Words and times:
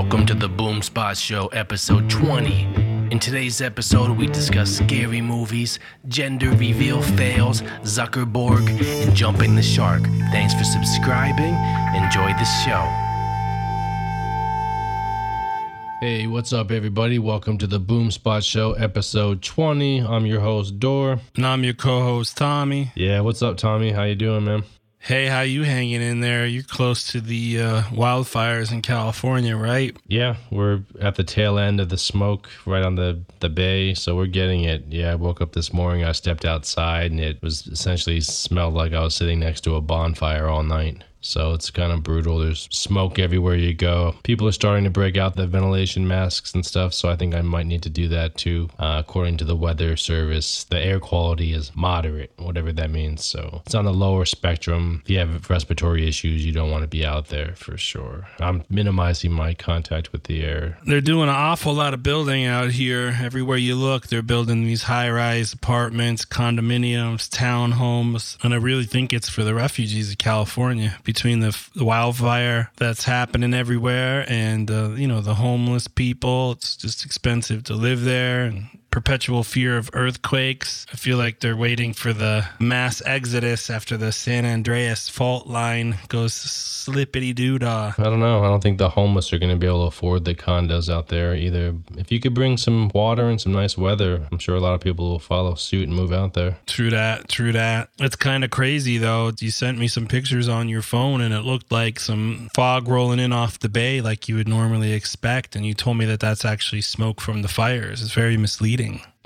Welcome 0.00 0.26
to 0.26 0.34
the 0.34 0.48
Boomspot 0.48 1.20
Show, 1.20 1.48
episode 1.48 2.08
20. 2.08 2.62
In 3.10 3.18
today's 3.18 3.60
episode, 3.60 4.16
we 4.16 4.28
discuss 4.28 4.76
scary 4.76 5.20
movies, 5.20 5.80
gender 6.06 6.50
reveal 6.50 7.02
fails, 7.02 7.62
Zuckerborg, 7.82 8.68
and 8.80 9.12
jumping 9.12 9.56
the 9.56 9.62
shark. 9.62 10.04
Thanks 10.30 10.54
for 10.54 10.62
subscribing. 10.62 11.52
Enjoy 12.00 12.28
the 12.28 12.44
show. 12.64 12.84
Hey, 16.00 16.28
what's 16.28 16.52
up, 16.52 16.70
everybody? 16.70 17.18
Welcome 17.18 17.58
to 17.58 17.66
the 17.66 17.80
Boomspot 17.80 18.48
Show, 18.48 18.74
episode 18.74 19.42
20. 19.42 20.02
I'm 20.02 20.26
your 20.26 20.40
host, 20.40 20.78
Dor. 20.78 21.18
And 21.34 21.44
I'm 21.44 21.64
your 21.64 21.74
co-host 21.74 22.36
Tommy. 22.36 22.92
Yeah, 22.94 23.18
what's 23.22 23.42
up, 23.42 23.56
Tommy? 23.56 23.90
How 23.90 24.04
you 24.04 24.14
doing, 24.14 24.44
man? 24.44 24.62
Hey, 25.08 25.24
how 25.24 25.40
you 25.40 25.62
hanging 25.62 26.02
in 26.02 26.20
there? 26.20 26.44
You're 26.44 26.62
close 26.62 27.12
to 27.12 27.22
the 27.22 27.62
uh, 27.62 27.82
wildfires 27.84 28.70
in 28.70 28.82
California, 28.82 29.56
right? 29.56 29.96
Yeah, 30.06 30.36
we're 30.50 30.82
at 31.00 31.14
the 31.14 31.24
tail 31.24 31.58
end 31.58 31.80
of 31.80 31.88
the 31.88 31.96
smoke, 31.96 32.50
right 32.66 32.82
on 32.82 32.96
the 32.96 33.22
the 33.40 33.48
bay, 33.48 33.94
so 33.94 34.14
we're 34.14 34.26
getting 34.26 34.64
it. 34.64 34.84
Yeah, 34.90 35.12
I 35.12 35.14
woke 35.14 35.40
up 35.40 35.52
this 35.52 35.72
morning, 35.72 36.04
I 36.04 36.12
stepped 36.12 36.44
outside, 36.44 37.10
and 37.10 37.20
it 37.20 37.40
was 37.42 37.66
essentially 37.68 38.20
smelled 38.20 38.74
like 38.74 38.92
I 38.92 39.00
was 39.00 39.14
sitting 39.14 39.40
next 39.40 39.62
to 39.62 39.76
a 39.76 39.80
bonfire 39.80 40.46
all 40.46 40.62
night. 40.62 41.02
So 41.20 41.52
it's 41.54 41.70
kind 41.70 41.92
of 41.92 42.02
brutal. 42.02 42.38
There's 42.38 42.68
smoke 42.70 43.18
everywhere 43.18 43.56
you 43.56 43.74
go. 43.74 44.14
People 44.22 44.46
are 44.48 44.52
starting 44.52 44.84
to 44.84 44.90
break 44.90 45.16
out 45.16 45.36
the 45.36 45.46
ventilation 45.46 46.06
masks 46.06 46.54
and 46.54 46.64
stuff. 46.64 46.94
So 46.94 47.08
I 47.08 47.16
think 47.16 47.34
I 47.34 47.42
might 47.42 47.66
need 47.66 47.82
to 47.82 47.90
do 47.90 48.08
that 48.08 48.36
too. 48.36 48.68
Uh, 48.78 49.02
according 49.04 49.36
to 49.38 49.44
the 49.44 49.56
weather 49.56 49.96
service, 49.96 50.64
the 50.64 50.78
air 50.78 51.00
quality 51.00 51.52
is 51.52 51.74
moderate, 51.74 52.32
whatever 52.36 52.72
that 52.72 52.90
means. 52.90 53.24
So 53.24 53.62
it's 53.66 53.74
on 53.74 53.84
the 53.84 53.92
lower 53.92 54.24
spectrum. 54.24 55.02
If 55.04 55.10
you 55.10 55.18
have 55.18 55.50
respiratory 55.50 56.06
issues, 56.06 56.44
you 56.44 56.52
don't 56.52 56.70
want 56.70 56.82
to 56.82 56.88
be 56.88 57.04
out 57.04 57.28
there 57.28 57.54
for 57.54 57.76
sure. 57.76 58.28
I'm 58.40 58.64
minimizing 58.68 59.32
my 59.32 59.54
contact 59.54 60.12
with 60.12 60.24
the 60.24 60.44
air. 60.44 60.78
They're 60.86 61.00
doing 61.00 61.28
an 61.28 61.34
awful 61.34 61.74
lot 61.74 61.94
of 61.94 62.02
building 62.02 62.44
out 62.44 62.70
here. 62.70 63.18
Everywhere 63.20 63.58
you 63.58 63.74
look, 63.74 64.06
they're 64.06 64.22
building 64.22 64.64
these 64.64 64.84
high 64.84 65.10
rise 65.10 65.52
apartments, 65.52 66.24
condominiums, 66.24 67.28
townhomes. 67.28 68.42
And 68.44 68.54
I 68.54 68.56
really 68.56 68.84
think 68.84 69.12
it's 69.12 69.28
for 69.28 69.44
the 69.44 69.54
refugees 69.54 70.12
of 70.12 70.18
California 70.18 70.96
between 71.18 71.40
the, 71.40 71.68
the 71.74 71.84
wildfire 71.84 72.70
that's 72.76 73.02
happening 73.02 73.52
everywhere 73.52 74.24
and 74.28 74.70
uh, 74.70 74.90
you 74.90 75.08
know 75.08 75.20
the 75.20 75.34
homeless 75.34 75.88
people. 75.88 76.52
It's 76.52 76.76
just 76.76 77.04
expensive 77.04 77.64
to 77.64 77.74
live 77.74 78.04
there 78.04 78.44
and 78.44 78.68
perpetual 78.90 79.44
fear 79.44 79.76
of 79.76 79.90
earthquakes. 79.92 80.86
I 80.92 80.96
feel 80.96 81.18
like 81.18 81.40
they're 81.40 81.56
waiting 81.56 81.92
for 81.92 82.12
the 82.12 82.46
mass 82.58 83.02
exodus 83.04 83.70
after 83.70 83.96
the 83.96 84.12
San 84.12 84.44
Andreas 84.44 85.08
fault 85.08 85.46
line 85.46 85.96
goes 86.08 86.34
slippity 86.34 87.34
doo 87.34 87.58
dah. 87.58 87.92
I 87.98 88.02
don't 88.02 88.20
know. 88.20 88.42
I 88.42 88.48
don't 88.48 88.62
think 88.62 88.78
the 88.78 88.88
homeless 88.88 89.32
are 89.32 89.38
going 89.38 89.50
to 89.50 89.56
be 89.56 89.66
able 89.66 89.82
to 89.82 89.88
afford 89.88 90.24
the 90.24 90.34
condos 90.34 90.92
out 90.92 91.08
there 91.08 91.34
either. 91.34 91.74
If 91.96 92.10
you 92.10 92.20
could 92.20 92.34
bring 92.34 92.56
some 92.56 92.90
water 92.94 93.28
and 93.28 93.40
some 93.40 93.52
nice 93.52 93.76
weather, 93.76 94.26
I'm 94.32 94.38
sure 94.38 94.56
a 94.56 94.60
lot 94.60 94.74
of 94.74 94.80
people 94.80 95.10
will 95.10 95.18
follow 95.18 95.54
suit 95.54 95.86
and 95.86 95.96
move 95.96 96.12
out 96.12 96.34
there. 96.34 96.58
True 96.66 96.90
that. 96.90 97.28
True 97.28 97.52
that. 97.52 97.90
It's 97.98 98.16
kind 98.16 98.42
of 98.42 98.50
crazy 98.50 98.96
though. 98.98 99.32
You 99.38 99.50
sent 99.50 99.78
me 99.78 99.88
some 99.88 100.06
pictures 100.06 100.48
on 100.48 100.68
your 100.68 100.82
phone 100.82 101.20
and 101.20 101.34
it 101.34 101.42
looked 101.42 101.70
like 101.70 102.00
some 102.00 102.48
fog 102.54 102.88
rolling 102.88 103.18
in 103.18 103.32
off 103.32 103.58
the 103.58 103.68
bay 103.68 104.00
like 104.00 104.28
you 104.28 104.36
would 104.36 104.48
normally 104.48 104.92
expect. 104.92 105.54
And 105.56 105.66
you 105.66 105.74
told 105.74 105.98
me 105.98 106.06
that 106.06 106.20
that's 106.20 106.44
actually 106.44 106.82
smoke 106.82 107.20
from 107.20 107.42
the 107.42 107.48
fires. 107.48 108.00
It's 108.00 108.14
very 108.14 108.36
misleading. 108.36 108.77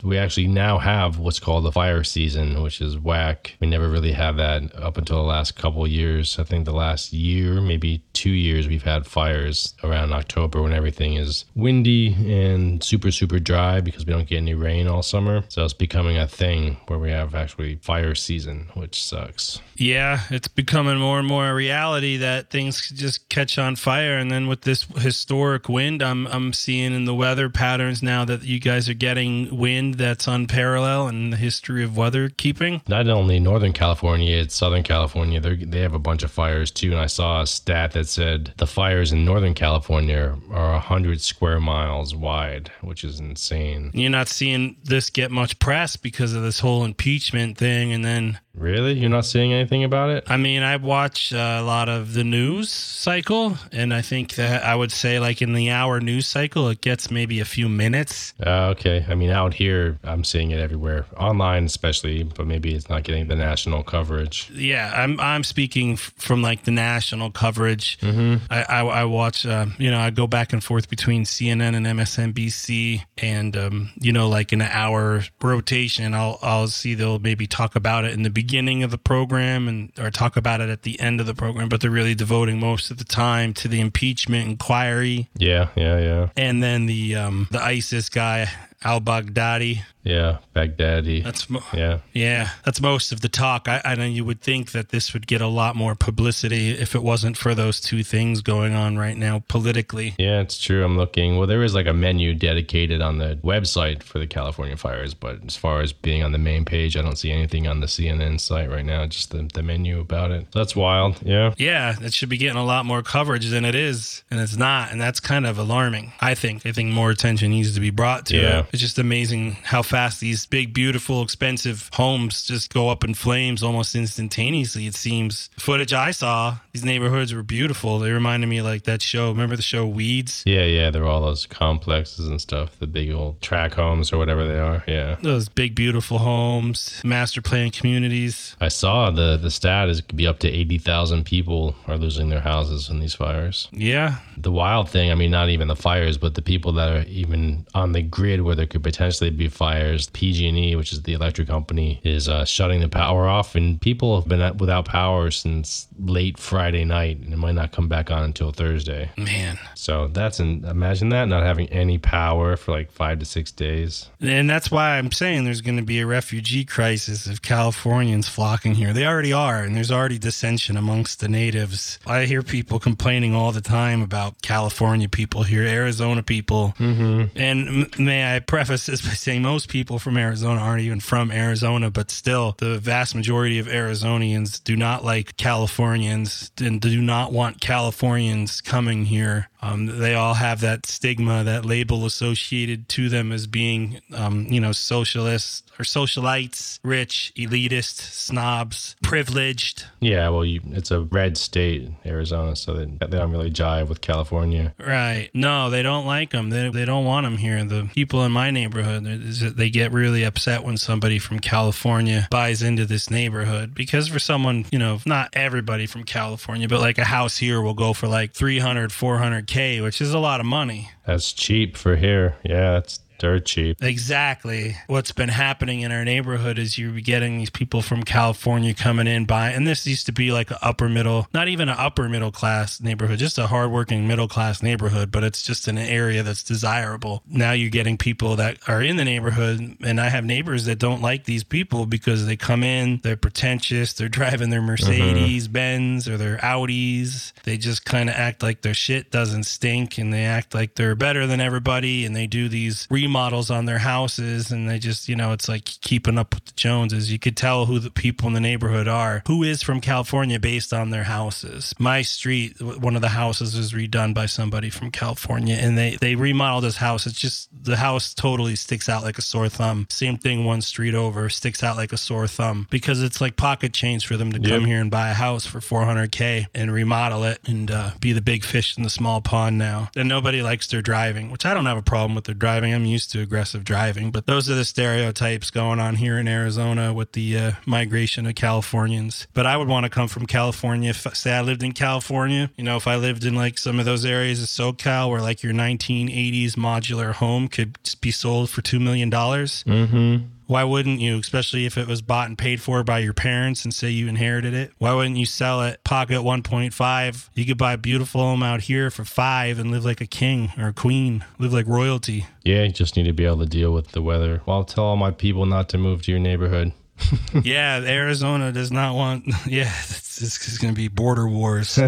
We 0.02 0.18
actually 0.18 0.48
now 0.48 0.78
have 0.78 1.18
what's 1.18 1.38
called 1.38 1.64
the 1.64 1.70
fire 1.70 2.02
season, 2.02 2.60
which 2.62 2.80
is 2.80 2.98
whack. 2.98 3.56
We 3.60 3.68
never 3.68 3.88
really 3.88 4.12
had 4.12 4.36
that 4.38 4.74
up 4.74 4.98
until 4.98 5.18
the 5.18 5.28
last 5.28 5.54
couple 5.54 5.86
years. 5.86 6.38
I 6.38 6.44
think 6.44 6.64
the 6.64 6.72
last 6.72 7.12
year, 7.12 7.60
maybe 7.60 8.02
two 8.12 8.30
years, 8.30 8.66
we've 8.66 8.82
had 8.82 9.06
fires 9.06 9.74
around 9.84 10.12
October 10.12 10.60
when 10.60 10.72
everything 10.72 11.14
is 11.14 11.44
windy 11.54 12.14
and 12.14 12.82
super, 12.82 13.12
super 13.12 13.38
dry 13.38 13.80
because 13.80 14.04
we 14.04 14.12
don't 14.12 14.28
get 14.28 14.38
any 14.38 14.54
rain 14.54 14.88
all 14.88 15.02
summer. 15.02 15.44
So 15.48 15.64
it's 15.64 15.72
becoming 15.72 16.18
a 16.18 16.26
thing 16.26 16.78
where 16.88 16.98
we 16.98 17.10
have 17.10 17.34
actually 17.34 17.76
fire 17.76 18.16
season, 18.16 18.70
which 18.74 19.04
sucks. 19.04 19.60
Yeah, 19.82 20.20
it's 20.30 20.46
becoming 20.46 20.98
more 20.98 21.18
and 21.18 21.26
more 21.26 21.48
a 21.48 21.54
reality 21.54 22.18
that 22.18 22.50
things 22.50 22.88
just 22.90 23.28
catch 23.28 23.58
on 23.58 23.74
fire. 23.74 24.16
And 24.16 24.30
then 24.30 24.46
with 24.46 24.60
this 24.60 24.86
historic 24.98 25.68
wind, 25.68 26.02
I'm 26.02 26.28
I'm 26.28 26.52
seeing 26.52 26.94
in 26.94 27.04
the 27.04 27.14
weather 27.14 27.50
patterns 27.50 28.00
now 28.00 28.24
that 28.26 28.44
you 28.44 28.60
guys 28.60 28.88
are 28.88 28.94
getting 28.94 29.58
wind 29.58 29.94
that's 29.94 30.28
unparalleled 30.28 31.10
in 31.10 31.30
the 31.30 31.36
history 31.36 31.82
of 31.82 31.96
weather 31.96 32.28
keeping. 32.28 32.80
Not 32.86 33.08
only 33.08 33.40
Northern 33.40 33.72
California, 33.72 34.36
it's 34.36 34.54
Southern 34.54 34.84
California. 34.84 35.40
They 35.40 35.56
they 35.56 35.80
have 35.80 35.94
a 35.94 35.98
bunch 35.98 36.22
of 36.22 36.30
fires 36.30 36.70
too. 36.70 36.92
And 36.92 37.00
I 37.00 37.06
saw 37.06 37.42
a 37.42 37.46
stat 37.48 37.90
that 37.92 38.06
said 38.06 38.54
the 38.58 38.68
fires 38.68 39.10
in 39.10 39.24
Northern 39.24 39.54
California 39.54 40.38
are 40.52 40.78
hundred 40.78 41.20
square 41.20 41.58
miles 41.58 42.14
wide, 42.14 42.70
which 42.82 43.02
is 43.02 43.18
insane. 43.18 43.90
You're 43.94 44.10
not 44.10 44.28
seeing 44.28 44.76
this 44.84 45.10
get 45.10 45.32
much 45.32 45.58
press 45.58 45.96
because 45.96 46.34
of 46.34 46.44
this 46.44 46.60
whole 46.60 46.84
impeachment 46.84 47.58
thing, 47.58 47.92
and 47.92 48.04
then 48.04 48.38
Really? 48.54 48.92
You're 48.92 49.10
not 49.10 49.24
seeing 49.24 49.52
anything 49.52 49.82
about 49.82 50.10
it? 50.10 50.24
I 50.26 50.36
mean, 50.36 50.62
I 50.62 50.76
watch 50.76 51.32
uh, 51.32 51.58
a 51.60 51.62
lot 51.62 51.88
of 51.88 52.12
the 52.12 52.24
news 52.24 52.70
cycle, 52.70 53.56
and 53.72 53.94
I 53.94 54.02
think 54.02 54.34
that 54.34 54.62
I 54.62 54.74
would 54.74 54.92
say, 54.92 55.18
like 55.18 55.40
in 55.40 55.54
the 55.54 55.70
hour 55.70 56.00
news 56.00 56.26
cycle, 56.26 56.68
it 56.68 56.80
gets 56.80 57.10
maybe 57.10 57.40
a 57.40 57.44
few 57.44 57.68
minutes. 57.68 58.34
Uh, 58.44 58.68
okay. 58.70 59.06
I 59.08 59.14
mean, 59.14 59.30
out 59.30 59.54
here, 59.54 59.98
I'm 60.04 60.22
seeing 60.24 60.50
it 60.50 60.58
everywhere, 60.58 61.06
online 61.16 61.64
especially, 61.64 62.24
but 62.24 62.46
maybe 62.46 62.74
it's 62.74 62.88
not 62.88 63.04
getting 63.04 63.28
the 63.28 63.36
national 63.36 63.82
coverage. 63.82 64.50
Yeah, 64.50 64.92
I'm 64.94 65.18
I'm 65.18 65.44
speaking 65.44 65.94
f- 65.94 66.12
from 66.16 66.42
like 66.42 66.64
the 66.64 66.70
national 66.70 67.30
coverage. 67.30 67.98
Mm-hmm. 68.00 68.44
I, 68.50 68.62
I, 68.62 68.80
I 68.80 69.04
watch, 69.04 69.46
uh, 69.46 69.66
you 69.78 69.90
know, 69.90 70.00
I 70.00 70.10
go 70.10 70.26
back 70.26 70.52
and 70.52 70.62
forth 70.62 70.90
between 70.90 71.24
CNN 71.24 71.74
and 71.74 71.86
MSNBC, 71.86 73.02
and 73.18 73.56
um, 73.56 73.90
you 73.98 74.12
know, 74.12 74.28
like 74.28 74.52
in 74.52 74.60
an 74.60 74.70
hour 74.70 75.24
rotation, 75.40 76.12
I'll 76.12 76.38
I'll 76.42 76.68
see 76.68 76.94
they'll 76.94 77.18
maybe 77.18 77.46
talk 77.46 77.76
about 77.76 78.04
it 78.04 78.12
in 78.12 78.22
the 78.22 78.41
beginning 78.42 78.82
of 78.82 78.90
the 78.90 78.98
program 78.98 79.68
and 79.68 79.92
or 80.00 80.10
talk 80.10 80.36
about 80.36 80.60
it 80.60 80.68
at 80.68 80.82
the 80.82 80.98
end 80.98 81.20
of 81.20 81.26
the 81.26 81.34
program, 81.34 81.68
but 81.68 81.80
they're 81.80 81.90
really 81.90 82.14
devoting 82.14 82.58
most 82.58 82.90
of 82.90 82.98
the 82.98 83.04
time 83.04 83.54
to 83.54 83.68
the 83.68 83.80
impeachment 83.80 84.48
inquiry. 84.48 85.28
Yeah, 85.36 85.68
yeah, 85.76 85.98
yeah. 86.00 86.28
And 86.36 86.60
then 86.60 86.86
the 86.86 87.14
um, 87.14 87.46
the 87.52 87.62
ISIS 87.62 88.08
guy 88.08 88.50
al 88.84 89.00
Baghdadi. 89.00 89.82
Yeah, 90.04 90.38
Baghdadi. 90.56 91.22
That's 91.22 91.48
mo- 91.48 91.62
yeah, 91.72 91.98
yeah. 92.12 92.50
That's 92.64 92.80
most 92.80 93.12
of 93.12 93.20
the 93.20 93.28
talk. 93.28 93.68
I, 93.68 93.80
I 93.84 93.94
know 93.94 94.04
you 94.04 94.24
would 94.24 94.40
think 94.40 94.72
that 94.72 94.88
this 94.88 95.12
would 95.14 95.28
get 95.28 95.40
a 95.40 95.46
lot 95.46 95.76
more 95.76 95.94
publicity 95.94 96.70
if 96.70 96.96
it 96.96 97.04
wasn't 97.04 97.36
for 97.36 97.54
those 97.54 97.80
two 97.80 98.02
things 98.02 98.40
going 98.42 98.74
on 98.74 98.98
right 98.98 99.16
now 99.16 99.44
politically. 99.46 100.14
Yeah, 100.18 100.40
it's 100.40 100.58
true. 100.60 100.84
I'm 100.84 100.96
looking. 100.96 101.36
Well, 101.36 101.46
there 101.46 101.62
is 101.62 101.74
like 101.74 101.86
a 101.86 101.92
menu 101.92 102.34
dedicated 102.34 103.00
on 103.00 103.18
the 103.18 103.38
website 103.44 104.02
for 104.02 104.18
the 104.18 104.26
California 104.26 104.76
fires, 104.76 105.14
but 105.14 105.38
as 105.46 105.54
far 105.54 105.80
as 105.82 105.92
being 105.92 106.24
on 106.24 106.32
the 106.32 106.38
main 106.38 106.64
page, 106.64 106.96
I 106.96 107.02
don't 107.02 107.16
see 107.16 107.30
anything 107.30 107.68
on 107.68 107.78
the 107.78 107.86
CNN 107.86 108.40
site 108.40 108.68
right 108.70 108.84
now. 108.84 109.06
Just 109.06 109.30
the, 109.30 109.48
the 109.54 109.62
menu 109.62 110.00
about 110.00 110.32
it. 110.32 110.48
That's 110.52 110.74
wild. 110.74 111.20
Yeah. 111.22 111.54
Yeah, 111.58 111.94
it 112.00 112.12
should 112.12 112.28
be 112.28 112.38
getting 112.38 112.58
a 112.58 112.64
lot 112.64 112.86
more 112.86 113.02
coverage 113.04 113.48
than 113.50 113.64
it 113.64 113.76
is, 113.76 114.24
and 114.32 114.40
it's 114.40 114.56
not, 114.56 114.90
and 114.90 115.00
that's 115.00 115.20
kind 115.20 115.46
of 115.46 115.58
alarming. 115.58 116.12
I 116.20 116.34
think. 116.34 116.66
I 116.66 116.72
think 116.72 116.90
more 116.92 117.10
attention 117.10 117.50
needs 117.52 117.72
to 117.74 117.80
be 117.80 117.90
brought 117.90 118.26
to 118.26 118.36
Yeah. 118.36 118.58
it. 118.60 118.66
It's 118.72 118.80
just 118.80 118.98
amazing 118.98 119.52
how 119.64 119.82
fast 119.82 120.20
these 120.20 120.46
big, 120.46 120.72
beautiful, 120.72 121.22
expensive 121.22 121.90
homes 121.92 122.42
just 122.44 122.72
go 122.72 122.88
up 122.88 123.04
in 123.04 123.14
flames 123.14 123.62
almost 123.62 123.94
instantaneously. 123.94 124.86
It 124.86 124.94
seems. 124.94 125.50
Footage 125.58 125.92
I 125.92 126.10
saw, 126.10 126.56
these 126.72 126.84
neighborhoods 126.84 127.34
were 127.34 127.42
beautiful. 127.42 127.98
They 127.98 128.10
reminded 128.10 128.46
me 128.48 128.62
like 128.62 128.84
that 128.84 129.02
show. 129.02 129.28
Remember 129.28 129.56
the 129.56 129.62
show 129.62 129.86
Weeds? 129.86 130.42
Yeah, 130.46 130.64
yeah. 130.64 130.90
They're 130.90 131.04
all 131.04 131.20
those 131.20 131.44
complexes 131.46 132.28
and 132.28 132.40
stuff, 132.40 132.78
the 132.78 132.86
big 132.86 133.10
old 133.10 133.40
track 133.42 133.74
homes 133.74 134.12
or 134.12 134.18
whatever 134.18 134.46
they 134.46 134.58
are. 134.58 134.82
Yeah. 134.86 135.16
Those 135.20 135.48
big, 135.48 135.74
beautiful 135.74 136.18
homes, 136.18 137.00
master 137.04 137.42
plan 137.42 137.70
communities. 137.70 138.56
I 138.60 138.68
saw 138.68 139.10
the 139.10 139.36
the 139.36 139.50
stat 139.50 139.88
is 139.88 140.00
could 140.00 140.16
be 140.16 140.26
up 140.26 140.38
to 140.40 140.48
eighty 140.48 140.78
thousand 140.78 141.24
people 141.24 141.74
are 141.86 141.98
losing 141.98 142.30
their 142.30 142.40
houses 142.40 142.88
in 142.88 143.00
these 143.00 143.14
fires. 143.14 143.68
Yeah, 143.72 144.16
The 144.36 144.50
wild 144.52 144.88
thing, 144.88 145.10
I 145.10 145.14
mean, 145.14 145.30
not 145.30 145.48
even 145.50 145.68
the 145.68 145.76
fires, 145.76 146.16
but 146.16 146.34
the 146.34 146.42
people 146.42 146.72
that 146.72 146.90
are 146.90 147.02
even 147.08 147.66
on 147.74 147.92
the 147.92 148.02
grid 148.02 148.40
where 148.40 148.54
there 148.62 148.68
could 148.68 148.84
potentially 148.84 149.30
be 149.30 149.48
fires. 149.48 150.08
PG&E, 150.10 150.76
which 150.76 150.92
is 150.92 151.02
the 151.02 151.14
electric 151.14 151.48
company, 151.48 152.00
is 152.04 152.28
uh, 152.28 152.44
shutting 152.44 152.80
the 152.80 152.88
power 152.88 153.26
off, 153.26 153.56
and 153.56 153.80
people 153.80 154.20
have 154.20 154.28
been 154.28 154.56
without 154.58 154.84
power 154.84 155.32
since 155.32 155.88
late 155.98 156.38
Friday 156.38 156.84
night, 156.84 157.18
and 157.18 157.32
it 157.32 157.36
might 157.36 157.56
not 157.56 157.72
come 157.72 157.88
back 157.88 158.08
on 158.12 158.22
until 158.22 158.52
Thursday. 158.52 159.10
man. 159.16 159.58
So 159.74 160.06
that's 160.06 160.38
an 160.38 160.64
imagine 160.64 161.08
that 161.08 161.26
not 161.26 161.42
having 161.42 161.68
any 161.70 161.98
power 161.98 162.56
for 162.56 162.70
like 162.70 162.92
five 162.92 163.18
to 163.18 163.24
six 163.24 163.50
days. 163.50 164.08
And 164.20 164.48
that's 164.48 164.70
why 164.70 164.96
I'm 164.96 165.10
saying 165.10 165.44
there's 165.44 165.60
going 165.60 165.78
to 165.78 165.82
be 165.82 165.98
a 165.98 166.06
refugee 166.06 166.64
crisis 166.64 167.26
of 167.26 167.42
Californians 167.42 168.28
flocking 168.28 168.76
here. 168.76 168.92
They 168.92 169.04
already 169.04 169.32
are, 169.32 169.64
and 169.64 169.74
there's 169.74 169.90
already 169.90 170.18
dissension 170.18 170.76
amongst 170.76 171.18
the 171.18 171.28
natives. 171.28 171.98
I 172.06 172.26
hear 172.26 172.42
people 172.42 172.78
complaining 172.78 173.34
all 173.34 173.50
the 173.50 173.60
time 173.60 174.02
about 174.02 174.40
California 174.40 175.08
people 175.08 175.42
here, 175.42 175.64
Arizona 175.64 176.22
people. 176.22 176.74
Mm-hmm. 176.78 177.36
And 177.36 177.68
m- 177.68 178.04
may 178.04 178.36
I 178.36 178.38
preface 178.52 178.84
this 178.84 179.00
by 179.00 179.14
saying 179.14 179.40
most 179.40 179.70
people 179.70 179.98
from 179.98 180.18
Arizona 180.18 180.60
aren't 180.60 180.82
even 180.82 181.00
from 181.00 181.32
Arizona, 181.32 181.90
but 181.90 182.10
still, 182.10 182.54
the 182.58 182.76
vast 182.76 183.14
majority 183.14 183.58
of 183.58 183.66
Arizonians 183.66 184.62
do 184.62 184.76
not 184.76 185.02
like 185.02 185.38
Californians 185.38 186.50
and 186.60 186.78
do 186.78 187.00
not 187.00 187.32
want 187.32 187.62
Californians 187.62 188.60
coming 188.60 189.06
here. 189.06 189.48
Um, 189.62 189.86
they 189.86 190.14
all 190.14 190.34
have 190.34 190.60
that 190.60 190.84
stigma, 190.84 191.44
that 191.44 191.64
label 191.64 192.04
associated 192.04 192.90
to 192.90 193.08
them 193.08 193.32
as 193.32 193.46
being, 193.46 194.02
um, 194.12 194.44
you 194.50 194.60
know, 194.60 194.72
socialists 194.72 195.62
or 195.78 195.84
socialites, 195.84 196.78
rich, 196.82 197.32
elitist, 197.36 198.00
snobs, 198.00 198.96
privileged. 199.02 199.84
Yeah, 200.00 200.28
well, 200.28 200.44
you, 200.44 200.60
it's 200.70 200.90
a 200.90 201.00
red 201.00 201.36
state, 201.36 201.90
Arizona, 202.04 202.56
so 202.56 202.74
they, 202.74 202.84
they 202.84 203.18
don't 203.18 203.30
really 203.30 203.50
jive 203.50 203.88
with 203.88 204.00
California. 204.00 204.74
Right. 204.78 205.30
No, 205.34 205.70
they 205.70 205.82
don't 205.82 206.06
like 206.06 206.30
them. 206.30 206.50
They, 206.50 206.68
they 206.70 206.84
don't 206.84 207.04
want 207.04 207.24
them 207.24 207.36
here. 207.36 207.64
The 207.64 207.88
people 207.92 208.24
in 208.24 208.32
my 208.32 208.50
neighborhood, 208.50 209.04
they 209.04 209.70
get 209.70 209.92
really 209.92 210.24
upset 210.24 210.64
when 210.64 210.76
somebody 210.76 211.18
from 211.18 211.38
California 211.38 212.28
buys 212.30 212.62
into 212.62 212.86
this 212.86 213.10
neighborhood 213.10 213.74
because 213.74 214.08
for 214.08 214.18
someone, 214.18 214.66
you 214.70 214.78
know, 214.78 215.00
not 215.06 215.30
everybody 215.32 215.86
from 215.86 216.04
California, 216.04 216.68
but 216.68 216.80
like 216.80 216.98
a 216.98 217.04
house 217.04 217.36
here 217.36 217.60
will 217.60 217.74
go 217.74 217.92
for 217.92 218.08
like 218.08 218.32
300, 218.32 218.90
400K, 218.90 219.82
which 219.82 220.00
is 220.00 220.12
a 220.12 220.18
lot 220.18 220.40
of 220.40 220.46
money. 220.46 220.90
That's 221.06 221.32
cheap 221.32 221.76
for 221.76 221.96
here. 221.96 222.36
Yeah, 222.44 222.72
that's 222.72 223.00
dirt 223.22 223.46
cheap. 223.46 223.82
Exactly. 223.82 224.76
What's 224.88 225.12
been 225.12 225.28
happening 225.28 225.82
in 225.82 225.92
our 225.92 226.04
neighborhood 226.04 226.58
is 226.58 226.76
you're 226.76 227.00
getting 227.00 227.38
these 227.38 227.50
people 227.50 227.80
from 227.80 228.02
California 228.02 228.74
coming 228.74 229.06
in 229.06 229.26
buying, 229.26 229.54
and 229.54 229.64
this 229.64 229.86
used 229.86 230.06
to 230.06 230.12
be 230.12 230.32
like 230.32 230.50
an 230.50 230.56
upper 230.60 230.88
middle, 230.88 231.28
not 231.32 231.46
even 231.46 231.68
an 231.68 231.76
upper 231.78 232.08
middle 232.08 232.32
class 232.32 232.80
neighborhood, 232.80 233.20
just 233.20 233.38
a 233.38 233.46
hardworking 233.46 234.08
middle 234.08 234.26
class 234.26 234.60
neighborhood, 234.60 235.12
but 235.12 235.22
it's 235.22 235.40
just 235.40 235.68
an 235.68 235.78
area 235.78 236.24
that's 236.24 236.42
desirable. 236.42 237.22
Now 237.28 237.52
you're 237.52 237.70
getting 237.70 237.96
people 237.96 238.34
that 238.36 238.58
are 238.66 238.82
in 238.82 238.96
the 238.96 239.04
neighborhood, 239.04 239.76
and 239.84 240.00
I 240.00 240.08
have 240.08 240.24
neighbors 240.24 240.64
that 240.64 240.80
don't 240.80 241.00
like 241.00 241.22
these 241.22 241.44
people 241.44 241.86
because 241.86 242.26
they 242.26 242.36
come 242.36 242.64
in, 242.64 242.98
they're 243.04 243.16
pretentious, 243.16 243.92
they're 243.92 244.08
driving 244.08 244.50
their 244.50 244.60
Mercedes 244.60 245.44
mm-hmm. 245.44 245.52
Benz 245.52 246.08
or 246.08 246.16
their 246.16 246.38
Audis. 246.38 247.32
They 247.44 247.56
just 247.56 247.84
kind 247.84 248.08
of 248.08 248.16
act 248.16 248.42
like 248.42 248.62
their 248.62 248.74
shit 248.74 249.12
doesn't 249.12 249.44
stink 249.44 249.96
and 249.98 250.12
they 250.12 250.24
act 250.24 250.54
like 250.54 250.74
they're 250.74 250.96
better 250.96 251.28
than 251.28 251.40
everybody 251.40 252.04
and 252.04 252.16
they 252.16 252.26
do 252.26 252.48
these 252.48 252.88
remodels 252.90 253.11
remodels 253.12 253.50
on 253.50 253.66
their 253.66 253.78
houses 253.78 254.50
and 254.50 254.70
they 254.70 254.78
just, 254.78 255.06
you 255.06 255.14
know, 255.14 255.32
it's 255.32 255.46
like 255.46 255.66
keeping 255.66 256.16
up 256.16 256.34
with 256.34 256.46
the 256.46 256.52
Joneses. 256.52 257.12
You 257.12 257.18
could 257.18 257.36
tell 257.36 257.66
who 257.66 257.78
the 257.78 257.90
people 257.90 258.26
in 258.26 258.32
the 258.32 258.40
neighborhood 258.40 258.88
are, 258.88 259.22
who 259.26 259.42
is 259.42 259.62
from 259.62 259.82
California 259.82 260.40
based 260.40 260.72
on 260.72 260.88
their 260.88 261.04
houses. 261.04 261.74
My 261.78 262.00
street, 262.00 262.58
one 262.62 262.96
of 262.96 263.02
the 263.02 263.08
houses 263.08 263.54
was 263.54 263.74
redone 263.74 264.14
by 264.14 264.24
somebody 264.24 264.70
from 264.70 264.90
California 264.90 265.56
and 265.56 265.76
they, 265.76 265.96
they 265.96 266.14
remodeled 266.14 266.64
his 266.64 266.78
house. 266.78 267.06
It's 267.06 267.20
just 267.20 267.50
the 267.52 267.76
house 267.76 268.14
totally 268.14 268.56
sticks 268.56 268.88
out 268.88 269.02
like 269.02 269.18
a 269.18 269.22
sore 269.22 269.50
thumb. 269.50 269.86
Same 269.90 270.16
thing 270.16 270.46
one 270.46 270.62
street 270.62 270.94
over 270.94 271.28
sticks 271.28 271.62
out 271.62 271.76
like 271.76 271.92
a 271.92 271.98
sore 271.98 272.26
thumb 272.26 272.66
because 272.70 273.02
it's 273.02 273.20
like 273.20 273.36
pocket 273.36 273.74
change 273.74 274.06
for 274.06 274.16
them 274.16 274.32
to 274.32 274.40
come 274.40 274.64
here 274.64 274.80
and 274.80 274.90
buy 274.90 275.10
a 275.10 275.14
house 275.14 275.44
for 275.44 275.60
400K 275.60 276.46
and 276.54 276.72
remodel 276.72 277.24
it 277.24 277.40
and 277.46 277.70
uh, 277.70 277.90
be 278.00 278.14
the 278.14 278.22
big 278.22 278.42
fish 278.42 278.78
in 278.78 278.84
the 278.84 278.90
small 278.90 279.20
pond 279.20 279.58
now. 279.58 279.90
And 279.94 280.08
nobody 280.08 280.40
likes 280.40 280.66
their 280.68 280.80
driving, 280.80 281.30
which 281.30 281.44
I 281.44 281.52
don't 281.52 281.66
have 281.66 281.76
a 281.76 281.82
problem 281.82 282.14
with 282.14 282.24
their 282.24 282.34
driving. 282.34 282.72
I'm 282.72 282.86
used 282.86 283.01
used 283.02 283.12
to 283.12 283.20
aggressive 283.20 283.64
driving. 283.64 284.10
But 284.10 284.26
those 284.26 284.48
are 284.48 284.54
the 284.54 284.64
stereotypes 284.64 285.50
going 285.50 285.80
on 285.80 285.96
here 285.96 286.18
in 286.18 286.28
Arizona 286.28 286.94
with 286.94 287.12
the 287.12 287.36
uh, 287.36 287.52
migration 287.66 288.26
of 288.26 288.34
Californians. 288.34 289.26
But 289.34 289.46
I 289.46 289.56
would 289.56 289.68
want 289.68 289.84
to 289.84 289.90
come 289.90 290.08
from 290.08 290.26
California. 290.26 290.90
If, 290.90 291.06
say 291.16 291.32
I 291.32 291.42
lived 291.42 291.62
in 291.62 291.72
California, 291.72 292.50
you 292.56 292.64
know, 292.64 292.76
if 292.76 292.86
I 292.86 292.96
lived 292.96 293.24
in 293.24 293.34
like 293.34 293.58
some 293.58 293.78
of 293.80 293.84
those 293.84 294.04
areas 294.04 294.40
of 294.40 294.48
SoCal 294.48 295.10
where 295.10 295.20
like 295.20 295.42
your 295.42 295.52
1980s 295.52 296.52
modular 296.52 297.12
home 297.12 297.48
could 297.48 297.76
be 298.00 298.12
sold 298.12 298.50
for 298.50 298.62
$2 298.62 298.80
million. 298.80 299.10
Mm-hmm 299.10 300.26
why 300.52 300.64
wouldn't 300.64 301.00
you, 301.00 301.18
especially 301.18 301.64
if 301.64 301.78
it 301.78 301.88
was 301.88 302.02
bought 302.02 302.28
and 302.28 302.36
paid 302.36 302.60
for 302.60 302.84
by 302.84 302.98
your 302.98 303.14
parents 303.14 303.64
and 303.64 303.72
say 303.72 303.88
you 303.88 304.06
inherited 304.06 304.52
it? 304.52 304.70
Why 304.76 304.92
wouldn't 304.92 305.16
you 305.16 305.24
sell 305.24 305.62
it 305.62 305.82
pocket 305.82 306.18
1.5? 306.18 307.30
You 307.32 307.46
could 307.46 307.56
buy 307.56 307.72
a 307.72 307.78
beautiful 307.78 308.20
home 308.20 308.42
out 308.42 308.60
here 308.60 308.90
for 308.90 309.06
five 309.06 309.58
and 309.58 309.70
live 309.70 309.86
like 309.86 310.02
a 310.02 310.06
king 310.06 310.52
or 310.58 310.68
a 310.68 310.72
queen, 310.74 311.24
live 311.38 311.54
like 311.54 311.66
royalty. 311.66 312.26
Yeah, 312.44 312.64
you 312.64 312.68
just 312.72 312.98
need 312.98 313.04
to 313.04 313.14
be 313.14 313.24
able 313.24 313.38
to 313.38 313.46
deal 313.46 313.72
with 313.72 313.92
the 313.92 314.02
weather. 314.02 314.42
Well, 314.44 314.58
I'll 314.58 314.64
tell 314.64 314.84
all 314.84 314.96
my 314.96 315.10
people 315.10 315.46
not 315.46 315.70
to 315.70 315.78
move 315.78 316.02
to 316.02 316.10
your 316.10 316.20
neighborhood. 316.20 316.72
yeah, 317.42 317.80
Arizona 317.82 318.52
does 318.52 318.70
not 318.70 318.94
want. 318.94 319.24
Yeah, 319.46 319.72
this 319.88 320.20
is 320.20 320.58
going 320.58 320.74
to 320.74 320.78
be 320.78 320.88
border 320.88 321.26
wars. 321.26 321.78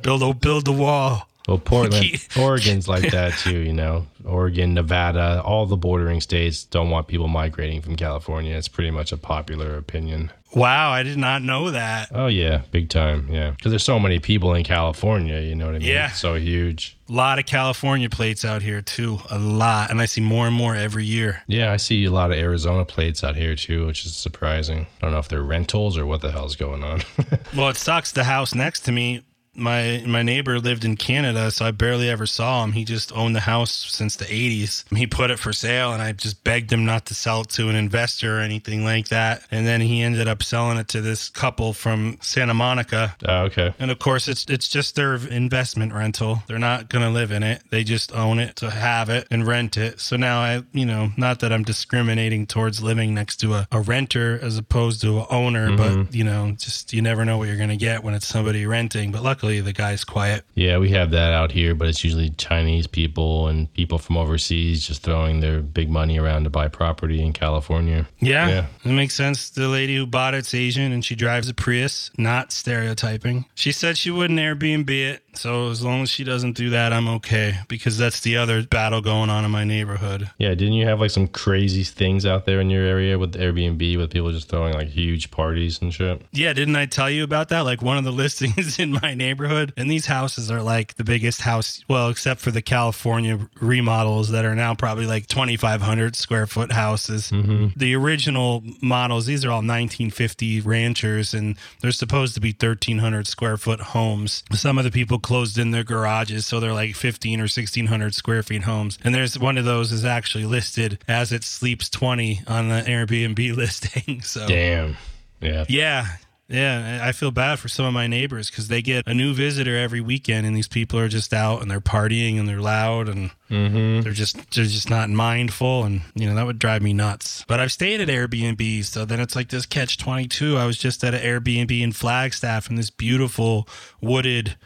build 0.00 0.22
a 0.22 0.32
build 0.32 0.64
the 0.64 0.72
wall. 0.72 1.28
Well, 1.48 1.58
Portland, 1.58 2.26
Oregon's 2.38 2.88
like 2.88 3.10
that 3.10 3.32
too, 3.38 3.58
you 3.58 3.72
know. 3.72 4.06
Oregon, 4.24 4.72
Nevada, 4.72 5.42
all 5.44 5.66
the 5.66 5.76
bordering 5.76 6.22
states 6.22 6.64
don't 6.64 6.88
want 6.88 7.06
people 7.06 7.28
migrating 7.28 7.82
from 7.82 7.96
California. 7.96 8.56
It's 8.56 8.68
pretty 8.68 8.90
much 8.90 9.12
a 9.12 9.18
popular 9.18 9.76
opinion. 9.76 10.32
Wow, 10.54 10.92
I 10.92 11.02
did 11.02 11.18
not 11.18 11.42
know 11.42 11.72
that. 11.72 12.10
Oh 12.14 12.28
yeah, 12.28 12.62
big 12.70 12.88
time. 12.88 13.28
Yeah, 13.28 13.50
because 13.50 13.72
there's 13.72 13.82
so 13.82 13.98
many 13.98 14.20
people 14.20 14.54
in 14.54 14.64
California. 14.64 15.40
You 15.40 15.54
know 15.56 15.66
what 15.66 15.74
I 15.74 15.78
mean? 15.78 15.88
Yeah, 15.88 16.10
it's 16.10 16.20
so 16.20 16.34
huge. 16.34 16.96
A 17.08 17.12
lot 17.12 17.38
of 17.38 17.46
California 17.46 18.08
plates 18.08 18.44
out 18.44 18.62
here 18.62 18.80
too. 18.80 19.18
A 19.30 19.38
lot, 19.38 19.90
and 19.90 20.00
I 20.00 20.06
see 20.06 20.20
more 20.20 20.46
and 20.46 20.54
more 20.54 20.76
every 20.76 21.04
year. 21.04 21.42
Yeah, 21.48 21.72
I 21.72 21.76
see 21.76 22.04
a 22.04 22.10
lot 22.10 22.30
of 22.30 22.38
Arizona 22.38 22.84
plates 22.84 23.24
out 23.24 23.36
here 23.36 23.56
too, 23.56 23.86
which 23.86 24.06
is 24.06 24.16
surprising. 24.16 24.86
I 24.98 25.00
don't 25.00 25.10
know 25.10 25.18
if 25.18 25.28
they're 25.28 25.42
rentals 25.42 25.98
or 25.98 26.06
what 26.06 26.20
the 26.20 26.30
hell's 26.30 26.54
going 26.56 26.84
on. 26.84 27.02
well, 27.56 27.68
it 27.68 27.76
sucks. 27.76 28.12
The 28.12 28.24
house 28.24 28.54
next 28.54 28.80
to 28.82 28.92
me 28.92 29.22
my 29.54 30.02
my 30.06 30.22
neighbor 30.22 30.58
lived 30.58 30.84
in 30.84 30.96
Canada, 30.96 31.50
so 31.50 31.64
I 31.64 31.70
barely 31.70 32.08
ever 32.08 32.26
saw 32.26 32.64
him. 32.64 32.72
He 32.72 32.84
just 32.84 33.12
owned 33.12 33.34
the 33.34 33.40
house 33.40 33.72
since 33.72 34.16
the 34.16 34.24
80s. 34.24 34.84
He 34.96 35.06
put 35.06 35.30
it 35.30 35.38
for 35.38 35.52
sale, 35.52 35.92
and 35.92 36.02
I 36.02 36.12
just 36.12 36.42
begged 36.44 36.72
him 36.72 36.84
not 36.84 37.06
to 37.06 37.14
sell 37.14 37.42
it 37.42 37.48
to 37.50 37.68
an 37.68 37.76
investor 37.76 38.38
or 38.38 38.40
anything 38.40 38.84
like 38.84 39.08
that. 39.08 39.42
And 39.50 39.66
then 39.66 39.80
he 39.80 40.02
ended 40.02 40.28
up 40.28 40.42
selling 40.42 40.78
it 40.78 40.88
to 40.88 41.00
this 41.00 41.28
couple 41.28 41.72
from 41.72 42.18
Santa 42.20 42.54
Monica. 42.54 43.16
Oh, 43.26 43.44
okay. 43.44 43.74
And 43.78 43.90
of 43.90 43.98
course, 43.98 44.28
it's 44.28 44.44
it's 44.48 44.68
just 44.68 44.96
their 44.96 45.14
investment 45.14 45.92
rental. 45.92 46.42
They're 46.46 46.58
not 46.58 46.88
gonna 46.88 47.10
live 47.10 47.30
in 47.30 47.42
it. 47.42 47.62
They 47.70 47.84
just 47.84 48.12
own 48.14 48.38
it 48.38 48.56
to 48.56 48.70
have 48.70 49.08
it 49.08 49.26
and 49.30 49.46
rent 49.46 49.76
it. 49.76 50.00
So 50.00 50.16
now 50.16 50.40
I, 50.40 50.62
you 50.72 50.86
know, 50.86 51.10
not 51.16 51.40
that 51.40 51.52
I'm 51.52 51.62
discriminating 51.62 52.46
towards 52.46 52.82
living 52.82 53.14
next 53.14 53.36
to 53.38 53.54
a, 53.54 53.68
a 53.70 53.80
renter 53.80 54.38
as 54.42 54.58
opposed 54.58 55.00
to 55.02 55.20
an 55.20 55.26
owner, 55.30 55.70
mm-hmm. 55.70 56.02
but 56.02 56.14
you 56.14 56.24
know, 56.24 56.54
just 56.58 56.92
you 56.92 57.02
never 57.02 57.24
know 57.24 57.38
what 57.38 57.48
you're 57.48 57.56
gonna 57.56 57.76
get 57.76 58.02
when 58.02 58.14
it's 58.14 58.26
somebody 58.26 58.66
renting. 58.66 59.12
But 59.12 59.22
luckily 59.22 59.43
luckily 59.44 59.60
the 59.60 59.72
guy's 59.72 60.04
quiet. 60.04 60.44
Yeah, 60.54 60.78
we 60.78 60.90
have 60.90 61.10
that 61.10 61.34
out 61.34 61.52
here, 61.52 61.74
but 61.74 61.88
it's 61.88 62.02
usually 62.02 62.30
Chinese 62.30 62.86
people 62.86 63.48
and 63.48 63.72
people 63.74 63.98
from 63.98 64.16
overseas 64.16 64.86
just 64.86 65.02
throwing 65.02 65.40
their 65.40 65.60
big 65.60 65.90
money 65.90 66.18
around 66.18 66.44
to 66.44 66.50
buy 66.50 66.68
property 66.68 67.22
in 67.22 67.32
California. 67.32 68.06
Yeah, 68.20 68.48
yeah. 68.48 68.66
it 68.84 68.92
makes 68.92 69.14
sense. 69.14 69.50
The 69.50 69.68
lady 69.68 69.96
who 69.96 70.06
bought 70.06 70.34
it's 70.34 70.54
Asian 70.54 70.92
and 70.92 71.04
she 71.04 71.14
drives 71.14 71.48
a 71.48 71.54
Prius, 71.54 72.10
not 72.16 72.52
stereotyping. 72.52 73.44
She 73.54 73.72
said 73.72 73.98
she 73.98 74.10
wouldn't 74.10 74.38
Airbnb 74.38 74.90
it. 74.90 75.24
So 75.36 75.70
as 75.70 75.84
long 75.84 76.02
as 76.02 76.10
she 76.10 76.24
doesn't 76.24 76.56
do 76.56 76.70
that, 76.70 76.92
I'm 76.92 77.08
okay 77.08 77.58
because 77.68 77.98
that's 77.98 78.20
the 78.20 78.36
other 78.36 78.62
battle 78.62 79.00
going 79.00 79.30
on 79.30 79.44
in 79.44 79.50
my 79.50 79.64
neighborhood. 79.64 80.30
Yeah, 80.38 80.50
didn't 80.50 80.74
you 80.74 80.86
have 80.86 81.00
like 81.00 81.10
some 81.10 81.26
crazy 81.26 81.84
things 81.84 82.24
out 82.24 82.46
there 82.46 82.60
in 82.60 82.70
your 82.70 82.84
area 82.84 83.18
with 83.18 83.34
Airbnb 83.34 83.96
with 83.98 84.10
people 84.10 84.30
just 84.30 84.48
throwing 84.48 84.74
like 84.74 84.88
huge 84.88 85.30
parties 85.30 85.80
and 85.82 85.92
shit? 85.92 86.22
Yeah, 86.32 86.52
didn't 86.52 86.76
I 86.76 86.86
tell 86.86 87.10
you 87.10 87.24
about 87.24 87.48
that? 87.48 87.60
Like 87.60 87.82
one 87.82 87.98
of 87.98 88.04
the 88.04 88.12
listings 88.24 88.78
in 88.78 88.92
my 88.92 89.14
neighborhood, 89.34 89.72
and 89.76 89.90
these 89.90 90.06
houses 90.06 90.50
are 90.50 90.62
like 90.62 90.94
the 90.94 91.04
biggest 91.04 91.40
house, 91.40 91.84
well, 91.88 92.08
except 92.08 92.40
for 92.40 92.50
the 92.50 92.62
California 92.62 93.48
remodels 93.60 94.30
that 94.30 94.44
are 94.44 94.54
now 94.54 94.74
probably 94.74 95.06
like 95.06 95.26
2,500 95.26 96.14
square 96.14 96.46
foot 96.46 96.70
houses. 96.70 97.30
Mm-hmm. 97.30 97.78
The 97.78 97.94
original 97.96 98.62
models, 98.80 99.26
these 99.26 99.44
are 99.44 99.50
all 99.50 99.58
1950 99.58 100.60
ranchers, 100.60 101.34
and 101.34 101.56
they're 101.80 101.90
supposed 101.90 102.34
to 102.34 102.40
be 102.40 102.50
1,300 102.50 103.26
square 103.26 103.56
foot 103.56 103.80
homes. 103.80 104.44
Some 104.52 104.78
of 104.78 104.84
the 104.84 104.90
people 104.90 105.18
closed 105.18 105.58
in 105.58 105.72
their 105.72 105.84
garages, 105.84 106.46
so 106.46 106.60
they're 106.60 106.72
like 106.72 106.94
15 106.94 107.40
or 107.40 107.44
1600 107.44 108.14
square 108.14 108.42
feet 108.42 108.62
homes. 108.62 108.98
And 109.02 109.14
there's 109.14 109.38
one 109.38 109.58
of 109.58 109.64
those 109.64 109.90
is 109.90 110.04
actually 110.04 110.46
listed 110.46 111.02
as 111.08 111.32
it 111.32 111.42
sleeps 111.42 111.88
20 111.90 112.42
on 112.46 112.68
the 112.68 112.82
Airbnb 112.82 113.56
listing. 113.56 114.22
So 114.22 114.46
damn, 114.46 114.96
yeah, 115.40 115.64
yeah. 115.68 116.06
Yeah, 116.46 117.00
I 117.02 117.12
feel 117.12 117.30
bad 117.30 117.58
for 117.58 117.68
some 117.68 117.86
of 117.86 117.94
my 117.94 118.06
neighbors 118.06 118.50
because 118.50 118.68
they 118.68 118.82
get 118.82 119.06
a 119.06 119.14
new 119.14 119.32
visitor 119.32 119.78
every 119.78 120.02
weekend, 120.02 120.46
and 120.46 120.54
these 120.54 120.68
people 120.68 120.98
are 120.98 121.08
just 121.08 121.32
out 121.32 121.62
and 121.62 121.70
they're 121.70 121.80
partying 121.80 122.38
and 122.38 122.46
they're 122.46 122.60
loud 122.60 123.08
and 123.08 123.30
mm-hmm. 123.50 124.02
they're 124.02 124.12
just 124.12 124.36
they're 124.50 124.64
just 124.64 124.90
not 124.90 125.08
mindful, 125.08 125.84
and 125.84 126.02
you 126.14 126.28
know 126.28 126.34
that 126.34 126.44
would 126.44 126.58
drive 126.58 126.82
me 126.82 126.92
nuts. 126.92 127.44
But 127.48 127.60
I've 127.60 127.72
stayed 127.72 128.00
at 128.02 128.08
Airbnb, 128.08 128.84
so 128.84 129.06
then 129.06 129.20
it's 129.20 129.34
like 129.34 129.48
this 129.48 129.64
catch 129.64 129.96
twenty 129.96 130.28
two. 130.28 130.58
I 130.58 130.66
was 130.66 130.76
just 130.76 131.02
at 131.02 131.14
an 131.14 131.22
Airbnb 131.22 131.80
in 131.80 131.92
Flagstaff 131.92 132.68
in 132.68 132.76
this 132.76 132.90
beautiful 132.90 133.66
wooded 134.02 134.56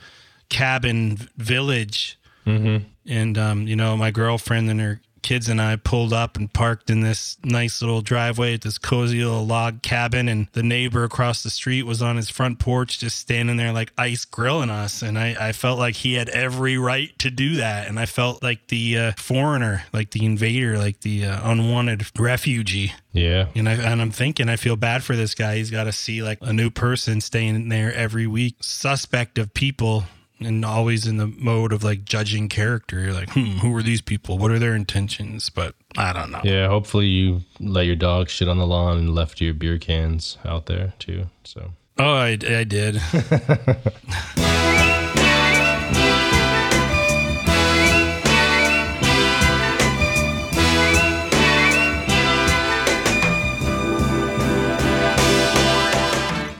cabin 0.48 1.28
village. 1.36 2.18
Mm-hmm. 2.46 2.84
And, 3.06 3.38
um, 3.38 3.66
you 3.66 3.76
know, 3.76 3.96
my 3.96 4.10
girlfriend 4.10 4.70
and 4.70 4.80
her 4.80 5.00
kids 5.28 5.50
and 5.50 5.60
I 5.60 5.76
pulled 5.76 6.14
up 6.14 6.38
and 6.38 6.50
parked 6.50 6.88
in 6.88 7.02
this 7.02 7.36
nice 7.44 7.82
little 7.82 8.00
driveway 8.00 8.54
at 8.54 8.62
this 8.62 8.78
cozy 8.78 9.22
little 9.22 9.44
log 9.44 9.82
cabin. 9.82 10.26
And 10.26 10.48
the 10.52 10.62
neighbor 10.62 11.04
across 11.04 11.42
the 11.42 11.50
street 11.50 11.82
was 11.82 12.00
on 12.00 12.16
his 12.16 12.30
front 12.30 12.58
porch, 12.58 12.98
just 12.98 13.18
standing 13.18 13.58
there 13.58 13.70
like 13.70 13.92
ice 13.98 14.24
grilling 14.24 14.70
us. 14.70 15.02
And 15.02 15.18
I, 15.18 15.36
I 15.38 15.52
felt 15.52 15.78
like 15.78 15.96
he 15.96 16.14
had 16.14 16.30
every 16.30 16.78
right 16.78 17.16
to 17.18 17.30
do 17.30 17.56
that. 17.56 17.88
And 17.88 18.00
I 18.00 18.06
felt 18.06 18.42
like 18.42 18.68
the 18.68 18.96
uh, 18.96 19.12
foreigner, 19.18 19.84
like 19.92 20.12
the 20.12 20.24
invader, 20.24 20.78
like 20.78 21.00
the 21.00 21.26
uh, 21.26 21.50
unwanted 21.50 22.06
refugee. 22.18 22.94
Yeah. 23.12 23.48
And 23.54 23.68
I 23.68 23.74
and 23.74 24.00
I'm 24.00 24.12
thinking 24.12 24.48
I 24.48 24.56
feel 24.56 24.76
bad 24.76 25.04
for 25.04 25.14
this 25.14 25.34
guy. 25.34 25.56
He's 25.56 25.70
got 25.70 25.84
to 25.84 25.92
see 25.92 26.22
like 26.22 26.38
a 26.40 26.54
new 26.54 26.70
person 26.70 27.20
staying 27.20 27.68
there 27.68 27.92
every 27.92 28.26
week, 28.26 28.56
suspect 28.60 29.36
of 29.36 29.52
people 29.52 30.04
and 30.40 30.64
always 30.64 31.06
in 31.06 31.16
the 31.16 31.26
mode 31.26 31.72
of 31.72 31.82
like 31.82 32.04
judging 32.04 32.48
character. 32.48 33.00
You're 33.00 33.12
like, 33.12 33.30
hmm, 33.30 33.58
who 33.58 33.74
are 33.76 33.82
these 33.82 34.00
people? 34.00 34.38
What 34.38 34.50
are 34.50 34.58
their 34.58 34.74
intentions? 34.74 35.50
But 35.50 35.74
I 35.96 36.12
don't 36.12 36.30
know. 36.30 36.40
Yeah, 36.44 36.68
hopefully 36.68 37.06
you 37.06 37.42
let 37.60 37.86
your 37.86 37.96
dog 37.96 38.28
shit 38.28 38.48
on 38.48 38.58
the 38.58 38.66
lawn 38.66 38.98
and 38.98 39.14
left 39.14 39.40
your 39.40 39.54
beer 39.54 39.78
cans 39.78 40.38
out 40.44 40.66
there 40.66 40.94
too. 40.98 41.26
So 41.44 41.72
Oh, 42.00 42.14
I, 42.14 42.38
I 42.48 42.64
did. 42.64 43.00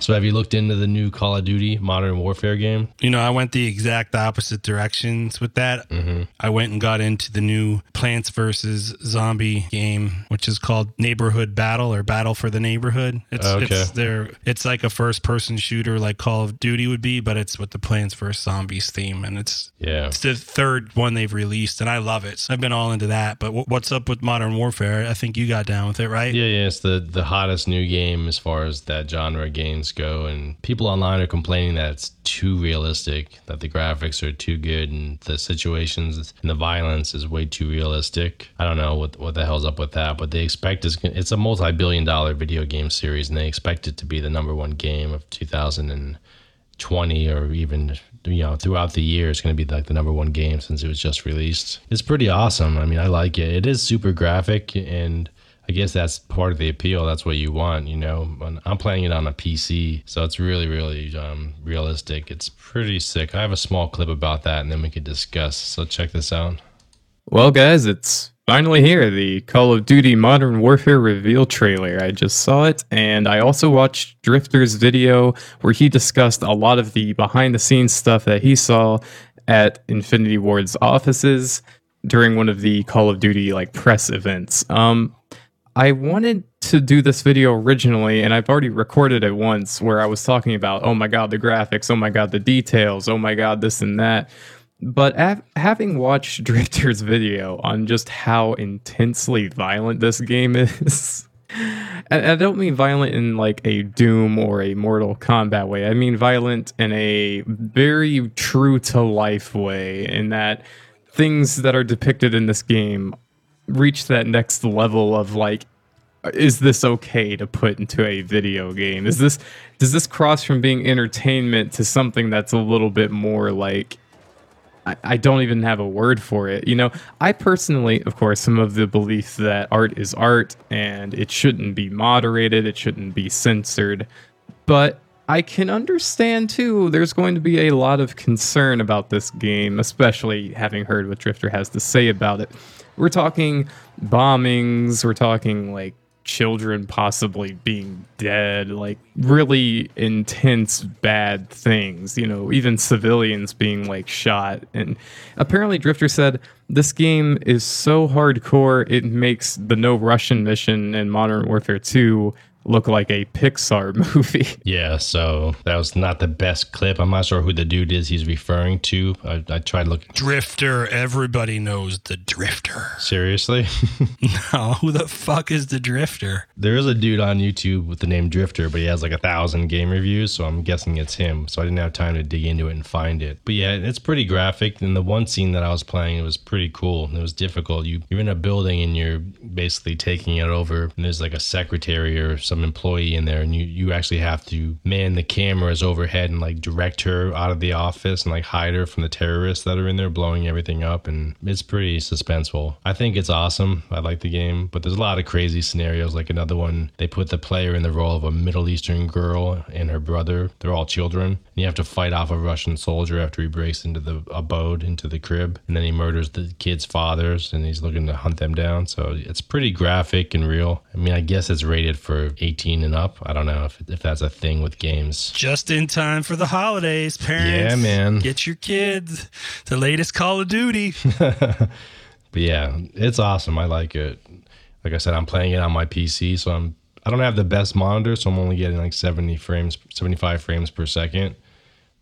So 0.09 0.15
have 0.15 0.25
you 0.25 0.33
looked 0.33 0.55
into 0.55 0.75
the 0.75 0.87
new 0.87 1.11
Call 1.11 1.37
of 1.37 1.45
Duty 1.45 1.77
Modern 1.77 2.17
Warfare 2.19 2.57
game? 2.57 2.89
You 2.99 3.11
know, 3.11 3.21
I 3.21 3.29
went 3.29 3.53
the 3.53 3.67
exact 3.67 4.15
opposite 4.15 4.63
directions 4.63 5.39
with 5.39 5.53
that. 5.57 5.87
Mm-hmm. 5.91 6.23
I 6.41 6.49
went 6.49 6.73
and 6.73 6.81
got 6.81 7.03
into 7.03 7.31
the 7.31 7.43
new 7.43 7.83
Plants 7.93 8.31
vs. 8.31 8.95
Zombie 9.05 9.67
game, 9.71 10.25
which 10.29 10.49
is 10.49 10.59
called 10.59 10.99
Neighborhood 10.99 11.55
Battle 11.55 11.93
or 11.93 12.03
Battle 12.03 12.35
for 12.35 12.49
the 12.49 12.59
Neighborhood. 12.59 13.21
It's 13.31 13.47
Okay. 13.47 13.67
it's 13.67 13.91
there. 13.91 14.31
It's 14.47 14.65
like 14.65 14.83
a 14.83 14.89
first 14.89 15.23
person 15.23 15.59
shooter, 15.59 15.99
like 15.99 16.17
Call 16.17 16.43
of 16.43 16.59
Duty 16.59 16.87
would 16.87 17.03
be, 17.03 17.21
but 17.21 17.37
it's 17.37 17.59
with 17.59 17.73
the 17.73 17.79
Plants 17.79 18.15
vs. 18.15 18.43
Zombies 18.43 18.91
theme, 18.91 19.27
and 19.27 19.39
it's 19.39 19.73
Yeah. 19.79 20.07
it's 20.07 20.21
the 20.21 20.35
third 20.35 20.97
one 20.97 21.13
they've 21.13 21.35
released, 21.35 21.83
and 21.83 21.91
I 21.91 21.99
love 21.99 22.25
it. 22.25 22.39
So 22.39 22.55
I've 22.55 22.61
been 22.63 22.73
all 22.73 22.93
into 22.93 23.09
that. 23.09 23.39
But 23.39 23.51
wh- 23.53 23.69
what's 23.69 23.93
up 23.93 24.09
with 24.09 24.23
Modern 24.23 24.57
Warfare? 24.57 25.07
I 25.07 25.13
think 25.13 25.37
you 25.37 25.47
got 25.47 25.67
down 25.67 25.87
with 25.89 26.01
it, 26.01 26.09
right? 26.09 26.33
Yeah, 26.35 26.45
yeah, 26.47 26.67
it's 26.67 26.81
the 26.81 26.99
the 27.07 27.25
hottest 27.25 27.69
new 27.69 27.87
game 27.87 28.27
as 28.27 28.39
far 28.39 28.65
as 28.65 28.81
that 28.83 29.11
genre 29.11 29.45
of 29.45 29.53
games 29.53 29.93
and 29.99 30.61
people 30.63 30.87
online 30.87 31.21
are 31.21 31.27
complaining 31.27 31.75
that 31.75 31.93
it's 31.93 32.11
too 32.25 32.57
realistic, 32.59 33.39
that 33.47 33.61
the 33.61 33.69
graphics 33.69 34.23
are 34.23 34.33
too 34.33 34.57
good, 34.57 34.91
and 34.91 35.21
the 35.21 35.39
situations 35.39 36.33
and 36.41 36.51
the 36.51 36.55
violence 36.55 37.15
is 37.15 37.27
way 37.27 37.45
too 37.45 37.69
realistic. 37.69 38.49
I 38.59 38.65
don't 38.65 38.77
know 38.77 38.95
what 38.95 39.19
what 39.19 39.35
the 39.35 39.45
hell's 39.45 39.65
up 39.65 39.79
with 39.79 39.93
that, 39.93 40.19
but 40.19 40.31
they 40.31 40.43
expect 40.43 40.85
it's 40.85 40.97
it's 41.03 41.33
a 41.33 41.37
multi 41.37 41.73
billion 41.73 42.05
dollar 42.05 42.35
video 42.35 42.65
game 42.65 42.91
series, 42.91 43.29
and 43.29 43.37
they 43.37 43.49
expect 43.49 43.89
it 43.89 43.97
to 43.99 44.07
be 44.07 44.21
the 44.21 44.31
number 44.31 44.55
one 44.55 44.73
game 44.73 45.13
of 45.13 45.29
2020 45.31 47.29
or 47.29 47.53
even 47.53 47.97
you 48.25 48.43
know 48.43 48.57
throughout 48.57 48.93
the 48.95 49.03
year 49.03 49.31
it's 49.31 49.41
going 49.41 49.57
to 49.57 49.65
be 49.65 49.71
like 49.73 49.87
the 49.87 49.95
number 49.95 50.13
one 50.13 50.33
game 50.33 50.61
since 50.61 50.83
it 50.83 50.89
was 50.89 50.99
just 50.99 51.25
released. 51.25 51.81
It's 51.91 52.03
pretty 52.03 52.29
awesome. 52.29 52.79
I 52.79 52.85
mean 52.85 52.99
i 52.99 53.07
like 53.07 53.39
it. 53.39 53.55
It 53.55 53.67
is 53.67 53.83
super 53.83 54.13
graphic 54.13 54.77
and 54.77 55.31
i 55.69 55.73
guess 55.73 55.93
that's 55.93 56.19
part 56.19 56.53
of 56.53 56.59
the 56.59 56.69
appeal. 56.69 57.05
That's 57.07 57.25
what 57.25 57.37
you 57.37 57.53
want 57.53 57.89
you 57.89 57.97
know. 57.97 58.59
I'm 58.65 58.79
playing 58.79 59.05
it 59.05 59.13
on 59.13 59.27
a 59.27 59.33
pc 59.33 60.03
so 60.07 60.25
it's 60.25 60.39
really 60.39 60.67
really 60.67 61.17
um, 61.17 61.55
realistic. 61.65 62.31
It's 62.31 62.49
pretty 62.49 63.01
sick. 63.01 63.35
I 63.35 63.43
have 63.43 63.53
a 63.53 63.57
small 63.57 63.89
clip 63.89 64.09
about 64.09 64.43
that 64.45 64.61
and 64.61 64.71
then 64.73 64.83
we 64.83 64.91
could 64.91 65.05
discuss. 65.05 65.57
So 65.57 65.85
check 65.85 66.13
this 66.13 66.33
out. 66.33 66.61
Well, 67.31 67.51
guys, 67.51 67.85
it's 67.85 68.33
finally 68.47 68.81
here 68.81 69.11
the 69.11 69.43
Call 69.43 69.75
of 69.75 69.85
Duty 69.85 70.15
Modern 70.15 70.61
Warfare 70.61 70.99
reveal 70.99 71.45
trailer. 71.45 71.99
I 72.01 72.11
just 72.11 72.41
saw 72.41 72.65
it, 72.65 72.85
and 72.91 73.29
I 73.29 73.41
also 73.41 73.69
watched 73.69 74.23
Drifter's 74.23 74.77
video 74.77 75.35
where 75.61 75.75
he 75.75 75.91
discussed 75.91 76.43
a 76.43 76.53
lot 76.53 76.79
of 76.79 76.95
the 76.95 77.13
behind 77.13 77.55
the 77.55 77.59
scenes 77.59 77.93
stuff 77.93 78.25
that 78.25 78.43
he 78.43 78.57
saw 78.57 78.99
at 79.47 79.85
Infinity 79.89 80.39
Ward's 80.39 80.75
offices 80.81 81.61
during 82.07 82.35
one 82.35 82.49
of 82.49 82.63
the 82.63 82.83
Call 82.85 83.11
of 83.11 83.21
Duty 83.21 83.53
like 83.53 83.75
press 83.75 84.09
events. 84.09 84.65
Um, 84.71 85.15
I 85.79 85.93
wanted 85.93 86.43
to 86.63 86.81
do 86.81 87.03
this 87.03 87.23
video 87.23 87.55
originally, 87.55 88.25
and 88.25 88.35
I've 88.35 88.49
already 88.49 88.69
recorded 88.69 89.23
it 89.23 89.31
once 89.31 89.81
where 89.81 90.01
I 90.01 90.07
was 90.07 90.25
talking 90.25 90.57
about, 90.57 90.83
oh 90.83 90.93
my 90.93 91.07
god, 91.07 91.31
the 91.31 91.39
graphics, 91.39 91.89
oh 91.89 91.95
my 91.95 92.11
god, 92.11 92.33
the 92.33 92.41
details, 92.41 93.09
oh 93.09 93.17
my 93.17 93.37
god, 93.37 93.61
this 93.61 93.81
and 93.81 94.01
that. 94.01 94.29
But 94.83 95.17
av- 95.17 95.43
having 95.55 95.97
watched 95.97 96.43
Drifter's 96.45 97.01
video 97.03 97.61
on 97.63 97.87
just 97.87 98.09
how 98.09 98.55
intensely 98.55 99.47
violent 99.47 100.01
this 100.01 100.21
game 100.21 100.57
is, 100.57 101.29
and 102.11 102.27
I 102.27 102.35
don't 102.35 102.59
mean 102.59 102.75
violent 102.75 103.15
in 103.15 103.37
like 103.37 103.61
a 103.65 103.85
Doom 103.85 104.37
or 104.37 104.61
a 104.61 104.75
Mortal 104.75 105.15
Kombat 105.15 105.69
way. 105.69 105.87
I 105.87 105.95
mean 105.95 106.17
violent 106.17 106.73
in 106.81 106.91
a 106.91 107.45
very 107.47 108.31
true 108.31 108.81
to 108.81 109.01
life 109.01 109.55
way, 109.55 110.09
in 110.09 110.31
that 110.31 110.65
things 111.13 111.63
that 111.63 111.77
are 111.77 111.85
depicted 111.85 112.35
in 112.35 112.47
this 112.47 112.63
game 112.63 113.15
reach 113.69 114.07
that 114.07 114.27
next 114.27 114.65
level 114.65 115.15
of 115.15 115.35
like 115.35 115.65
is 116.35 116.59
this 116.59 116.85
okay 116.85 117.37
to 117.37 117.47
put 117.47 117.79
into 117.79 118.05
a 118.05 118.23
video 118.23 118.73
game? 118.73 119.07
Is 119.07 119.19
this 119.19 119.39
does 119.79 119.93
this 119.93 120.07
cross 120.07 120.43
from 120.43 120.61
being 120.61 120.87
entertainment 120.87 121.73
to 121.75 121.85
something 121.85 122.31
that's 122.31 122.53
a 122.53 122.59
little 122.59 122.91
bit 122.91 123.11
more 123.11 123.53
like 123.53 123.99
I, 125.05 125.19
don't 125.19 125.43
even 125.43 125.63
have 125.65 125.81
a 125.81 125.87
word 125.87 126.21
for 126.21 126.49
it? 126.49 126.67
You 126.67 126.75
know 126.75 126.91
i 127.21 127.31
personally 127.33 128.03
of 128.05 128.17
course 128.17 128.49
am 128.49 128.59
of 128.59 128.75
the 128.75 128.87
belief 128.87 129.37
that 129.37 129.69
art 129.71 129.99
is 129.99 130.15
art 130.15 130.57
and 130.71 131.13
it 131.13 131.31
shouldn't 131.31 131.75
be 131.75 131.91
moderated 131.91 132.67
it 132.67 132.77
shouldn't 132.77 133.15
be 133.15 133.29
censored. 133.29 134.07
But 134.67 135.01
I 135.29 135.43
can 135.43 135.69
understand 135.69 136.49
too, 136.49 136.89
there's 136.89 137.13
going 137.13 137.35
to 137.35 137.41
be 137.41 137.69
a 137.69 137.77
lot 137.77 138.01
of 138.01 138.17
concern 138.17 138.81
about 138.81 139.11
this 139.11 139.31
game, 139.33 139.79
especially 139.79 140.55
having 140.55 140.87
heard 140.87 141.07
what 141.07 141.19
Drifter 141.19 141.51
has 141.51 141.69
to 141.71 141.81
say 141.81 142.09
about 142.09 142.41
it. 142.41 142.51
We're 142.99 143.09
talking 143.09 143.69
bombings, 144.05 145.05
we're 145.05 145.15
talking 145.15 145.73
like 145.73 145.95
children 146.29 146.87
possibly 146.87 147.53
being 147.65 148.05
dead, 148.19 148.69
like 148.69 148.99
really 149.17 149.91
intense 149.97 150.83
bad 150.83 151.49
things, 151.49 152.19
you 152.19 152.27
know, 152.27 152.53
even 152.53 152.77
civilians 152.77 153.55
being 153.55 153.89
like 153.89 154.07
shot. 154.07 154.63
And 154.75 154.97
apparently, 155.39 155.79
Drifter 155.79 156.07
said 156.07 156.39
this 156.69 156.93
game 156.93 157.39
is 157.47 157.65
so 157.65 158.07
hardcore, 158.07 158.89
it 158.91 159.05
makes 159.05 159.57
the 159.57 159.75
No 159.75 159.97
Russian 159.97 160.45
mission 160.45 160.95
in 160.95 161.09
Modern 161.09 161.49
Warfare 161.49 161.79
2 161.79 162.35
look 162.65 162.87
like 162.89 163.11
a 163.11 163.25
Pixar 163.27 163.95
movie. 164.15 164.47
Yeah, 164.65 164.99
so 164.99 165.55
that 165.65 165.77
was 165.77 165.97
not 165.97 166.19
the 166.19 166.29
best 166.29 166.73
clip. 166.73 166.99
I'm 166.99 167.11
not 167.11 167.25
sure 167.25 167.41
who 167.41 167.53
the 167.53 167.65
dude 167.65 167.93
is 167.93 168.09
he's 168.09 168.27
referring 168.27 168.81
to. 168.81 169.15
I, 169.25 169.45
I 169.49 169.59
tried 169.59 169.89
looking. 169.89 170.11
Drifter. 170.15 170.87
Everybody 170.89 171.59
knows 171.59 171.99
the 172.01 172.17
Drifter. 172.17 172.93
Seriously? 172.99 173.67
No, 174.53 174.75
who 174.75 174.93
the 174.93 175.07
fuck 175.09 175.51
is 175.51 175.67
the 175.69 175.79
Drifter? 175.81 176.47
there 176.57 176.77
is 176.77 176.87
a 176.87 176.95
dude 176.95 177.21
on 177.21 177.39
YouTube 177.39 177.87
with 177.87 178.01
the 178.01 178.07
name 178.07 178.29
Drifter, 178.29 178.69
but 178.69 178.81
he 178.81 178.87
has 178.87 179.03
like 179.03 179.13
a 179.13 179.19
thousand 179.19 179.69
game 179.69 179.91
reviews, 179.91 180.33
so 180.33 180.45
I'm 180.45 180.63
guessing 180.63 180.97
it's 180.97 181.15
him. 181.15 181.49
So 181.49 181.61
I 181.63 181.65
didn't 181.65 181.79
have 181.79 181.93
time 181.93 182.15
to 182.15 182.23
dig 182.23 182.45
into 182.45 182.69
it 182.69 182.73
and 182.73 182.87
find 182.87 183.23
it. 183.23 183.39
But 183.45 183.55
yeah, 183.55 183.73
it's 183.73 183.99
pretty 183.99 184.25
graphic. 184.25 184.81
And 184.83 184.97
the 184.97 185.03
one 185.03 185.27
scene 185.27 185.53
that 185.53 185.63
I 185.63 185.71
was 185.71 185.83
playing, 185.83 186.19
it 186.19 186.23
was 186.23 186.37
pretty 186.37 186.71
cool. 186.71 187.11
It 187.15 187.21
was 187.21 187.33
difficult. 187.33 187.87
You, 187.87 188.01
you're 188.11 188.21
in 188.21 188.29
a 188.29 188.35
building 188.35 188.81
and 188.83 188.97
you're 188.97 189.19
basically 189.19 189.97
taking 189.97 190.37
it 190.37 190.49
over, 190.49 190.85
and 190.97 191.05
there's 191.05 191.21
like 191.21 191.35
a 191.35 191.41
secretary 191.41 192.19
or 192.19 192.39
some 192.49 192.65
employee 192.65 193.15
in 193.15 193.25
there, 193.27 193.43
and 193.43 193.55
you, 193.55 193.65
you 193.65 193.93
actually 193.93 194.19
have 194.19 194.45
to 194.47 194.77
man 194.85 195.15
the 195.15 195.23
cameras 195.23 195.83
overhead 195.83 196.31
and 196.31 196.41
like 196.41 196.61
direct 196.61 197.03
her 197.03 197.33
out 197.35 197.51
of 197.51 197.61
the 197.61 197.73
office 197.73 198.25
and 198.25 198.33
like 198.33 198.45
hide 198.45 198.75
her 198.75 198.87
from 198.87 199.03
the 199.03 199.09
terrorists 199.09 199.65
that 199.65 199.79
are 199.79 199.89
in 199.89 199.97
there 199.97 200.11
blowing 200.11 200.49
everything 200.49 200.83
up. 200.83 201.07
And 201.07 201.37
it's 201.45 201.63
pretty 201.63 201.99
suspenseful. 201.99 202.77
I 202.85 202.93
think 202.93 203.17
it's 203.17 203.31
awesome. 203.31 203.83
I 203.91 204.01
like 204.01 204.21
the 204.21 204.31
game, 204.31 204.69
but 204.69 204.83
there's 204.83 204.97
a 204.97 205.01
lot 205.01 205.19
of 205.19 205.27
crazy 205.27 205.63
scenarios. 205.63 206.15
Like 206.15 206.31
another 206.31 206.57
one, 206.57 206.91
they 206.97 207.07
put 207.07 207.31
the 207.31 207.39
player 207.39 207.75
in 207.75 207.83
the 207.83 207.93
role 207.93 208.17
of 208.17 208.25
a 208.25 208.31
Middle 208.31 208.69
Eastern 208.69 209.07
girl 209.07 209.65
and 209.73 209.91
her 209.91 210.01
brother. 210.01 210.51
They're 210.59 210.73
all 210.73 210.87
children. 210.87 211.33
And 211.33 211.39
you 211.55 211.67
have 211.67 211.75
to 211.77 211.85
fight 211.85 212.13
off 212.13 212.31
a 212.31 212.39
Russian 212.39 212.77
soldier 212.77 213.21
after 213.21 213.43
he 213.43 213.49
breaks 213.49 213.85
into 213.85 214.01
the 214.01 214.23
abode, 214.31 214.83
into 214.83 215.09
the 215.09 215.19
crib, 215.19 215.61
and 215.67 215.77
then 215.77 215.85
he 215.85 215.93
murders 215.93 216.31
the 216.31 216.53
kids' 216.59 216.85
fathers 216.85 217.53
and 217.53 217.65
he's 217.65 217.83
looking 217.83 218.07
to 218.07 218.17
hunt 218.17 218.39
them 218.39 218.55
down. 218.55 218.87
So 218.87 219.15
it's 219.17 219.41
pretty 219.41 219.71
graphic 219.71 220.35
and 220.35 220.49
real. 220.49 220.83
I 220.95 220.97
mean, 220.97 221.13
I 221.13 221.21
guess 221.21 221.51
it's 221.51 221.63
rated 221.63 221.99
for 221.99 222.31
18 222.41 222.83
and 222.85 222.95
up. 222.95 223.19
I 223.23 223.33
don't 223.33 223.47
know 223.47 223.65
if, 223.65 223.81
if 223.89 224.01
that's 224.01 224.21
a 224.21 224.31
thing 224.31 224.63
with 224.63 224.79
games. 224.79 225.31
Just 225.33 225.71
in 225.71 225.87
time 225.87 226.23
for 226.23 226.37
the 226.37 226.47
holidays, 226.47 227.17
parents. 227.17 227.49
Yeah, 227.49 227.77
man. 227.77 228.19
Get 228.19 228.47
your 228.47 228.57
kids 228.57 229.29
the 229.67 229.77
latest 229.77 230.15
Call 230.15 230.41
of 230.41 230.49
Duty. 230.49 230.95
But 232.33 232.43
yeah, 232.43 232.79
it's 232.95 233.19
awesome. 233.19 233.59
I 233.59 233.65
like 233.65 233.95
it. 233.95 234.19
Like 234.85 234.93
I 234.93 234.99
said, 234.99 235.15
I'm 235.15 235.27
playing 235.27 235.53
it 235.53 235.59
on 235.59 235.73
my 235.73 235.87
PC, 235.87 236.39
so 236.39 236.53
I'm 236.53 236.77
I 237.05 237.11
don't 237.11 237.21
have 237.21 237.37
the 237.37 237.45
best 237.45 237.75
monitor, 237.75 238.17
so 238.17 238.31
I'm 238.31 238.39
only 238.39 238.57
getting 238.57 238.77
like 238.77 238.93
70 238.93 239.37
frames, 239.37 239.79
75 239.95 240.43
frames 240.43 240.71
per 240.71 240.85
second. 240.85 241.37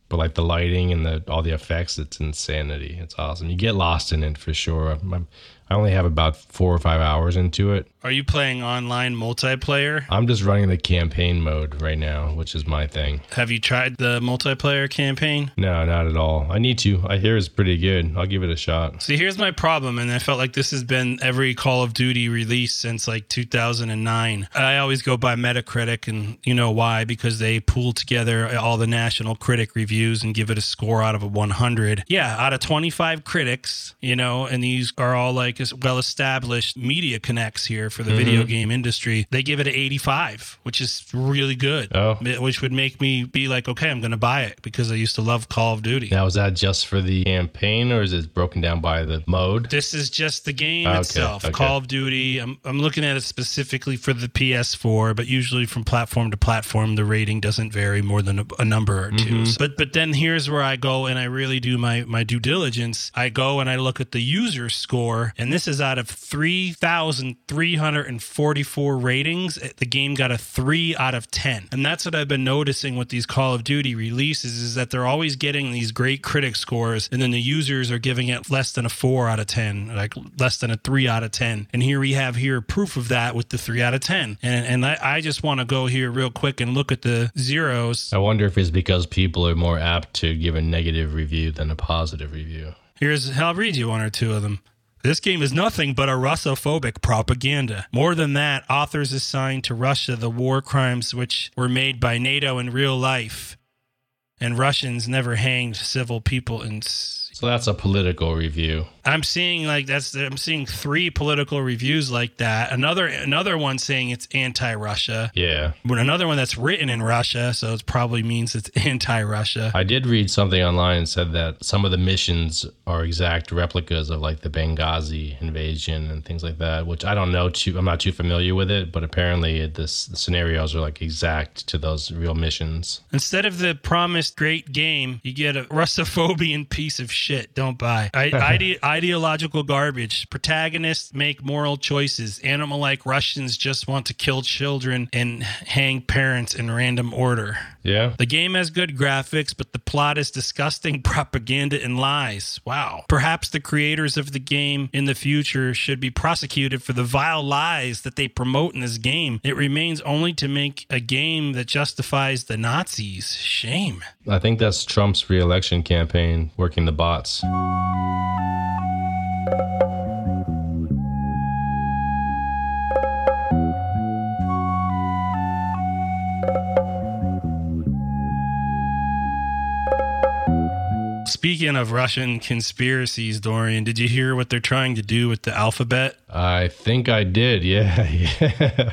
But 0.08 0.16
like 0.16 0.34
the 0.34 0.42
lighting 0.42 0.92
and 0.92 1.04
the 1.04 1.22
all 1.28 1.42
the 1.42 1.52
effects, 1.52 1.98
it's 1.98 2.20
insanity. 2.20 2.98
It's 3.00 3.14
awesome. 3.18 3.50
You 3.50 3.56
get 3.56 3.74
lost 3.74 4.12
in 4.12 4.22
it 4.22 4.38
for 4.38 4.54
sure. 4.54 4.90
I'm, 4.90 5.28
I 5.68 5.74
only 5.74 5.90
have 5.92 6.04
about 6.04 6.36
four 6.36 6.72
or 6.72 6.78
five 6.78 7.00
hours 7.00 7.36
into 7.36 7.72
it. 7.72 7.90
Are 8.06 8.12
you 8.12 8.22
playing 8.22 8.62
online 8.62 9.16
multiplayer? 9.16 10.04
I'm 10.08 10.28
just 10.28 10.44
running 10.44 10.68
the 10.68 10.76
campaign 10.76 11.40
mode 11.40 11.82
right 11.82 11.98
now, 11.98 12.32
which 12.34 12.54
is 12.54 12.64
my 12.64 12.86
thing. 12.86 13.20
Have 13.32 13.50
you 13.50 13.58
tried 13.58 13.96
the 13.96 14.20
multiplayer 14.20 14.88
campaign? 14.88 15.50
No, 15.56 15.84
not 15.84 16.06
at 16.06 16.16
all. 16.16 16.46
I 16.48 16.60
need 16.60 16.78
to. 16.78 17.02
I 17.08 17.16
hear 17.16 17.36
it's 17.36 17.48
pretty 17.48 17.76
good. 17.76 18.16
I'll 18.16 18.26
give 18.26 18.44
it 18.44 18.48
a 18.48 18.54
shot. 18.54 19.02
See, 19.02 19.16
here's 19.16 19.38
my 19.38 19.50
problem, 19.50 19.98
and 19.98 20.12
I 20.12 20.20
felt 20.20 20.38
like 20.38 20.52
this 20.52 20.70
has 20.70 20.84
been 20.84 21.18
every 21.20 21.52
Call 21.56 21.82
of 21.82 21.94
Duty 21.94 22.28
release 22.28 22.74
since 22.74 23.08
like 23.08 23.26
2009. 23.26 24.48
I 24.54 24.78
always 24.78 25.02
go 25.02 25.16
by 25.16 25.34
Metacritic, 25.34 26.06
and 26.06 26.38
you 26.44 26.54
know 26.54 26.70
why? 26.70 27.02
Because 27.02 27.40
they 27.40 27.58
pool 27.58 27.92
together 27.92 28.56
all 28.56 28.76
the 28.76 28.86
national 28.86 29.34
critic 29.34 29.74
reviews 29.74 30.22
and 30.22 30.32
give 30.32 30.48
it 30.48 30.58
a 30.58 30.60
score 30.62 31.02
out 31.02 31.16
of 31.16 31.24
a 31.24 31.26
100. 31.26 32.04
Yeah, 32.06 32.36
out 32.38 32.52
of 32.52 32.60
25 32.60 33.24
critics, 33.24 33.96
you 34.00 34.14
know, 34.14 34.46
and 34.46 34.62
these 34.62 34.92
are 34.96 35.16
all 35.16 35.32
like 35.32 35.58
well 35.82 35.98
established 35.98 36.76
media 36.76 37.18
connects 37.18 37.66
here 37.66 37.90
for 37.96 38.02
the 38.02 38.10
mm-hmm. 38.10 38.18
video 38.18 38.44
game 38.44 38.70
industry. 38.70 39.26
They 39.30 39.42
give 39.42 39.58
it 39.58 39.66
an 39.66 39.74
85, 39.74 40.58
which 40.62 40.80
is 40.82 41.04
really 41.14 41.56
good. 41.56 41.96
Oh. 41.96 42.16
Which 42.16 42.60
would 42.60 42.72
make 42.72 43.00
me 43.00 43.24
be 43.24 43.48
like, 43.48 43.68
okay, 43.68 43.90
I'm 43.90 44.00
going 44.00 44.10
to 44.10 44.18
buy 44.18 44.42
it 44.42 44.60
because 44.60 44.92
I 44.92 44.96
used 44.96 45.14
to 45.14 45.22
love 45.22 45.48
Call 45.48 45.72
of 45.72 45.82
Duty. 45.82 46.08
Now, 46.10 46.26
is 46.26 46.34
that 46.34 46.54
just 46.54 46.86
for 46.86 47.00
the 47.00 47.24
campaign 47.24 47.90
or 47.90 48.02
is 48.02 48.12
it 48.12 48.34
broken 48.34 48.60
down 48.60 48.82
by 48.82 49.04
the 49.04 49.24
mode? 49.26 49.70
This 49.70 49.94
is 49.94 50.10
just 50.10 50.44
the 50.44 50.52
game 50.52 50.86
okay, 50.86 51.00
itself. 51.00 51.44
Okay. 51.44 51.52
Call 51.52 51.78
of 51.78 51.88
Duty. 51.88 52.38
I'm, 52.38 52.58
I'm 52.64 52.78
looking 52.78 53.04
at 53.04 53.16
it 53.16 53.22
specifically 53.22 53.96
for 53.96 54.12
the 54.12 54.28
PS4, 54.28 55.16
but 55.16 55.26
usually 55.26 55.64
from 55.64 55.84
platform 55.84 56.30
to 56.30 56.36
platform, 56.36 56.96
the 56.96 57.04
rating 57.04 57.40
doesn't 57.40 57.72
vary 57.72 58.02
more 58.02 58.20
than 58.20 58.40
a, 58.40 58.44
a 58.58 58.64
number 58.64 59.06
or 59.06 59.10
2 59.10 59.16
mm-hmm. 59.16 59.44
But 59.58 59.78
but 59.78 59.94
then 59.94 60.12
here's 60.12 60.50
where 60.50 60.62
I 60.62 60.76
go 60.76 61.06
and 61.06 61.18
I 61.18 61.24
really 61.24 61.60
do 61.60 61.78
my 61.78 62.04
my 62.04 62.24
due 62.24 62.40
diligence. 62.40 63.10
I 63.14 63.30
go 63.30 63.60
and 63.60 63.70
I 63.70 63.76
look 63.76 64.00
at 64.00 64.12
the 64.12 64.20
user 64.20 64.68
score, 64.68 65.32
and 65.38 65.50
this 65.52 65.66
is 65.66 65.80
out 65.80 65.98
of 65.98 66.10
3,344 67.92 68.98
ratings. 68.98 69.58
Eh, 69.62 69.70
the 69.76 69.86
game 69.86 70.14
got 70.14 70.30
a 70.30 70.38
three 70.38 70.96
out 70.96 71.14
of 71.14 71.30
10. 71.30 71.68
And 71.72 71.84
that's 71.84 72.04
what 72.04 72.14
I've 72.14 72.28
been 72.28 72.44
noticing 72.44 72.96
with 72.96 73.10
these 73.10 73.26
Call 73.26 73.54
of 73.54 73.64
Duty 73.64 73.94
releases 73.94 74.54
is 74.60 74.74
that 74.74 74.90
they're 74.90 75.06
always 75.06 75.36
getting 75.36 75.72
these 75.72 75.92
great 75.92 76.22
critic 76.22 76.56
scores, 76.56 77.08
and 77.12 77.22
then 77.22 77.30
the 77.30 77.40
users 77.40 77.90
are 77.90 77.98
giving 77.98 78.28
it 78.28 78.50
less 78.50 78.72
than 78.72 78.86
a 78.86 78.88
four 78.88 79.28
out 79.28 79.38
of 79.38 79.46
10, 79.46 79.94
like 79.94 80.14
less 80.38 80.58
than 80.58 80.70
a 80.70 80.76
three 80.76 81.06
out 81.06 81.22
of 81.22 81.30
10. 81.30 81.68
And 81.72 81.82
here 81.82 82.00
we 82.00 82.14
have 82.14 82.36
here 82.36 82.60
proof 82.60 82.96
of 82.96 83.08
that 83.08 83.34
with 83.34 83.50
the 83.50 83.58
three 83.58 83.82
out 83.82 83.94
of 83.94 84.00
10. 84.00 84.38
And, 84.42 84.66
and 84.66 84.86
I, 84.86 84.98
I 85.00 85.20
just 85.20 85.42
want 85.42 85.60
to 85.60 85.66
go 85.66 85.86
here 85.86 86.10
real 86.10 86.30
quick 86.30 86.60
and 86.60 86.74
look 86.74 86.90
at 86.90 87.02
the 87.02 87.30
zeros. 87.38 88.12
I 88.12 88.18
wonder 88.18 88.46
if 88.46 88.58
it's 88.58 88.70
because 88.70 89.06
people 89.06 89.46
are 89.46 89.54
more 89.54 89.78
apt 89.78 90.14
to 90.14 90.34
give 90.36 90.54
a 90.54 90.62
negative 90.62 91.14
review 91.14 91.52
than 91.52 91.70
a 91.70 91.76
positive 91.76 92.32
review. 92.32 92.74
Here's, 92.98 93.38
I'll 93.38 93.54
read 93.54 93.76
you 93.76 93.88
one 93.88 94.00
or 94.00 94.10
two 94.10 94.32
of 94.32 94.42
them. 94.42 94.60
This 95.06 95.20
game 95.20 95.40
is 95.40 95.52
nothing 95.52 95.94
but 95.94 96.08
a 96.08 96.14
Russophobic 96.14 97.00
propaganda. 97.00 97.86
More 97.92 98.16
than 98.16 98.32
that, 98.32 98.64
authors 98.68 99.12
assigned 99.12 99.62
to 99.64 99.72
Russia 99.72 100.16
the 100.16 100.28
war 100.28 100.60
crimes 100.60 101.14
which 101.14 101.52
were 101.56 101.68
made 101.68 102.00
by 102.00 102.18
NATO 102.18 102.58
in 102.58 102.70
real 102.70 102.98
life. 102.98 103.56
And 104.40 104.58
Russians 104.58 105.06
never 105.06 105.36
hanged 105.36 105.76
civil 105.76 106.20
people 106.20 106.60
in. 106.60 106.82
So 106.82 107.46
that's 107.46 107.68
a 107.68 107.72
political 107.72 108.34
review. 108.34 108.86
I'm 109.06 109.22
seeing 109.22 109.66
like 109.66 109.86
that's 109.86 110.14
I'm 110.14 110.36
seeing 110.36 110.66
three 110.66 111.10
political 111.10 111.62
reviews 111.62 112.10
like 112.10 112.38
that. 112.38 112.72
Another 112.72 113.06
another 113.06 113.56
one 113.56 113.78
saying 113.78 114.10
it's 114.10 114.26
anti-Russia. 114.34 115.30
Yeah. 115.34 115.72
But 115.84 115.98
another 115.98 116.26
one 116.26 116.36
that's 116.36 116.58
written 116.58 116.90
in 116.90 117.02
Russia, 117.02 117.54
so 117.54 117.72
it 117.74 117.86
probably 117.86 118.22
means 118.22 118.54
it's 118.54 118.68
anti-Russia. 118.86 119.70
I 119.74 119.84
did 119.84 120.06
read 120.06 120.30
something 120.30 120.60
online 120.60 120.98
and 120.98 121.08
said 121.08 121.32
that 121.32 121.64
some 121.64 121.84
of 121.84 121.90
the 121.90 121.98
missions 121.98 122.66
are 122.86 123.04
exact 123.04 123.52
replicas 123.52 124.10
of 124.10 124.20
like 124.20 124.40
the 124.40 124.50
Benghazi 124.50 125.40
invasion 125.40 126.10
and 126.10 126.24
things 126.24 126.42
like 126.42 126.58
that, 126.58 126.86
which 126.86 127.04
I 127.04 127.14
don't 127.14 127.32
know 127.32 127.48
too 127.48 127.78
I'm 127.78 127.84
not 127.84 128.00
too 128.00 128.12
familiar 128.12 128.54
with 128.54 128.70
it, 128.70 128.90
but 128.92 129.04
apparently 129.04 129.66
this 129.66 130.06
the 130.06 130.16
scenarios 130.16 130.74
are 130.74 130.80
like 130.80 131.00
exact 131.00 131.66
to 131.68 131.78
those 131.78 132.10
real 132.10 132.34
missions. 132.34 133.02
Instead 133.12 133.46
of 133.46 133.58
the 133.58 133.74
promised 133.74 134.36
great 134.36 134.72
game, 134.72 135.20
you 135.22 135.32
get 135.32 135.56
a 135.56 135.64
Russophobian 135.64 136.68
piece 136.68 136.98
of 136.98 137.12
shit. 137.12 137.54
Don't 137.54 137.78
buy. 137.78 138.10
I, 138.12 138.30
I, 138.32 138.78
I 138.95 138.95
ideological 138.96 139.62
garbage. 139.62 140.28
Protagonists 140.30 141.12
make 141.12 141.44
moral 141.44 141.76
choices. 141.76 142.38
Animal 142.38 142.78
like 142.78 143.04
Russians 143.04 143.58
just 143.58 143.86
want 143.86 144.06
to 144.06 144.14
kill 144.14 144.40
children 144.40 145.10
and 145.12 145.42
hang 145.42 146.00
parents 146.00 146.54
in 146.54 146.70
random 146.70 147.12
order. 147.12 147.58
Yeah. 147.82 148.14
The 148.16 148.24
game 148.24 148.54
has 148.54 148.70
good 148.70 148.96
graphics, 148.96 149.54
but 149.54 149.74
the 149.74 149.78
plot 149.78 150.16
is 150.16 150.30
disgusting 150.30 151.02
propaganda 151.16 151.82
and 151.82 151.98
lies. 151.98 152.58
Wow. 152.64 153.04
Perhaps 153.06 153.50
the 153.50 153.60
creators 153.60 154.16
of 154.16 154.32
the 154.32 154.40
game 154.40 154.88
in 154.94 155.04
the 155.04 155.14
future 155.14 155.74
should 155.74 156.00
be 156.00 156.10
prosecuted 156.10 156.82
for 156.82 156.94
the 156.94 157.04
vile 157.04 157.42
lies 157.42 158.00
that 158.00 158.16
they 158.16 158.28
promote 158.28 158.74
in 158.74 158.80
this 158.80 158.96
game. 158.96 159.40
It 159.44 159.56
remains 159.56 160.00
only 160.00 160.32
to 160.34 160.48
make 160.48 160.86
a 160.88 161.00
game 161.00 161.52
that 161.52 161.66
justifies 161.66 162.44
the 162.44 162.56
Nazis. 162.56 163.34
Shame. 163.34 164.02
I 164.26 164.38
think 164.38 164.58
that's 164.58 164.86
Trump's 164.86 165.28
reelection 165.28 165.82
campaign 165.82 166.50
working 166.56 166.86
the 166.86 166.92
bots. 166.92 167.44
Thank 169.48 169.60
you. 169.60 169.75
Speaking 181.26 181.74
of 181.74 181.90
Russian 181.90 182.38
conspiracies, 182.38 183.40
Dorian, 183.40 183.82
did 183.82 183.98
you 183.98 184.08
hear 184.08 184.36
what 184.36 184.48
they're 184.48 184.60
trying 184.60 184.94
to 184.94 185.02
do 185.02 185.28
with 185.28 185.42
the 185.42 185.52
alphabet? 185.52 186.16
I 186.28 186.68
think 186.68 187.08
I 187.08 187.24
did. 187.24 187.64
Yeah, 187.64 188.08
yeah. 188.40 188.92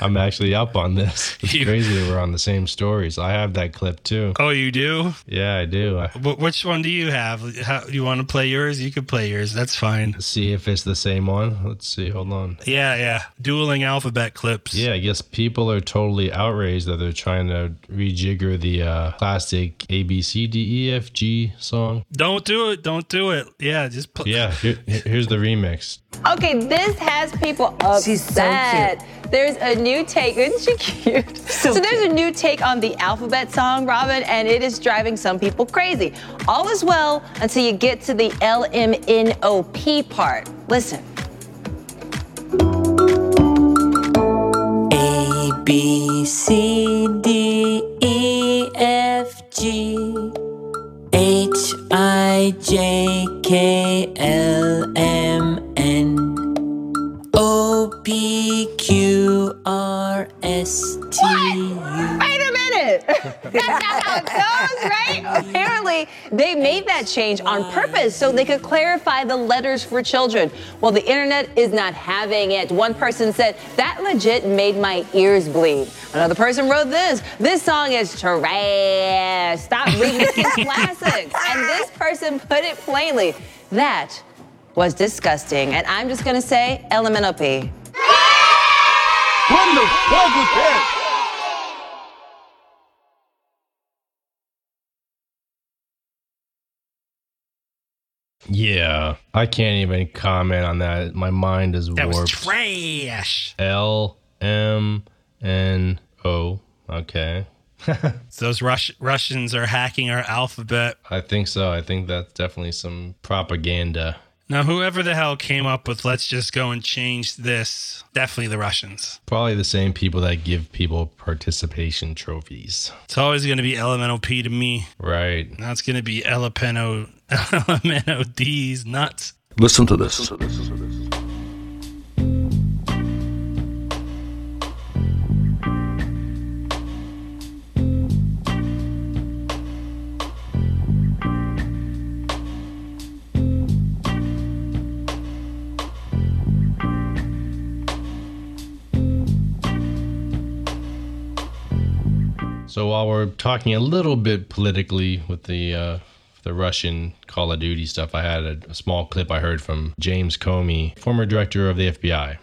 I'm 0.00 0.16
actually 0.16 0.54
up 0.54 0.76
on 0.76 0.94
this. 0.94 1.38
It's 1.40 1.54
you, 1.54 1.64
crazy 1.64 1.94
that 1.94 2.10
we're 2.10 2.18
on 2.18 2.32
the 2.32 2.38
same 2.38 2.66
stories. 2.66 3.18
I 3.18 3.32
have 3.32 3.54
that 3.54 3.72
clip 3.72 4.02
too. 4.02 4.34
Oh, 4.38 4.50
you 4.50 4.70
do? 4.70 5.14
Yeah, 5.26 5.56
I 5.56 5.64
do. 5.64 5.98
I, 5.98 6.08
which 6.18 6.64
one 6.64 6.82
do 6.82 6.90
you 6.90 7.10
have? 7.10 7.56
How, 7.58 7.86
you 7.86 8.04
want 8.04 8.20
to 8.20 8.26
play 8.26 8.46
yours? 8.46 8.80
You 8.80 8.90
can 8.90 9.06
play 9.06 9.30
yours. 9.30 9.52
That's 9.54 9.74
fine. 9.74 10.12
Let's 10.12 10.26
see 10.26 10.52
if 10.52 10.68
it's 10.68 10.82
the 10.82 10.96
same 10.96 11.26
one. 11.26 11.64
Let's 11.64 11.86
see. 11.86 12.10
Hold 12.10 12.32
on. 12.32 12.58
Yeah, 12.66 12.94
yeah. 12.96 13.22
Dueling 13.40 13.84
alphabet 13.84 14.34
clips. 14.34 14.74
Yeah, 14.74 14.92
I 14.92 14.98
guess 14.98 15.22
people 15.22 15.70
are 15.70 15.80
totally 15.80 16.32
outraged 16.32 16.86
that 16.86 16.96
they're 16.96 17.12
trying 17.12 17.48
to 17.48 17.72
rejigger 17.90 18.60
the 18.60 18.82
uh, 18.82 19.12
classic 19.12 19.86
A 19.90 20.02
B 20.02 20.20
C 20.22 20.46
D 20.46 20.88
E 20.88 20.94
F 20.94 21.12
G 21.12 21.52
song. 21.70 22.04
Don't 22.12 22.44
do 22.44 22.70
it. 22.70 22.82
Don't 22.82 23.08
do 23.08 23.30
it. 23.30 23.46
Yeah, 23.58 23.88
just 23.88 24.12
play. 24.12 24.32
Yeah, 24.32 24.50
here, 24.50 24.78
here's 24.86 25.28
the 25.28 25.36
remix. 25.36 26.00
Okay, 26.26 26.54
this 26.66 26.98
has 26.98 27.32
people 27.36 27.66
upset. 27.80 28.02
She's 28.04 28.22
so 28.22 28.42
cute. 28.42 29.30
There's 29.30 29.56
a 29.58 29.80
new 29.80 30.04
take. 30.04 30.36
Isn't 30.36 30.60
she 30.60 30.76
cute? 30.76 31.38
So, 31.38 31.72
so 31.74 31.80
there's 31.80 32.02
a 32.10 32.12
new 32.12 32.32
take 32.32 32.62
on 32.66 32.80
the 32.80 32.96
alphabet 32.96 33.52
song, 33.52 33.86
Robin, 33.86 34.24
and 34.24 34.48
it 34.48 34.62
is 34.62 34.78
driving 34.78 35.16
some 35.16 35.38
people 35.38 35.64
crazy. 35.64 36.12
All 36.48 36.68
is 36.68 36.84
well 36.84 37.22
until 37.40 37.64
you 37.64 37.72
get 37.72 38.00
to 38.02 38.14
the 38.14 38.36
L 38.42 38.66
M 38.72 38.94
N 39.06 39.36
O 39.42 39.62
P 39.62 40.02
part. 40.02 40.50
Listen. 40.68 41.04
A 44.92 45.62
B 45.64 46.24
C 46.24 47.06
D 47.22 47.82
E 48.02 48.70
F 48.74 49.48
G 49.50 49.60
H 50.08 50.09
I 52.40 52.52
J 52.52 53.26
K 53.42 54.12
L 54.16 54.96
M 54.96 55.09
That's 63.52 63.66
not 63.66 64.02
how 64.02 64.16
it 64.16 64.26
goes, 64.26 64.90
right? 64.90 65.46
Apparently, 65.46 66.08
they 66.30 66.54
made 66.54 66.86
that 66.86 67.06
change 67.06 67.40
on 67.40 67.70
purpose 67.72 68.14
so 68.14 68.32
they 68.32 68.44
could 68.44 68.62
clarify 68.62 69.24
the 69.24 69.36
letters 69.36 69.84
for 69.84 70.02
children. 70.02 70.50
Well, 70.80 70.92
the 70.92 71.04
internet 71.04 71.48
is 71.56 71.72
not 71.72 71.94
having 71.94 72.52
it. 72.52 72.70
One 72.70 72.94
person 72.94 73.32
said, 73.32 73.56
that 73.76 74.02
legit 74.02 74.46
made 74.46 74.76
my 74.76 75.04
ears 75.14 75.48
bleed. 75.48 75.88
Another 76.12 76.34
person 76.34 76.68
wrote 76.68 76.90
this, 76.90 77.22
this 77.38 77.62
song 77.62 77.92
is 77.92 78.18
trash. 78.20 79.60
Stop 79.60 79.86
remaking 80.00 80.44
classics. 80.64 81.34
And 81.48 81.60
this 81.64 81.90
person 81.92 82.40
put 82.40 82.64
it 82.64 82.76
plainly, 82.78 83.34
that 83.70 84.22
was 84.74 84.94
disgusting. 84.94 85.74
And 85.74 85.86
I'm 85.86 86.08
just 86.08 86.24
gonna 86.24 86.42
say, 86.42 86.86
LMNOP. 86.90 87.70
What 89.50 89.74
the 89.74 89.80
fuck 89.80 90.30
was 90.30 90.50
that? 90.54 91.09
Yeah, 98.50 99.16
I 99.32 99.46
can't 99.46 99.76
even 99.76 100.08
comment 100.08 100.64
on 100.64 100.78
that. 100.80 101.14
My 101.14 101.30
mind 101.30 101.76
is 101.76 101.86
that 101.88 102.06
warped. 102.06 102.20
Was 102.20 102.30
trash. 102.30 103.54
L 103.58 104.18
M 104.40 105.04
N 105.40 106.00
O. 106.24 106.60
Okay. 106.88 107.46
so 107.86 108.44
those 108.44 108.60
Rus- 108.60 108.90
Russians 108.98 109.54
are 109.54 109.66
hacking 109.66 110.10
our 110.10 110.24
alphabet. 110.28 110.96
I 111.08 111.20
think 111.20 111.48
so. 111.48 111.70
I 111.70 111.80
think 111.80 112.08
that's 112.08 112.32
definitely 112.32 112.72
some 112.72 113.14
propaganda. 113.22 114.16
Now, 114.50 114.64
whoever 114.64 115.04
the 115.04 115.14
hell 115.14 115.36
came 115.36 115.64
up 115.64 115.86
with 115.86 116.04
let's 116.04 116.26
just 116.26 116.52
go 116.52 116.72
and 116.72 116.82
change 116.82 117.36
this, 117.36 118.02
definitely 118.14 118.48
the 118.48 118.58
Russians. 118.58 119.20
Probably 119.24 119.54
the 119.54 119.62
same 119.62 119.92
people 119.92 120.20
that 120.22 120.42
give 120.42 120.72
people 120.72 121.06
participation 121.06 122.16
trophies. 122.16 122.90
It's 123.04 123.16
always 123.16 123.46
going 123.46 123.58
to 123.58 123.62
be 123.62 123.78
Elemental 123.78 124.18
P 124.18 124.42
to 124.42 124.50
me. 124.50 124.88
Right. 124.98 125.56
Now 125.56 125.70
it's 125.70 125.82
going 125.82 125.94
to 125.94 126.02
be 126.02 126.22
Elemento, 126.22 127.08
Elemento 127.30 128.34
D's 128.34 128.84
nuts. 128.84 129.34
Listen 129.56 129.86
to 129.86 129.96
this. 129.96 130.32
So 152.80 152.86
while 152.86 153.08
we're 153.08 153.26
talking 153.26 153.74
a 153.74 153.78
little 153.78 154.16
bit 154.16 154.48
politically 154.48 155.22
with 155.28 155.42
the 155.42 155.74
uh, 155.74 155.98
the 156.44 156.54
Russian 156.54 157.12
Call 157.26 157.52
of 157.52 157.60
Duty 157.60 157.84
stuff, 157.84 158.14
I 158.14 158.22
had 158.22 158.42
a, 158.42 158.58
a 158.70 158.74
small 158.74 159.04
clip 159.04 159.30
I 159.30 159.38
heard 159.38 159.60
from 159.60 159.92
James 160.00 160.38
Comey, 160.38 160.98
former 160.98 161.26
director 161.26 161.68
of 161.68 161.76
the 161.76 161.92
FBI, 161.92 162.38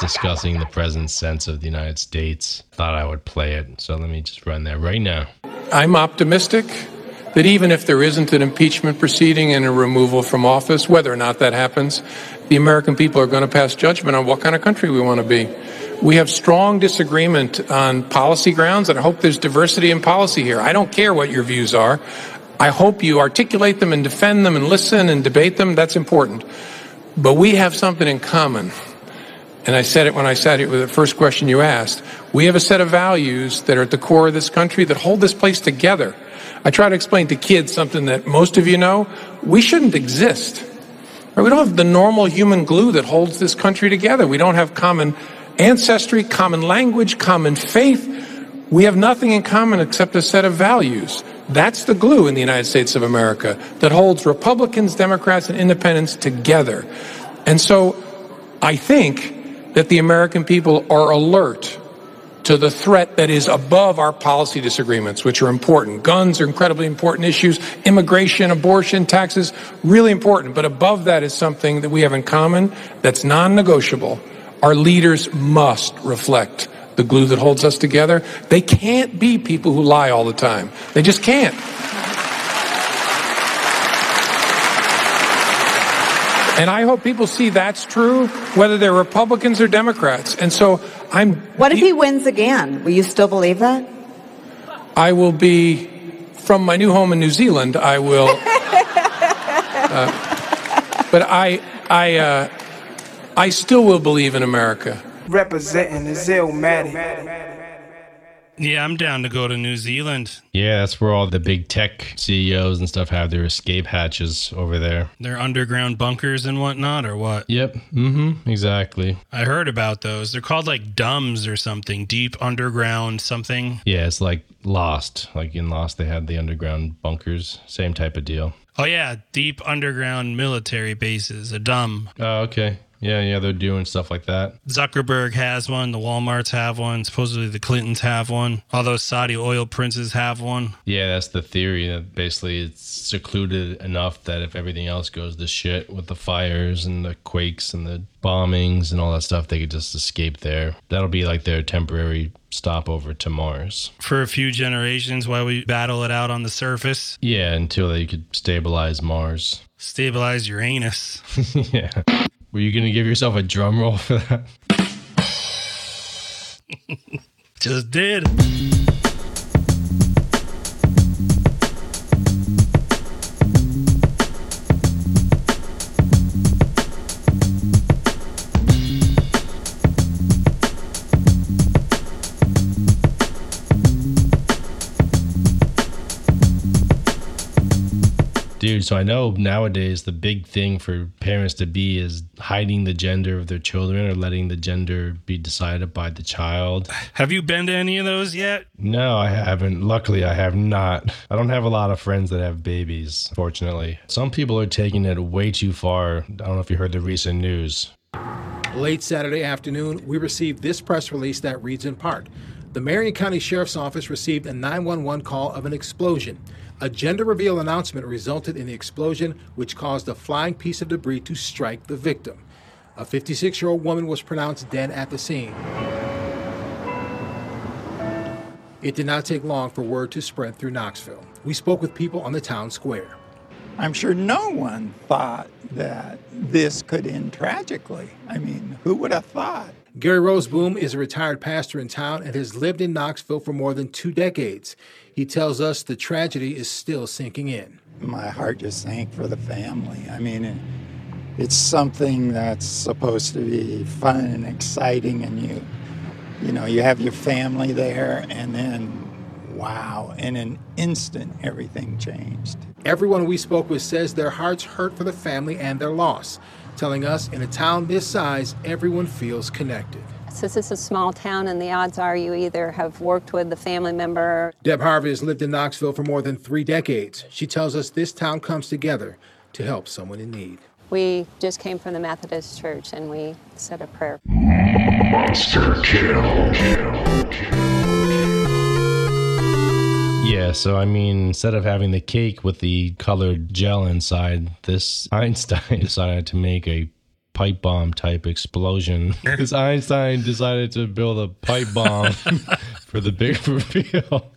discussing 0.00 0.58
the 0.58 0.64
present 0.64 1.10
sense 1.10 1.46
of 1.46 1.60
the 1.60 1.66
United 1.66 1.98
States. 1.98 2.62
Thought 2.72 2.94
I 2.94 3.04
would 3.04 3.26
play 3.26 3.56
it, 3.56 3.82
so 3.82 3.96
let 3.96 4.08
me 4.08 4.22
just 4.22 4.46
run 4.46 4.64
that 4.64 4.80
right 4.80 5.02
now. 5.02 5.26
I'm 5.74 5.94
optimistic 5.94 6.64
that 7.34 7.44
even 7.44 7.70
if 7.70 7.84
there 7.84 8.02
isn't 8.02 8.32
an 8.32 8.40
impeachment 8.40 8.98
proceeding 8.98 9.52
and 9.52 9.66
a 9.66 9.70
removal 9.70 10.22
from 10.22 10.46
office, 10.46 10.88
whether 10.88 11.12
or 11.12 11.16
not 11.16 11.38
that 11.40 11.52
happens, 11.52 12.02
the 12.48 12.56
American 12.56 12.96
people 12.96 13.20
are 13.20 13.26
going 13.26 13.42
to 13.42 13.48
pass 13.48 13.74
judgment 13.74 14.16
on 14.16 14.24
what 14.24 14.40
kind 14.40 14.56
of 14.56 14.62
country 14.62 14.88
we 14.88 15.02
want 15.02 15.20
to 15.20 15.26
be. 15.26 15.44
We 16.00 16.16
have 16.16 16.30
strong 16.30 16.78
disagreement 16.78 17.70
on 17.72 18.04
policy 18.04 18.52
grounds, 18.52 18.88
and 18.88 18.96
I 18.96 19.02
hope 19.02 19.20
there's 19.20 19.36
diversity 19.36 19.90
in 19.90 20.00
policy 20.00 20.44
here. 20.44 20.60
I 20.60 20.72
don't 20.72 20.92
care 20.92 21.12
what 21.12 21.28
your 21.28 21.42
views 21.42 21.74
are. 21.74 21.98
I 22.60 22.68
hope 22.68 23.02
you 23.02 23.18
articulate 23.18 23.80
them 23.80 23.92
and 23.92 24.04
defend 24.04 24.46
them 24.46 24.54
and 24.54 24.68
listen 24.68 25.08
and 25.08 25.24
debate 25.24 25.56
them. 25.56 25.74
That's 25.74 25.96
important. 25.96 26.44
But 27.16 27.34
we 27.34 27.56
have 27.56 27.74
something 27.74 28.06
in 28.06 28.20
common. 28.20 28.70
And 29.66 29.74
I 29.74 29.82
said 29.82 30.06
it 30.06 30.14
when 30.14 30.24
I 30.24 30.34
said 30.34 30.60
it 30.60 30.70
with 30.70 30.80
the 30.82 30.88
first 30.88 31.16
question 31.16 31.48
you 31.48 31.62
asked. 31.62 32.02
We 32.32 32.44
have 32.44 32.54
a 32.54 32.60
set 32.60 32.80
of 32.80 32.90
values 32.90 33.62
that 33.62 33.76
are 33.76 33.82
at 33.82 33.90
the 33.90 33.98
core 33.98 34.28
of 34.28 34.34
this 34.34 34.50
country 34.50 34.84
that 34.84 34.96
hold 34.96 35.20
this 35.20 35.34
place 35.34 35.60
together. 35.60 36.14
I 36.64 36.70
try 36.70 36.88
to 36.88 36.94
explain 36.94 37.26
to 37.28 37.36
kids 37.36 37.72
something 37.72 38.04
that 38.04 38.24
most 38.24 38.56
of 38.56 38.68
you 38.68 38.78
know. 38.78 39.08
We 39.42 39.60
shouldn't 39.60 39.96
exist. 39.96 40.64
We 41.34 41.48
don't 41.50 41.58
have 41.58 41.76
the 41.76 41.84
normal 41.84 42.26
human 42.26 42.64
glue 42.64 42.92
that 42.92 43.04
holds 43.04 43.40
this 43.40 43.54
country 43.54 43.90
together. 43.90 44.26
We 44.26 44.38
don't 44.38 44.54
have 44.54 44.74
common 44.74 45.16
ancestry, 45.58 46.24
common 46.24 46.62
language, 46.62 47.18
common 47.18 47.56
faith. 47.56 48.06
We 48.70 48.84
have 48.84 48.96
nothing 48.96 49.30
in 49.32 49.42
common 49.42 49.80
except 49.80 50.14
a 50.16 50.22
set 50.22 50.44
of 50.44 50.54
values. 50.54 51.24
That's 51.48 51.84
the 51.84 51.94
glue 51.94 52.26
in 52.26 52.34
the 52.34 52.40
United 52.40 52.64
States 52.64 52.96
of 52.96 53.02
America 53.02 53.58
that 53.80 53.92
holds 53.92 54.26
Republicans, 54.26 54.94
Democrats, 54.94 55.48
and 55.48 55.58
independents 55.58 56.16
together. 56.16 56.86
And 57.46 57.60
so 57.60 58.02
I 58.60 58.76
think 58.76 59.72
that 59.74 59.88
the 59.88 59.98
American 59.98 60.44
people 60.44 60.84
are 60.90 61.10
alert 61.10 61.78
to 62.44 62.56
the 62.56 62.70
threat 62.70 63.16
that 63.16 63.28
is 63.30 63.46
above 63.46 63.98
our 63.98 64.12
policy 64.12 64.60
disagreements, 64.60 65.24
which 65.24 65.42
are 65.42 65.48
important. 65.48 66.02
Guns 66.02 66.40
are 66.40 66.46
incredibly 66.46 66.86
important 66.86 67.26
issues. 67.26 67.58
Immigration, 67.84 68.50
abortion, 68.50 69.06
taxes, 69.06 69.52
really 69.84 70.10
important. 70.10 70.54
But 70.54 70.64
above 70.64 71.04
that 71.04 71.22
is 71.22 71.34
something 71.34 71.82
that 71.82 71.90
we 71.90 72.02
have 72.02 72.12
in 72.12 72.22
common 72.22 72.72
that's 73.02 73.22
non 73.22 73.54
negotiable. 73.54 74.18
Our 74.62 74.74
leaders 74.74 75.32
must 75.32 75.94
reflect 76.00 76.68
the 76.96 77.04
glue 77.04 77.26
that 77.26 77.38
holds 77.38 77.64
us 77.64 77.78
together. 77.78 78.24
They 78.48 78.60
can't 78.60 79.18
be 79.18 79.38
people 79.38 79.72
who 79.72 79.82
lie 79.82 80.10
all 80.10 80.24
the 80.24 80.32
time. 80.32 80.70
They 80.94 81.02
just 81.02 81.22
can't. 81.22 81.54
And 86.58 86.68
I 86.68 86.82
hope 86.82 87.04
people 87.04 87.28
see 87.28 87.50
that's 87.50 87.84
true, 87.84 88.26
whether 88.56 88.78
they're 88.78 88.92
Republicans 88.92 89.60
or 89.60 89.68
Democrats. 89.68 90.34
And 90.34 90.52
so 90.52 90.80
I'm. 91.12 91.36
What 91.56 91.70
if 91.70 91.78
he 91.78 91.92
wins 91.92 92.26
again? 92.26 92.82
Will 92.82 92.90
you 92.90 93.04
still 93.04 93.28
believe 93.28 93.60
that? 93.60 93.88
I 94.96 95.12
will 95.12 95.30
be, 95.30 95.86
from 96.34 96.64
my 96.64 96.76
new 96.76 96.90
home 96.92 97.12
in 97.12 97.20
New 97.20 97.30
Zealand, 97.30 97.76
I 97.76 98.00
will. 98.00 98.26
uh, 99.88 100.10
but 101.12 101.22
I, 101.22 101.60
I, 101.88 102.16
uh, 102.16 102.48
I 103.38 103.50
still 103.50 103.84
will 103.84 104.00
believe 104.00 104.34
in 104.34 104.42
America. 104.42 105.00
Representing 105.28 106.02
the 106.02 106.10
Zillmatic. 106.10 106.92
Yeah, 108.58 108.84
I'm 108.84 108.96
down 108.96 109.22
to 109.22 109.28
go 109.28 109.46
to 109.46 109.56
New 109.56 109.76
Zealand. 109.76 110.40
Yeah, 110.52 110.80
that's 110.80 111.00
where 111.00 111.12
all 111.12 111.28
the 111.28 111.38
big 111.38 111.68
tech 111.68 112.14
CEOs 112.16 112.80
and 112.80 112.88
stuff 112.88 113.10
have 113.10 113.30
their 113.30 113.44
escape 113.44 113.86
hatches 113.86 114.52
over 114.56 114.80
there. 114.80 115.10
They're 115.20 115.38
underground 115.38 115.98
bunkers 115.98 116.46
and 116.46 116.60
whatnot, 116.60 117.06
or 117.06 117.16
what? 117.16 117.48
Yep. 117.48 117.74
Mm-hmm. 117.94 118.50
Exactly. 118.50 119.16
I 119.30 119.44
heard 119.44 119.68
about 119.68 120.00
those. 120.00 120.32
They're 120.32 120.40
called 120.40 120.66
like 120.66 120.96
DUMBs 120.96 121.46
or 121.46 121.56
something, 121.56 122.06
deep 122.06 122.34
underground 122.42 123.20
something. 123.20 123.80
Yeah, 123.84 124.08
it's 124.08 124.20
like 124.20 124.44
Lost. 124.64 125.28
Like 125.36 125.54
in 125.54 125.70
Lost, 125.70 125.96
they 125.96 126.06
had 126.06 126.26
the 126.26 126.38
underground 126.38 127.00
bunkers. 127.02 127.60
Same 127.68 127.94
type 127.94 128.16
of 128.16 128.24
deal. 128.24 128.54
Oh 128.76 128.84
yeah, 128.84 129.14
deep 129.30 129.60
underground 129.64 130.36
military 130.36 130.94
bases, 130.94 131.52
a 131.52 131.60
DUMB. 131.60 132.08
Oh, 132.18 132.40
okay. 132.40 132.78
Yeah, 133.00 133.20
yeah, 133.20 133.38
they're 133.38 133.52
doing 133.52 133.84
stuff 133.84 134.10
like 134.10 134.26
that. 134.26 134.54
Zuckerberg 134.66 135.34
has 135.34 135.68
one. 135.68 135.92
The 135.92 135.98
Walmarts 135.98 136.50
have 136.50 136.78
one. 136.78 137.04
Supposedly 137.04 137.48
the 137.48 137.60
Clintons 137.60 138.00
have 138.00 138.30
one. 138.30 138.62
All 138.72 138.82
those 138.82 139.02
Saudi 139.02 139.36
oil 139.36 139.66
princes 139.66 140.12
have 140.12 140.40
one. 140.40 140.74
Yeah, 140.84 141.08
that's 141.08 141.28
the 141.28 141.42
theory. 141.42 141.88
That 141.88 142.14
basically 142.14 142.60
it's 142.60 142.82
secluded 142.82 143.80
enough 143.82 144.24
that 144.24 144.42
if 144.42 144.56
everything 144.56 144.86
else 144.86 145.10
goes 145.10 145.36
to 145.36 145.46
shit 145.46 145.92
with 145.92 146.06
the 146.06 146.16
fires 146.16 146.84
and 146.86 147.04
the 147.04 147.14
quakes 147.24 147.72
and 147.72 147.86
the 147.86 148.02
bombings 148.22 148.90
and 148.90 149.00
all 149.00 149.12
that 149.12 149.22
stuff, 149.22 149.48
they 149.48 149.60
could 149.60 149.70
just 149.70 149.94
escape 149.94 150.38
there. 150.38 150.76
That'll 150.88 151.08
be 151.08 151.24
like 151.24 151.44
their 151.44 151.62
temporary 151.62 152.32
stopover 152.50 153.14
to 153.14 153.30
Mars. 153.30 153.92
For 154.00 154.22
a 154.22 154.26
few 154.26 154.50
generations 154.50 155.28
while 155.28 155.44
we 155.44 155.64
battle 155.64 156.02
it 156.04 156.10
out 156.10 156.30
on 156.30 156.42
the 156.42 156.50
surface. 156.50 157.18
Yeah, 157.20 157.52
until 157.52 157.88
they 157.88 158.06
could 158.06 158.24
stabilize 158.34 159.02
Mars. 159.02 159.62
Stabilize 159.76 160.48
your 160.48 160.60
anus. 160.60 161.22
yeah. 161.72 161.90
Were 162.58 162.62
you 162.62 162.72
going 162.72 162.86
to 162.86 162.90
give 162.90 163.06
yourself 163.06 163.36
a 163.36 163.42
drum 163.44 163.78
roll 163.78 163.98
for 163.98 164.18
that? 164.18 164.42
Just 167.60 167.92
did. 167.92 168.26
Dude, 188.78 188.86
so 188.86 188.96
I 188.96 189.02
know 189.02 189.32
nowadays 189.32 190.04
the 190.04 190.12
big 190.12 190.46
thing 190.46 190.78
for 190.78 191.10
parents 191.18 191.52
to 191.54 191.66
be 191.66 191.98
is 191.98 192.22
hiding 192.38 192.84
the 192.84 192.94
gender 192.94 193.36
of 193.36 193.48
their 193.48 193.58
children 193.58 194.06
or 194.06 194.14
letting 194.14 194.46
the 194.46 194.54
gender 194.54 195.16
be 195.26 195.36
decided 195.36 195.92
by 195.92 196.10
the 196.10 196.22
child. 196.22 196.88
Have 197.14 197.32
you 197.32 197.42
been 197.42 197.66
to 197.66 197.72
any 197.72 197.98
of 197.98 198.04
those 198.04 198.36
yet? 198.36 198.66
No, 198.78 199.16
I 199.16 199.30
haven't. 199.30 199.82
Luckily, 199.82 200.22
I 200.22 200.32
have 200.32 200.54
not. 200.54 201.12
I 201.28 201.34
don't 201.34 201.48
have 201.48 201.64
a 201.64 201.68
lot 201.68 201.90
of 201.90 201.98
friends 201.98 202.30
that 202.30 202.40
have 202.40 202.62
babies, 202.62 203.32
fortunately. 203.34 203.98
Some 204.06 204.30
people 204.30 204.60
are 204.60 204.66
taking 204.66 205.04
it 205.06 205.18
way 205.18 205.50
too 205.50 205.72
far. 205.72 206.18
I 206.18 206.32
don't 206.34 206.54
know 206.54 206.60
if 206.60 206.70
you 206.70 206.76
heard 206.76 206.92
the 206.92 207.00
recent 207.00 207.40
news. 207.40 207.90
Late 208.76 209.02
Saturday 209.02 209.42
afternoon, 209.42 210.06
we 210.06 210.18
received 210.18 210.62
this 210.62 210.80
press 210.80 211.10
release 211.10 211.40
that 211.40 211.60
reads 211.64 211.84
in 211.84 211.96
part 211.96 212.28
The 212.74 212.80
Marion 212.80 213.14
County 213.14 213.40
Sheriff's 213.40 213.74
Office 213.74 214.08
received 214.08 214.46
a 214.46 214.52
911 214.52 215.24
call 215.24 215.50
of 215.50 215.66
an 215.66 215.72
explosion. 215.72 216.38
A 216.80 216.88
gender 216.88 217.24
reveal 217.24 217.58
announcement 217.58 218.06
resulted 218.06 218.56
in 218.56 218.68
the 218.68 218.72
explosion, 218.72 219.36
which 219.56 219.74
caused 219.74 220.08
a 220.08 220.14
flying 220.14 220.54
piece 220.54 220.80
of 220.80 220.86
debris 220.86 221.18
to 221.20 221.34
strike 221.34 221.88
the 221.88 221.96
victim. 221.96 222.38
A 222.96 223.04
56 223.04 223.60
year 223.60 223.70
old 223.70 223.82
woman 223.82 224.06
was 224.06 224.22
pronounced 224.22 224.70
dead 224.70 224.92
at 224.92 225.10
the 225.10 225.18
scene. 225.18 225.52
It 228.80 228.94
did 228.94 229.06
not 229.06 229.24
take 229.24 229.42
long 229.42 229.70
for 229.70 229.82
word 229.82 230.12
to 230.12 230.22
spread 230.22 230.54
through 230.54 230.70
Knoxville. 230.70 231.24
We 231.44 231.52
spoke 231.52 231.82
with 231.82 231.96
people 231.96 232.20
on 232.22 232.30
the 232.30 232.40
town 232.40 232.70
square. 232.70 233.16
I'm 233.76 233.92
sure 233.92 234.14
no 234.14 234.50
one 234.50 234.94
thought 235.08 235.48
that 235.72 236.20
this 236.32 236.82
could 236.82 237.08
end 237.08 237.32
tragically. 237.32 238.08
I 238.28 238.38
mean, 238.38 238.78
who 238.84 238.94
would 238.94 239.12
have 239.12 239.26
thought? 239.26 239.72
Gary 239.98 240.20
Roseboom 240.20 240.76
is 240.76 240.94
a 240.94 240.98
retired 240.98 241.40
pastor 241.40 241.80
in 241.80 241.88
town 241.88 242.22
and 242.22 242.36
has 242.36 242.54
lived 242.54 242.80
in 242.80 242.92
Knoxville 242.92 243.40
for 243.40 243.52
more 243.52 243.74
than 243.74 243.88
two 243.88 244.12
decades. 244.12 244.76
He 245.18 245.26
tells 245.26 245.60
us 245.60 245.82
the 245.82 245.96
tragedy 245.96 246.56
is 246.56 246.70
still 246.70 247.08
sinking 247.08 247.48
in. 247.48 247.80
My 247.98 248.28
heart 248.28 248.58
just 248.58 248.82
sank 248.82 249.12
for 249.12 249.26
the 249.26 249.36
family. 249.36 250.08
I 250.08 250.20
mean, 250.20 250.60
it's 251.38 251.56
something 251.56 252.32
that's 252.32 252.64
supposed 252.64 253.32
to 253.32 253.40
be 253.40 253.82
fun 253.82 254.26
and 254.26 254.46
exciting, 254.46 255.24
and 255.24 255.42
you, 255.42 255.60
you 256.40 256.52
know, 256.52 256.66
you 256.66 256.82
have 256.82 257.00
your 257.00 257.10
family 257.10 257.72
there, 257.72 258.26
and 258.30 258.54
then, 258.54 259.56
wow, 259.56 260.14
in 260.18 260.36
an 260.36 260.56
instant, 260.76 261.34
everything 261.42 261.98
changed. 261.98 262.56
Everyone 262.84 263.24
we 263.24 263.36
spoke 263.38 263.68
with 263.68 263.82
says 263.82 264.14
their 264.14 264.30
hearts 264.30 264.62
hurt 264.62 264.96
for 264.96 265.02
the 265.02 265.12
family 265.12 265.58
and 265.58 265.80
their 265.80 265.90
loss, 265.90 266.38
telling 266.76 267.04
us 267.04 267.26
in 267.30 267.42
a 267.42 267.48
town 267.48 267.88
this 267.88 268.06
size, 268.06 268.54
everyone 268.64 269.08
feels 269.08 269.50
connected. 269.50 270.04
Since 270.30 270.56
it's 270.56 270.70
a 270.70 270.76
small 270.76 271.12
town, 271.12 271.48
and 271.48 271.60
the 271.60 271.72
odds 271.72 271.98
are 271.98 272.16
you 272.16 272.34
either 272.34 272.70
have 272.70 273.00
worked 273.00 273.32
with 273.32 273.50
the 273.50 273.56
family 273.56 273.92
member. 273.92 274.52
Deb 274.62 274.80
Harvey 274.80 275.08
has 275.10 275.22
lived 275.22 275.42
in 275.42 275.50
Knoxville 275.50 275.92
for 275.92 276.04
more 276.04 276.22
than 276.22 276.36
three 276.36 276.64
decades. 276.64 277.24
She 277.30 277.46
tells 277.46 277.74
us 277.74 277.90
this 277.90 278.12
town 278.12 278.40
comes 278.40 278.68
together 278.68 279.18
to 279.54 279.64
help 279.64 279.88
someone 279.88 280.20
in 280.20 280.30
need. 280.30 280.58
We 280.90 281.26
just 281.38 281.60
came 281.60 281.78
from 281.78 281.92
the 281.92 282.00
Methodist 282.00 282.60
Church 282.60 282.92
and 282.92 283.10
we 283.10 283.34
said 283.56 283.82
a 283.82 283.86
prayer. 283.88 284.20
Monster 284.24 285.74
kill. 285.82 286.22
Yeah, 290.24 290.52
so 290.52 290.76
I 290.76 290.84
mean, 290.84 291.28
instead 291.28 291.54
of 291.54 291.64
having 291.64 291.90
the 291.90 292.00
cake 292.00 292.44
with 292.44 292.60
the 292.60 292.90
colored 292.98 293.52
gel 293.52 293.86
inside, 293.86 294.50
this 294.62 295.08
Einstein 295.10 295.80
decided 295.80 296.26
to 296.28 296.36
make 296.36 296.68
a 296.68 296.88
pipe 297.38 297.62
bomb 297.62 297.94
type 297.94 298.26
explosion. 298.26 299.14
because 299.22 299.52
Einstein 299.52 300.22
decided 300.22 300.72
to 300.72 300.88
build 300.88 301.20
a 301.20 301.28
pipe 301.28 301.68
bomb 301.72 302.10
for 302.88 302.98
the 302.98 303.12
big 303.12 303.46
reveal. 303.48 304.32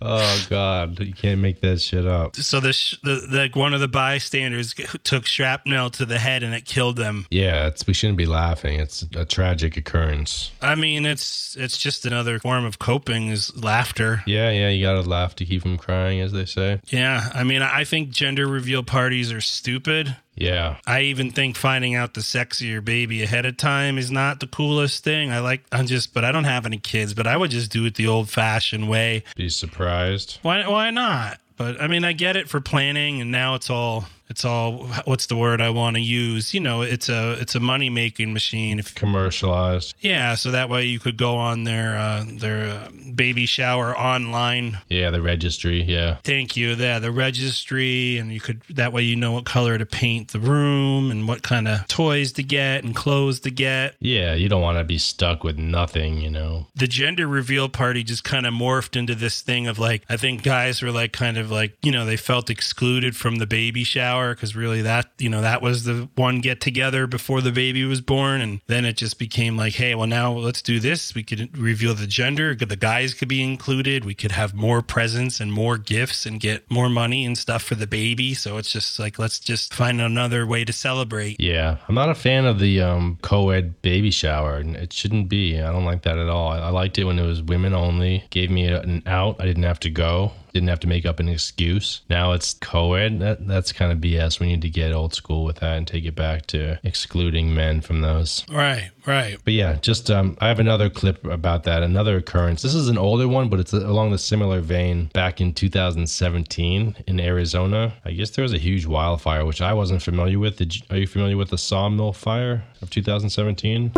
Oh 0.00 0.46
God, 0.48 1.00
you 1.00 1.14
can't 1.14 1.40
make 1.40 1.62
that 1.62 1.80
shit 1.80 2.06
up. 2.06 2.36
So 2.36 2.60
the, 2.60 2.72
sh- 2.72 2.96
the 3.02 3.26
like 3.28 3.56
one 3.56 3.74
of 3.74 3.80
the 3.80 3.88
bystanders 3.88 4.72
took 5.02 5.26
shrapnel 5.26 5.90
to 5.90 6.04
the 6.04 6.18
head 6.18 6.44
and 6.44 6.54
it 6.54 6.64
killed 6.64 6.96
them. 6.96 7.26
Yeah, 7.30 7.66
it's 7.66 7.86
we 7.88 7.94
shouldn't 7.94 8.18
be 8.18 8.26
laughing. 8.26 8.78
It's 8.78 9.04
a 9.16 9.24
tragic 9.24 9.76
occurrence. 9.76 10.52
I 10.62 10.76
mean, 10.76 11.06
it's 11.06 11.56
it's 11.58 11.76
just 11.76 12.06
another 12.06 12.38
form 12.38 12.64
of 12.64 12.78
coping 12.78 13.28
is 13.28 13.56
laughter. 13.56 14.22
Yeah, 14.26 14.50
yeah, 14.50 14.68
you 14.68 14.84
gotta 14.84 15.08
laugh 15.08 15.34
to 15.36 15.44
keep 15.44 15.62
from 15.62 15.76
crying, 15.76 16.20
as 16.20 16.30
they 16.30 16.44
say. 16.44 16.80
Yeah, 16.88 17.30
I 17.34 17.42
mean, 17.42 17.62
I 17.62 17.82
think 17.82 18.10
gender 18.10 18.46
reveal 18.46 18.84
parties 18.84 19.32
are 19.32 19.40
stupid. 19.40 20.14
Yeah, 20.36 20.76
I 20.86 21.02
even 21.02 21.30
think 21.30 21.56
finding 21.56 21.94
out 21.94 22.14
the 22.14 22.20
sexier 22.20 22.84
baby 22.84 23.22
ahead 23.22 23.46
of 23.46 23.56
time 23.56 23.98
is 23.98 24.10
not 24.10 24.40
the 24.40 24.46
coolest 24.46 25.04
thing. 25.04 25.30
I 25.30 25.38
like, 25.38 25.64
I'm 25.70 25.86
just, 25.86 26.12
but 26.12 26.24
I 26.24 26.32
don't 26.32 26.44
have 26.44 26.66
any 26.66 26.78
kids, 26.78 27.14
but 27.14 27.26
I 27.26 27.36
would 27.36 27.50
just 27.50 27.70
do 27.70 27.84
it 27.84 27.94
the 27.94 28.08
old 28.08 28.28
fashioned 28.28 28.88
way. 28.88 29.22
be 29.36 29.48
surprised. 29.48 30.38
Why, 30.42 30.66
why 30.68 30.90
not? 30.90 31.38
But 31.56 31.80
I 31.80 31.86
mean, 31.86 32.04
I 32.04 32.12
get 32.12 32.36
it 32.36 32.48
for 32.48 32.60
planning, 32.60 33.20
and 33.20 33.30
now 33.30 33.54
it's 33.54 33.70
all, 33.70 34.06
it's 34.28 34.44
all, 34.44 34.86
what's 35.04 35.26
the 35.26 35.36
word 35.36 35.60
I 35.60 35.70
want 35.70 35.96
to 35.96 36.02
use? 36.02 36.54
You 36.54 36.60
know, 36.60 36.82
it's 36.82 37.08
a, 37.08 37.32
it's 37.40 37.54
a 37.54 37.60
money 37.60 37.90
making 37.90 38.32
machine. 38.32 38.78
If 38.78 38.94
Commercialized. 38.94 39.94
yeah, 40.00 40.34
so 40.34 40.50
that 40.50 40.68
way 40.68 40.84
you 40.84 40.98
could 40.98 41.16
go 41.16 41.36
on 41.36 41.64
their, 41.64 41.96
uh, 41.96 42.24
their 42.38 42.64
uh, 42.70 42.88
baby 43.14 43.46
shower 43.46 43.96
online. 43.96 44.78
Yeah, 44.88 45.10
the 45.10 45.20
registry. 45.22 45.82
Yeah. 45.82 46.16
Thank 46.24 46.56
you. 46.56 46.70
Yeah, 46.74 46.98
the 46.98 47.10
registry, 47.10 48.18
and 48.18 48.32
you 48.32 48.40
could 48.40 48.62
that 48.70 48.92
way 48.92 49.02
you 49.02 49.16
know 49.16 49.32
what 49.32 49.44
color 49.44 49.76
to 49.78 49.86
paint 49.86 50.32
the 50.32 50.40
room 50.40 51.10
and 51.10 51.28
what 51.28 51.42
kind 51.42 51.68
of 51.68 51.86
toys 51.88 52.32
to 52.32 52.42
get 52.42 52.84
and 52.84 52.94
clothes 52.94 53.40
to 53.40 53.50
get. 53.50 53.94
Yeah, 54.00 54.34
you 54.34 54.48
don't 54.48 54.62
want 54.62 54.78
to 54.78 54.84
be 54.84 54.98
stuck 54.98 55.44
with 55.44 55.58
nothing, 55.58 56.18
you 56.18 56.30
know. 56.30 56.66
The 56.74 56.86
gender 56.86 57.26
reveal 57.26 57.68
party 57.68 58.02
just 58.02 58.24
kind 58.24 58.46
of 58.46 58.54
morphed 58.54 58.96
into 58.96 59.14
this 59.14 59.40
thing 59.42 59.66
of 59.66 59.78
like 59.78 60.02
I 60.08 60.16
think 60.16 60.42
guys 60.42 60.82
were 60.82 60.92
like 60.92 61.12
kind 61.12 61.36
of 61.36 61.50
like 61.50 61.76
you 61.82 61.92
know 61.92 62.04
they 62.06 62.16
felt 62.16 62.50
excluded 62.50 63.16
from 63.16 63.36
the 63.36 63.46
baby 63.46 63.84
shower 63.84 64.13
because 64.34 64.54
really 64.54 64.82
that 64.82 65.10
you 65.18 65.28
know 65.28 65.40
that 65.42 65.62
was 65.62 65.84
the 65.84 66.08
one 66.14 66.40
get 66.40 66.60
together 66.60 67.06
before 67.06 67.40
the 67.40 67.52
baby 67.52 67.84
was 67.84 68.00
born, 68.00 68.40
and 68.40 68.60
then 68.66 68.84
it 68.84 68.96
just 68.96 69.18
became 69.18 69.56
like 69.56 69.74
hey 69.74 69.94
well 69.94 70.06
now 70.06 70.32
let's 70.32 70.62
do 70.62 70.80
this. 70.80 71.14
We 71.14 71.22
could 71.22 71.56
reveal 71.56 71.94
the 71.94 72.06
gender. 72.06 72.54
The 72.54 72.76
guys 72.76 73.14
could 73.14 73.28
be 73.28 73.42
included. 73.42 74.04
We 74.04 74.14
could 74.14 74.32
have 74.32 74.54
more 74.54 74.82
presents 74.82 75.40
and 75.40 75.52
more 75.52 75.78
gifts 75.78 76.26
and 76.26 76.40
get 76.40 76.70
more 76.70 76.88
money 76.88 77.24
and 77.24 77.36
stuff 77.36 77.62
for 77.62 77.74
the 77.74 77.86
baby. 77.86 78.34
So 78.34 78.56
it's 78.58 78.70
just 78.70 78.98
like 78.98 79.18
let's 79.18 79.38
just 79.38 79.74
find 79.74 80.00
another 80.00 80.46
way 80.46 80.64
to 80.64 80.72
celebrate. 80.72 81.40
Yeah, 81.40 81.78
I'm 81.88 81.94
not 81.94 82.08
a 82.08 82.14
fan 82.14 82.46
of 82.46 82.58
the 82.58 82.80
um, 82.80 83.18
co-ed 83.22 83.80
baby 83.82 84.10
shower. 84.10 84.56
and 84.56 84.76
It 84.76 84.92
shouldn't 84.92 85.28
be. 85.28 85.60
I 85.60 85.72
don't 85.72 85.84
like 85.84 86.02
that 86.02 86.18
at 86.18 86.28
all. 86.28 86.50
I 86.50 86.68
liked 86.70 86.98
it 86.98 87.04
when 87.04 87.18
it 87.18 87.26
was 87.26 87.42
women 87.42 87.74
only. 87.74 88.24
Gave 88.30 88.50
me 88.50 88.66
an 88.66 89.02
out. 89.06 89.36
I 89.40 89.44
didn't 89.44 89.62
have 89.64 89.80
to 89.80 89.90
go. 89.90 90.32
Didn't 90.54 90.68
have 90.68 90.80
to 90.80 90.86
make 90.86 91.04
up 91.04 91.20
an 91.20 91.28
excuse. 91.28 92.02
Now 92.08 92.32
it's 92.32 92.54
co-ed. 92.54 93.18
That 93.20 93.46
that's 93.46 93.72
kind 93.72 93.90
of 93.90 93.98
BS. 93.98 94.40
We 94.40 94.46
need 94.46 94.62
to 94.62 94.70
get 94.70 94.92
old 94.92 95.12
school 95.12 95.44
with 95.44 95.56
that 95.56 95.76
and 95.76 95.86
take 95.86 96.04
it 96.04 96.14
back 96.14 96.46
to 96.46 96.78
excluding 96.84 97.52
men 97.52 97.80
from 97.80 98.00
those. 98.02 98.46
Right, 98.48 98.90
right. 99.04 99.36
But 99.44 99.54
yeah, 99.54 99.74
just 99.74 100.10
um, 100.10 100.38
I 100.40 100.46
have 100.48 100.60
another 100.60 100.88
clip 100.88 101.24
about 101.24 101.64
that. 101.64 101.82
Another 101.82 102.16
occurrence. 102.18 102.62
This 102.62 102.74
is 102.74 102.88
an 102.88 102.96
older 102.96 103.26
one, 103.26 103.48
but 103.48 103.58
it's 103.58 103.72
along 103.72 104.12
the 104.12 104.18
similar 104.18 104.60
vein. 104.60 105.10
Back 105.12 105.40
in 105.40 105.52
2017 105.52 106.96
in 107.06 107.20
Arizona, 107.20 107.94
I 108.04 108.12
guess 108.12 108.30
there 108.30 108.44
was 108.44 108.52
a 108.52 108.58
huge 108.58 108.86
wildfire, 108.86 109.44
which 109.44 109.60
I 109.60 109.72
wasn't 109.72 110.02
familiar 110.02 110.38
with. 110.38 110.56
Did 110.56 110.76
you, 110.76 110.82
are 110.90 110.96
you 110.96 111.06
familiar 111.06 111.36
with 111.36 111.50
the 111.50 111.58
Sawmill 111.58 112.12
Fire 112.12 112.64
of 112.80 112.90
2017? 112.90 113.90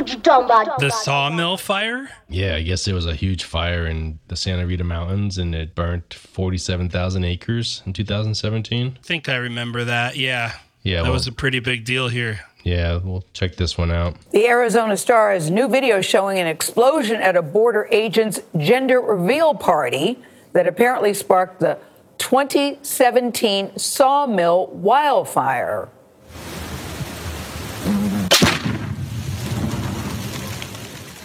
The 0.79 0.90
sawmill 0.90 1.57
fire? 1.57 2.09
Yeah, 2.29 2.57
I 2.57 2.62
guess 2.62 2.88
it 2.88 2.92
was 2.92 3.07
a 3.07 3.14
huge 3.14 3.45
fire 3.45 3.87
in 3.87 4.19
the 4.29 4.37
Santa 4.37 4.66
Rita 4.66 4.85
Mountains, 4.85 5.38
and 5.38 5.55
it 5.55 5.75
burnt 5.75 6.14
47,000 6.51 7.25
acres 7.25 7.83
in 7.87 7.93
2017. 7.93 8.99
I 9.03 9.03
think 9.05 9.29
I 9.29 9.35
remember 9.35 9.83
that. 9.83 10.17
Yeah. 10.17 10.53
Yeah, 10.85 10.99
That 10.99 11.03
well- 11.05 11.13
was 11.15 11.27
a 11.27 11.33
pretty 11.33 11.59
big 11.59 11.85
deal 11.85 12.07
here. 12.07 12.39
Yeah, 12.63 13.01
we'll 13.03 13.25
check 13.33 13.57
this 13.57 13.77
one 13.77 13.91
out. 13.91 14.15
The 14.31 14.47
Arizona 14.47 14.97
Star 14.97 15.33
has 15.33 15.51
new 15.51 15.67
video 15.69 16.01
showing 16.01 16.39
an 16.39 16.47
explosion 16.47 17.17
at 17.21 17.35
a 17.37 17.43
border 17.43 17.89
agent's 17.91 18.41
gender 18.57 19.01
reveal 19.01 19.55
party 19.55 20.19
that 20.53 20.69
apparently 20.69 21.15
sparked 21.15 21.59
the 21.59 21.79
2017 22.19 23.77
Sawmill 23.77 24.67
wildfire. 24.69 25.89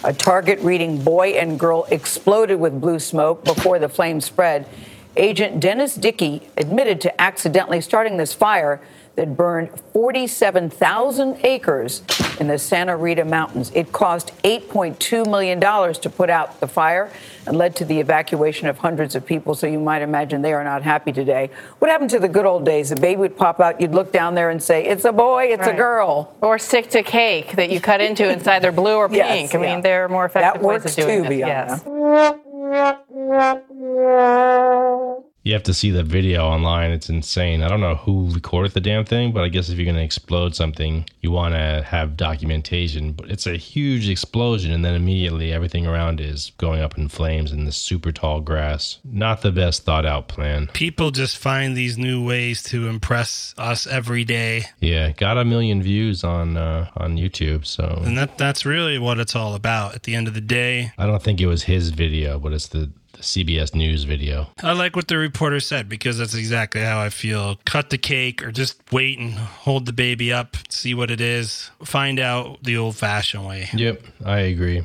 A 0.04 0.12
target 0.12 0.58
reading 0.60 1.00
boy 1.02 1.30
and 1.30 1.58
girl 1.60 1.86
exploded 1.90 2.58
with 2.58 2.80
blue 2.80 2.98
smoke 2.98 3.44
before 3.44 3.78
the 3.78 3.88
flames 3.88 4.24
spread. 4.24 4.66
Agent 5.16 5.60
Dennis 5.60 5.94
Dickey 5.94 6.48
admitted 6.56 7.00
to 7.02 7.20
accidentally 7.20 7.80
starting 7.80 8.16
this 8.16 8.32
fire 8.32 8.80
that 9.14 9.36
burned 9.36 9.68
47,000 9.92 11.44
acres 11.44 12.02
in 12.40 12.48
the 12.48 12.58
Santa 12.58 12.96
Rita 12.96 13.24
Mountains. 13.26 13.70
It 13.74 13.92
cost 13.92 14.32
$8.2 14.42 15.26
million 15.26 15.60
to 15.60 16.10
put 16.10 16.30
out 16.30 16.60
the 16.60 16.66
fire 16.66 17.12
and 17.46 17.58
led 17.58 17.76
to 17.76 17.84
the 17.84 18.00
evacuation 18.00 18.68
of 18.68 18.78
hundreds 18.78 19.14
of 19.14 19.26
people. 19.26 19.54
So 19.54 19.66
you 19.66 19.78
might 19.78 20.00
imagine 20.00 20.40
they 20.40 20.54
are 20.54 20.64
not 20.64 20.82
happy 20.82 21.12
today. 21.12 21.50
What 21.78 21.90
happened 21.90 22.08
to 22.10 22.18
the 22.18 22.28
good 22.28 22.46
old 22.46 22.64
days? 22.64 22.90
A 22.90 22.96
baby 22.96 23.20
would 23.20 23.36
pop 23.36 23.60
out, 23.60 23.80
you'd 23.82 23.92
look 23.92 24.12
down 24.12 24.34
there 24.34 24.48
and 24.48 24.62
say, 24.62 24.86
It's 24.86 25.04
a 25.04 25.12
boy, 25.12 25.52
it's 25.52 25.66
a 25.66 25.74
girl. 25.74 26.34
Or 26.40 26.58
stick 26.58 26.88
to 26.90 27.02
cake 27.02 27.52
that 27.56 27.68
you 27.70 27.80
cut 27.80 28.00
into 28.00 28.30
inside 28.30 28.60
they're 28.60 28.72
blue 28.72 28.96
or 28.96 29.08
pink. 29.08 29.18
Yes, 29.18 29.54
I 29.54 29.58
mean, 29.58 29.68
yeah. 29.68 29.80
there 29.82 30.04
are 30.06 30.08
more 30.08 30.24
effective 30.24 30.54
That 30.54 30.66
ways 30.66 30.82
works 30.84 30.98
of 30.98 31.04
doing 31.04 31.22
too, 31.24 31.28
this. 31.28 31.82
Bianca. 31.82 32.40
Yes. 32.72 33.58
You 35.44 35.52
have 35.54 35.64
to 35.64 35.74
see 35.74 35.90
the 35.90 36.04
video 36.04 36.44
online. 36.46 36.92
It's 36.92 37.08
insane. 37.08 37.62
I 37.62 37.68
don't 37.68 37.80
know 37.80 37.96
who 37.96 38.30
recorded 38.32 38.72
the 38.72 38.80
damn 38.80 39.04
thing, 39.04 39.32
but 39.32 39.42
I 39.42 39.48
guess 39.48 39.68
if 39.68 39.76
you're 39.76 39.84
going 39.84 39.96
to 39.96 40.02
explode 40.02 40.54
something, 40.54 41.04
you 41.20 41.32
want 41.32 41.54
to 41.54 41.82
have 41.86 42.16
documentation. 42.16 43.12
But 43.12 43.30
it's 43.30 43.46
a 43.46 43.56
huge 43.56 44.08
explosion, 44.08 44.70
and 44.70 44.84
then 44.84 44.94
immediately 44.94 45.52
everything 45.52 45.86
around 45.86 46.20
is 46.20 46.52
going 46.58 46.80
up 46.80 46.96
in 46.96 47.08
flames 47.08 47.50
in 47.50 47.64
the 47.64 47.72
super 47.72 48.12
tall 48.12 48.40
grass. 48.40 48.98
Not 49.04 49.42
the 49.42 49.50
best 49.50 49.84
thought 49.84 50.06
out 50.06 50.28
plan. 50.28 50.68
People 50.72 51.10
just 51.10 51.36
find 51.36 51.76
these 51.76 51.98
new 51.98 52.24
ways 52.24 52.62
to 52.64 52.88
impress 52.88 53.54
us 53.58 53.86
every 53.86 54.24
day. 54.24 54.66
Yeah, 54.80 55.10
got 55.10 55.38
a 55.38 55.44
million 55.44 55.82
views 55.82 56.22
on 56.22 56.56
uh, 56.56 56.88
on 56.96 57.16
YouTube. 57.16 57.66
So 57.66 58.02
And 58.04 58.16
that 58.16 58.38
that's 58.38 58.64
really 58.64 58.98
what 58.98 59.18
it's 59.18 59.34
all 59.34 59.54
about 59.54 59.94
at 59.94 60.04
the 60.04 60.14
end 60.14 60.28
of 60.28 60.34
the 60.34 60.40
day. 60.40 60.92
I 60.98 61.06
don't 61.06 61.22
think 61.22 61.40
it 61.40 61.46
was 61.46 61.64
his 61.64 61.90
video, 61.90 62.38
but 62.38 62.52
it's 62.52 62.68
the, 62.68 62.90
the 63.01 63.01
CBS 63.22 63.74
News 63.74 64.04
video. 64.04 64.48
I 64.62 64.72
like 64.72 64.96
what 64.96 65.08
the 65.08 65.16
reporter 65.16 65.60
said 65.60 65.88
because 65.88 66.18
that's 66.18 66.34
exactly 66.34 66.82
how 66.82 67.00
I 67.00 67.08
feel. 67.08 67.58
Cut 67.64 67.90
the 67.90 67.98
cake 67.98 68.44
or 68.44 68.52
just 68.52 68.80
wait 68.92 69.18
and 69.18 69.34
hold 69.34 69.86
the 69.86 69.92
baby 69.92 70.32
up, 70.32 70.56
see 70.68 70.94
what 70.94 71.10
it 71.10 71.20
is, 71.20 71.70
find 71.84 72.18
out 72.18 72.62
the 72.62 72.76
old 72.76 72.96
fashioned 72.96 73.46
way. 73.46 73.68
Yep, 73.72 74.02
I 74.24 74.38
agree. 74.40 74.82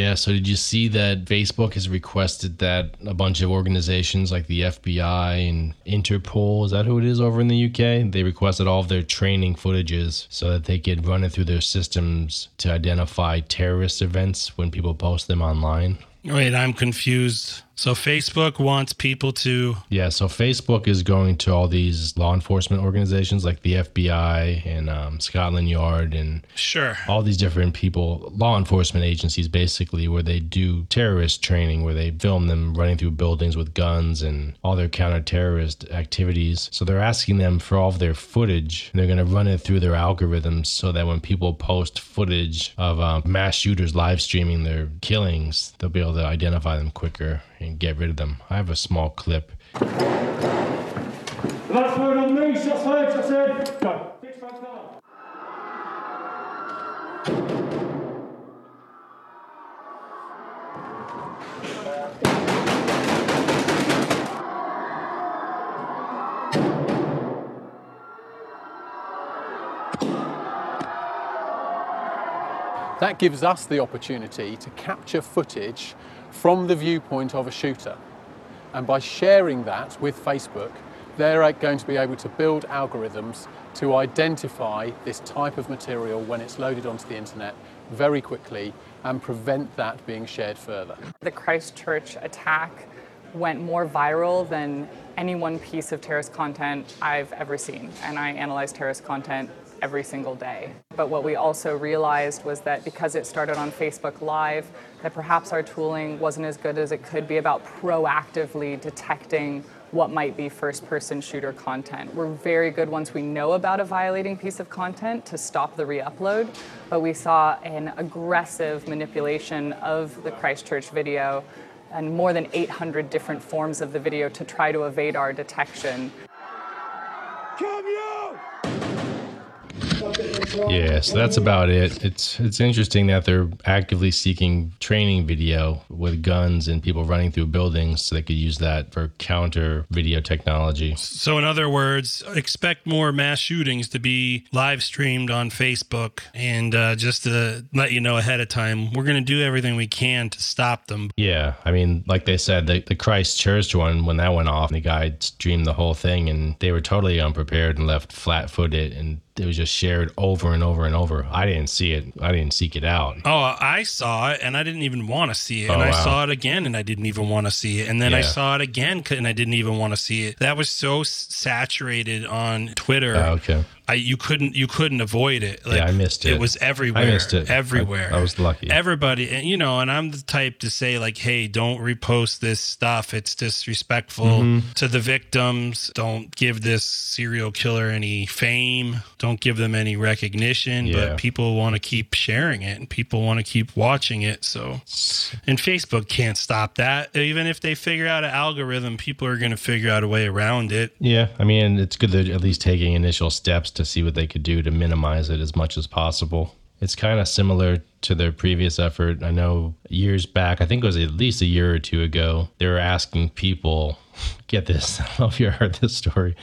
Yeah, 0.00 0.14
so 0.14 0.32
did 0.32 0.48
you 0.48 0.56
see 0.56 0.88
that 0.88 1.26
Facebook 1.26 1.74
has 1.74 1.86
requested 1.86 2.56
that 2.58 2.94
a 3.06 3.12
bunch 3.12 3.42
of 3.42 3.50
organizations 3.50 4.32
like 4.32 4.46
the 4.46 4.62
FBI 4.62 5.46
and 5.46 5.74
Interpol, 5.86 6.64
is 6.64 6.70
that 6.70 6.86
who 6.86 6.98
it 6.98 7.04
is 7.04 7.20
over 7.20 7.38
in 7.38 7.48
the 7.48 7.66
UK? 7.66 8.10
They 8.10 8.22
requested 8.22 8.66
all 8.66 8.80
of 8.80 8.88
their 8.88 9.02
training 9.02 9.56
footages 9.56 10.26
so 10.30 10.52
that 10.52 10.64
they 10.64 10.78
could 10.78 11.06
run 11.06 11.22
it 11.22 11.32
through 11.32 11.44
their 11.44 11.60
systems 11.60 12.48
to 12.58 12.72
identify 12.72 13.40
terrorist 13.40 14.00
events 14.00 14.56
when 14.56 14.70
people 14.70 14.94
post 14.94 15.28
them 15.28 15.42
online. 15.42 15.98
Wait, 16.24 16.54
I'm 16.54 16.72
confused. 16.72 17.62
So 17.80 17.94
Facebook 17.94 18.58
wants 18.58 18.92
people 18.92 19.32
to 19.32 19.74
Yeah, 19.88 20.10
so 20.10 20.26
Facebook 20.26 20.86
is 20.86 21.02
going 21.02 21.38
to 21.38 21.54
all 21.54 21.66
these 21.66 22.14
law 22.18 22.34
enforcement 22.34 22.82
organizations 22.82 23.42
like 23.42 23.62
the 23.62 23.76
FBI 23.76 24.66
and 24.66 24.90
um, 24.90 25.18
Scotland 25.18 25.70
Yard 25.70 26.12
and 26.12 26.46
Sure. 26.54 26.98
all 27.08 27.22
these 27.22 27.38
different 27.38 27.72
people, 27.72 28.30
law 28.36 28.58
enforcement 28.58 29.06
agencies 29.06 29.48
basically, 29.48 30.08
where 30.08 30.22
they 30.22 30.40
do 30.40 30.84
terrorist 30.90 31.42
training, 31.42 31.82
where 31.82 31.94
they 31.94 32.10
film 32.10 32.48
them 32.48 32.74
running 32.74 32.98
through 32.98 33.12
buildings 33.12 33.56
with 33.56 33.72
guns 33.72 34.20
and 34.20 34.52
all 34.62 34.76
their 34.76 34.90
counter 34.90 35.22
terrorist 35.22 35.88
activities. 35.90 36.68
So 36.72 36.84
they're 36.84 37.00
asking 37.00 37.38
them 37.38 37.58
for 37.58 37.78
all 37.78 37.88
of 37.88 37.98
their 37.98 38.12
footage. 38.12 38.90
And 38.92 39.00
they're 39.00 39.06
going 39.06 39.26
to 39.26 39.34
run 39.34 39.48
it 39.48 39.62
through 39.62 39.80
their 39.80 39.92
algorithms 39.92 40.66
so 40.66 40.92
that 40.92 41.06
when 41.06 41.18
people 41.18 41.54
post 41.54 41.98
footage 41.98 42.74
of 42.76 43.00
um, 43.00 43.22
mass 43.24 43.54
shooters 43.54 43.94
live 43.94 44.20
streaming 44.20 44.64
their 44.64 44.90
killings, 45.00 45.72
they'll 45.78 45.88
be 45.88 46.00
able 46.00 46.12
to 46.16 46.26
identify 46.26 46.76
them 46.76 46.90
quicker 46.90 47.40
and 47.60 47.78
get 47.78 47.98
rid 47.98 48.10
of 48.10 48.16
them. 48.16 48.38
I 48.48 48.56
have 48.56 48.70
a 48.70 48.76
small 48.76 49.10
clip. 49.10 49.52
Last 51.70 51.98
word 52.00 52.16
on 52.16 52.34
me, 52.34 52.54
shots 52.54 52.82
fired, 52.82 53.12
shots 53.12 53.28
heard. 53.28 53.80
Go. 53.80 54.12
Six 54.22 54.40
five. 54.40 54.50
That 73.00 73.18
gives 73.18 73.42
us 73.42 73.64
the 73.64 73.80
opportunity 73.80 74.56
to 74.56 74.70
capture 74.70 75.22
footage 75.22 75.94
from 76.30 76.66
the 76.66 76.76
viewpoint 76.76 77.34
of 77.34 77.46
a 77.46 77.50
shooter. 77.50 77.96
And 78.72 78.86
by 78.86 78.98
sharing 78.98 79.64
that 79.64 80.00
with 80.00 80.22
Facebook, 80.24 80.72
they're 81.16 81.52
going 81.52 81.78
to 81.78 81.86
be 81.86 81.96
able 81.96 82.16
to 82.16 82.28
build 82.28 82.64
algorithms 82.68 83.46
to 83.74 83.94
identify 83.94 84.90
this 85.04 85.20
type 85.20 85.58
of 85.58 85.68
material 85.68 86.20
when 86.22 86.40
it's 86.40 86.58
loaded 86.58 86.86
onto 86.86 87.06
the 87.08 87.16
internet 87.16 87.54
very 87.90 88.20
quickly 88.20 88.72
and 89.04 89.20
prevent 89.20 89.74
that 89.76 90.04
being 90.06 90.24
shared 90.24 90.56
further. 90.56 90.96
The 91.20 91.30
Christchurch 91.30 92.16
attack 92.22 92.86
went 93.34 93.60
more 93.60 93.86
viral 93.86 94.48
than 94.48 94.88
any 95.16 95.34
one 95.34 95.58
piece 95.58 95.92
of 95.92 96.00
terrorist 96.00 96.32
content 96.32 96.94
I've 97.02 97.32
ever 97.32 97.58
seen. 97.58 97.90
And 98.02 98.18
I 98.18 98.30
analyze 98.30 98.72
terrorist 98.72 99.04
content 99.04 99.50
every 99.82 100.02
single 100.02 100.34
day. 100.34 100.72
But 100.96 101.08
what 101.08 101.24
we 101.24 101.36
also 101.36 101.76
realized 101.76 102.44
was 102.44 102.60
that 102.62 102.84
because 102.84 103.14
it 103.14 103.26
started 103.26 103.56
on 103.56 103.70
Facebook 103.70 104.20
Live, 104.20 104.70
that 105.02 105.14
perhaps 105.14 105.52
our 105.52 105.62
tooling 105.62 106.18
wasn't 106.18 106.46
as 106.46 106.56
good 106.56 106.78
as 106.78 106.92
it 106.92 107.02
could 107.02 107.26
be 107.26 107.38
about 107.38 107.64
proactively 107.64 108.80
detecting 108.80 109.64
what 109.90 110.10
might 110.10 110.36
be 110.36 110.48
first 110.48 110.86
person 110.86 111.20
shooter 111.20 111.52
content. 111.52 112.14
We're 112.14 112.32
very 112.32 112.70
good 112.70 112.88
once 112.88 113.12
we 113.12 113.22
know 113.22 113.52
about 113.52 113.80
a 113.80 113.84
violating 113.84 114.36
piece 114.36 114.60
of 114.60 114.70
content 114.70 115.26
to 115.26 115.38
stop 115.38 115.76
the 115.76 115.84
re 115.84 115.98
upload, 115.98 116.48
but 116.88 117.00
we 117.00 117.12
saw 117.12 117.58
an 117.62 117.92
aggressive 117.96 118.86
manipulation 118.86 119.72
of 119.74 120.22
the 120.22 120.30
Christchurch 120.30 120.90
video 120.90 121.42
and 121.92 122.14
more 122.16 122.32
than 122.32 122.46
800 122.52 123.10
different 123.10 123.42
forms 123.42 123.80
of 123.80 123.92
the 123.92 123.98
video 123.98 124.28
to 124.28 124.44
try 124.44 124.70
to 124.70 124.84
evade 124.84 125.16
our 125.16 125.32
detection. 125.32 126.12
Yeah, 130.68 131.00
so 131.00 131.16
that's 131.16 131.36
about 131.36 131.70
it. 131.70 132.04
It's 132.04 132.40
it's 132.40 132.60
interesting 132.60 133.06
that 133.08 133.24
they're 133.24 133.48
actively 133.64 134.10
seeking 134.10 134.72
training 134.80 135.26
video 135.26 135.82
with 135.88 136.22
guns 136.22 136.68
and 136.68 136.82
people 136.82 137.04
running 137.04 137.30
through 137.30 137.46
buildings 137.46 138.02
so 138.02 138.14
they 138.14 138.22
could 138.22 138.36
use 138.36 138.58
that 138.58 138.92
for 138.92 139.08
counter 139.18 139.86
video 139.90 140.20
technology. 140.20 140.94
So, 140.96 141.38
in 141.38 141.44
other 141.44 141.68
words, 141.68 142.22
expect 142.34 142.86
more 142.86 143.12
mass 143.12 143.38
shootings 143.38 143.88
to 143.90 143.98
be 143.98 144.46
live 144.52 144.82
streamed 144.82 145.30
on 145.30 145.50
Facebook. 145.50 146.20
And 146.34 146.74
uh, 146.74 146.96
just 146.96 147.24
to 147.24 147.64
let 147.72 147.92
you 147.92 148.00
know 148.00 148.16
ahead 148.16 148.40
of 148.40 148.48
time, 148.48 148.92
we're 148.92 149.04
going 149.04 149.16
to 149.16 149.32
do 149.32 149.42
everything 149.42 149.76
we 149.76 149.86
can 149.86 150.30
to 150.30 150.42
stop 150.42 150.86
them. 150.86 151.10
Yeah, 151.16 151.54
I 151.64 151.72
mean, 151.72 152.04
like 152.06 152.24
they 152.24 152.36
said, 152.36 152.66
the, 152.66 152.80
the 152.80 152.94
Christchurch 152.94 153.74
one, 153.74 154.04
when 154.04 154.16
that 154.18 154.34
went 154.34 154.48
off, 154.48 154.70
the 154.70 154.80
guy 154.80 155.14
streamed 155.20 155.66
the 155.66 155.72
whole 155.72 155.94
thing 155.94 156.28
and 156.28 156.56
they 156.58 156.72
were 156.72 156.80
totally 156.80 157.20
unprepared 157.20 157.78
and 157.78 157.86
left 157.86 158.12
flat 158.12 158.50
footed 158.50 158.92
and 158.92 159.20
it 159.40 159.46
was 159.46 159.56
just 159.56 159.72
shared 159.72 160.12
over 160.18 160.52
and 160.52 160.62
over 160.62 160.84
and 160.84 160.94
over. 160.94 161.26
I 161.30 161.46
didn't 161.46 161.68
see 161.68 161.92
it. 161.92 162.04
I 162.20 162.30
didn't 162.30 162.52
seek 162.52 162.76
it 162.76 162.84
out. 162.84 163.16
Oh, 163.24 163.56
I 163.58 163.84
saw 163.84 164.32
it 164.32 164.40
and 164.42 164.56
I 164.56 164.62
didn't 164.62 164.82
even 164.82 165.06
want 165.06 165.30
to 165.30 165.34
see 165.34 165.64
it. 165.64 165.70
Oh, 165.70 165.74
and 165.74 165.82
I 165.82 165.90
wow. 165.90 166.04
saw 166.04 166.24
it 166.24 166.30
again 166.30 166.66
and 166.66 166.76
I 166.76 166.82
didn't 166.82 167.06
even 167.06 167.28
want 167.28 167.46
to 167.46 167.50
see 167.50 167.80
it. 167.80 167.88
And 167.88 168.02
then 168.02 168.12
I 168.12 168.20
saw 168.20 168.54
it 168.56 168.60
again 168.60 169.02
and 169.10 169.26
I 169.26 169.32
didn't 169.32 169.54
even 169.54 169.78
want 169.78 169.92
to 169.92 169.96
see 169.96 170.26
it. 170.26 170.38
That 170.38 170.56
was 170.56 170.68
so 170.68 171.02
saturated 171.02 172.26
on 172.26 172.68
Twitter. 172.74 173.16
Oh, 173.16 173.32
okay. 173.32 173.64
I, 173.90 173.94
you 173.94 174.16
couldn't 174.16 174.54
you 174.54 174.68
couldn't 174.68 175.00
avoid 175.00 175.42
it. 175.42 175.62
Yeah, 175.66 175.84
I 175.86 175.90
missed 175.90 176.24
it. 176.24 176.34
It 176.34 176.40
was 176.40 176.56
everywhere. 176.58 177.02
I 177.02 177.06
missed 177.06 177.34
it. 177.34 177.50
Everywhere. 177.50 178.10
I 178.12 178.20
was 178.20 178.38
lucky. 178.38 178.70
Everybody, 178.70 179.28
and 179.30 179.44
you 179.44 179.56
know, 179.56 179.80
and 179.80 179.90
I'm 179.90 180.12
the 180.12 180.22
type 180.22 180.60
to 180.60 180.70
say 180.70 180.98
like, 181.00 181.18
"Hey, 181.18 181.48
don't 181.48 181.80
repost 181.80 182.38
this 182.38 182.60
stuff. 182.60 183.12
It's 183.12 183.34
disrespectful 183.34 184.26
Mhm. 184.26 184.74
to 184.74 184.86
the 184.86 185.00
victims. 185.00 185.90
Don't 185.94 186.34
give 186.36 186.60
this 186.62 186.84
serial 186.84 187.50
killer 187.50 187.86
any 187.88 188.26
fame. 188.26 189.02
Don't 189.18 189.40
give 189.40 189.56
them 189.56 189.74
any 189.74 189.96
recognition." 189.96 190.86
Yeah. 190.86 190.94
But 190.94 191.16
people 191.18 191.56
want 191.56 191.74
to 191.74 191.80
keep 191.80 192.14
sharing 192.14 192.62
it, 192.62 192.78
and 192.78 192.88
people 192.88 193.22
want 193.22 193.38
to 193.38 193.44
keep 193.44 193.74
watching 193.76 194.22
it. 194.22 194.44
So, 194.44 194.82
and 195.46 195.58
Facebook 195.58 196.08
can't 196.08 196.38
stop 196.38 196.76
that. 196.76 197.16
Even 197.16 197.46
if 197.48 197.60
they 197.60 197.74
figure 197.74 198.06
out 198.06 198.22
an 198.22 198.30
algorithm, 198.30 198.96
people 198.96 199.26
are 199.26 199.36
going 199.36 199.50
to 199.50 199.56
figure 199.56 199.90
out 199.90 200.04
a 200.04 200.08
way 200.08 200.26
around 200.26 200.70
it. 200.70 200.94
Yeah, 201.00 201.28
I 201.40 201.44
mean, 201.44 201.78
it's 201.80 201.96
good 201.96 202.10
they're 202.12 202.32
at 202.34 202.40
least 202.40 202.60
taking 202.60 202.92
initial 202.92 203.30
steps 203.30 203.70
to 203.72 203.79
see 203.84 204.02
what 204.02 204.14
they 204.14 204.26
could 204.26 204.42
do 204.42 204.62
to 204.62 204.70
minimize 204.70 205.30
it 205.30 205.40
as 205.40 205.56
much 205.56 205.76
as 205.76 205.86
possible. 205.86 206.54
It's 206.80 206.96
kind 206.96 207.20
of 207.20 207.28
similar 207.28 207.78
to 208.02 208.14
their 208.14 208.32
previous 208.32 208.78
effort. 208.78 209.22
I 209.22 209.30
know 209.30 209.74
years 209.88 210.24
back, 210.24 210.60
I 210.60 210.66
think 210.66 210.82
it 210.82 210.86
was 210.86 210.96
at 210.96 211.10
least 211.10 211.42
a 211.42 211.46
year 211.46 211.74
or 211.74 211.78
two 211.78 212.02
ago, 212.02 212.48
they 212.58 212.66
were 212.66 212.78
asking 212.78 213.30
people, 213.30 213.98
get 214.46 214.66
this, 214.66 215.00
I 215.00 215.04
don't 215.04 215.18
know 215.20 215.26
if 215.26 215.40
you 215.40 215.50
heard 215.50 215.74
this 215.74 215.96
story, 215.96 216.34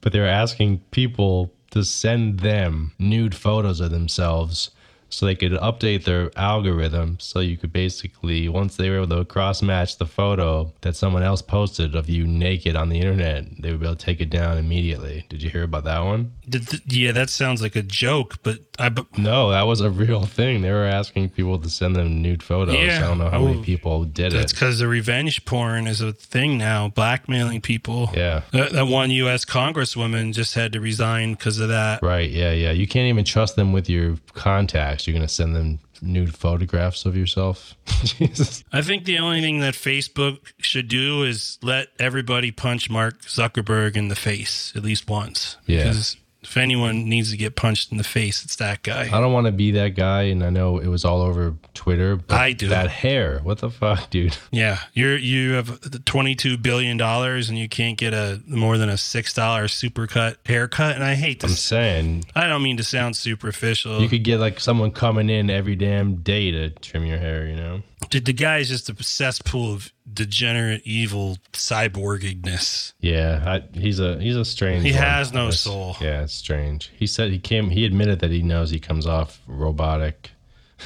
but 0.00 0.12
they 0.12 0.20
were 0.20 0.26
asking 0.26 0.80
people 0.90 1.52
to 1.70 1.84
send 1.84 2.40
them 2.40 2.92
nude 2.98 3.34
photos 3.34 3.80
of 3.80 3.90
themselves 3.90 4.70
so 5.14 5.26
they 5.26 5.34
could 5.34 5.52
update 5.52 6.04
their 6.04 6.30
algorithm 6.36 7.16
so 7.20 7.40
you 7.40 7.56
could 7.56 7.72
basically 7.72 8.48
once 8.48 8.76
they 8.76 8.90
were 8.90 8.96
able 9.02 9.16
to 9.16 9.24
cross 9.24 9.62
match 9.62 9.98
the 9.98 10.06
photo 10.06 10.72
that 10.80 10.96
someone 10.96 11.22
else 11.22 11.40
posted 11.42 11.94
of 11.94 12.08
you 12.08 12.26
naked 12.26 12.74
on 12.76 12.88
the 12.88 12.98
internet 12.98 13.44
they 13.60 13.70
would 13.70 13.80
be 13.80 13.86
able 13.86 13.94
to 13.96 14.04
take 14.04 14.20
it 14.20 14.30
down 14.30 14.58
immediately 14.58 15.24
did 15.28 15.42
you 15.42 15.50
hear 15.50 15.62
about 15.62 15.84
that 15.84 16.00
one 16.00 16.32
Did 16.48 16.66
th- 16.68 16.82
yeah, 16.86 17.12
that 17.12 17.30
sounds 17.30 17.62
like 17.62 17.76
a 17.76 17.82
joke, 17.82 18.42
but 18.42 18.58
I. 18.78 18.88
b- 18.88 19.06
no 19.16 19.50
that 19.50 19.62
was 19.62 19.80
a 19.80 19.90
real 19.90 20.24
thing 20.26 20.62
they 20.62 20.72
were 20.72 20.84
asking 20.84 21.30
people 21.30 21.58
to 21.60 21.68
send 21.70 21.94
them 21.96 22.20
nude 22.22 22.42
photos 22.42 22.74
Yeah. 22.74 22.98
i 22.98 23.00
don't 23.00 23.18
know 23.18 23.30
how 23.30 23.38
oh, 23.38 23.46
many 23.46 23.58
Oh, 23.60 23.62
people 23.62 24.04
did 24.04 24.32
it. 24.32 24.36
That's 24.36 24.52
because 24.52 24.78
the 24.80 24.88
revenge 24.88 25.44
porn 25.44 25.86
is 25.86 26.00
a 26.00 26.12
thing 26.12 26.58
now, 26.58 26.88
blackmailing 26.88 27.60
people. 27.60 28.10
Yeah. 28.14 28.42
That, 28.52 28.72
that 28.72 28.86
one 28.86 29.10
U.S. 29.12 29.44
Congresswoman 29.44 30.32
just 30.34 30.54
had 30.54 30.72
to 30.72 30.80
resign 30.80 31.34
because 31.34 31.60
of 31.60 31.68
that. 31.68 32.02
right 32.02 32.28
yeah 32.30 32.50
yeah 32.52 32.72
you 32.72 32.86
can't 32.88 33.06
even 33.08 33.24
trust 33.24 33.54
them 33.56 33.72
with 33.72 33.88
your 33.88 34.16
contacts 34.34 35.03
you're 35.06 35.14
going 35.14 35.26
to 35.26 35.32
send 35.32 35.54
them 35.54 35.78
nude 36.02 36.34
photographs 36.34 37.06
of 37.06 37.16
yourself 37.16 37.74
jesus 38.04 38.64
I 38.72 38.82
think 38.82 39.04
the 39.04 39.18
only 39.18 39.40
thing 39.40 39.60
that 39.60 39.74
Facebook 39.74 40.52
should 40.58 40.88
do 40.88 41.22
is 41.22 41.58
let 41.62 41.88
everybody 41.98 42.50
punch 42.50 42.90
Mark 42.90 43.22
Zuckerberg 43.22 43.96
in 43.96 44.08
the 44.08 44.16
face 44.16 44.72
at 44.74 44.82
least 44.82 45.08
once. 45.08 45.56
Yeah. 45.66 45.84
Because 45.84 46.16
if 46.44 46.56
anyone 46.56 47.08
needs 47.08 47.30
to 47.30 47.36
get 47.36 47.56
punched 47.56 47.90
in 47.90 47.98
the 47.98 48.04
face, 48.04 48.44
it's 48.44 48.56
that 48.56 48.82
guy. 48.82 49.04
I 49.06 49.20
don't 49.20 49.32
want 49.32 49.46
to 49.46 49.52
be 49.52 49.72
that 49.72 49.90
guy, 49.96 50.22
and 50.24 50.44
I 50.44 50.50
know 50.50 50.78
it 50.78 50.86
was 50.88 51.04
all 51.04 51.22
over 51.22 51.54
Twitter. 51.74 52.16
But 52.16 52.38
I 52.38 52.52
do. 52.52 52.68
That 52.68 52.90
hair, 52.90 53.40
what 53.42 53.58
the 53.58 53.70
fuck, 53.70 54.10
dude? 54.10 54.36
Yeah, 54.50 54.78
you're 54.92 55.16
you 55.16 55.52
have 55.54 56.04
twenty 56.04 56.34
two 56.36 56.56
billion 56.56 56.96
dollars 56.96 57.48
and 57.48 57.58
you 57.58 57.68
can't 57.68 57.98
get 57.98 58.14
a 58.14 58.40
more 58.46 58.78
than 58.78 58.88
a 58.88 58.96
six 58.96 59.32
dollar 59.34 59.64
supercut 59.64 60.36
haircut, 60.46 60.94
and 60.94 61.02
I 61.02 61.14
hate 61.14 61.42
I'm 61.42 61.50
saying 61.50 62.24
I 62.36 62.46
don't 62.46 62.62
mean 62.62 62.76
to 62.76 62.84
sound 62.84 63.16
superficial. 63.16 64.00
you 64.00 64.08
could 64.08 64.22
get 64.22 64.38
like 64.38 64.60
someone 64.60 64.92
coming 64.92 65.28
in 65.28 65.50
every 65.50 65.74
damn 65.74 66.16
day 66.16 66.50
to 66.52 66.70
trim 66.70 67.04
your 67.04 67.18
hair. 67.18 67.46
You 67.46 67.56
know? 67.56 67.82
Dude, 68.10 68.24
the 68.24 68.32
guy 68.32 68.58
is 68.58 68.68
just 68.68 68.88
a 68.90 69.02
cesspool 69.02 69.72
of 69.72 69.92
degenerate, 70.12 70.82
evil 70.84 71.38
cyborgigness. 71.52 72.92
Yeah, 73.00 73.42
I, 73.46 73.78
he's 73.78 74.00
a 74.00 74.18
he's 74.20 74.36
a 74.36 74.44
strange. 74.44 74.84
He 74.84 74.92
one. 74.92 75.00
has 75.02 75.32
no 75.32 75.44
It's- 75.48 75.60
soul. 75.60 75.96
Yeah, 76.00 76.22
it's 76.22 76.34
strange. 76.34 76.90
He 76.96 77.06
said 77.06 77.30
he 77.30 77.38
came. 77.38 77.70
He 77.70 77.84
admitted 77.84 78.20
that 78.20 78.30
he 78.30 78.42
knows 78.42 78.70
he 78.70 78.80
comes 78.80 79.06
off 79.06 79.40
robotic. 79.46 80.30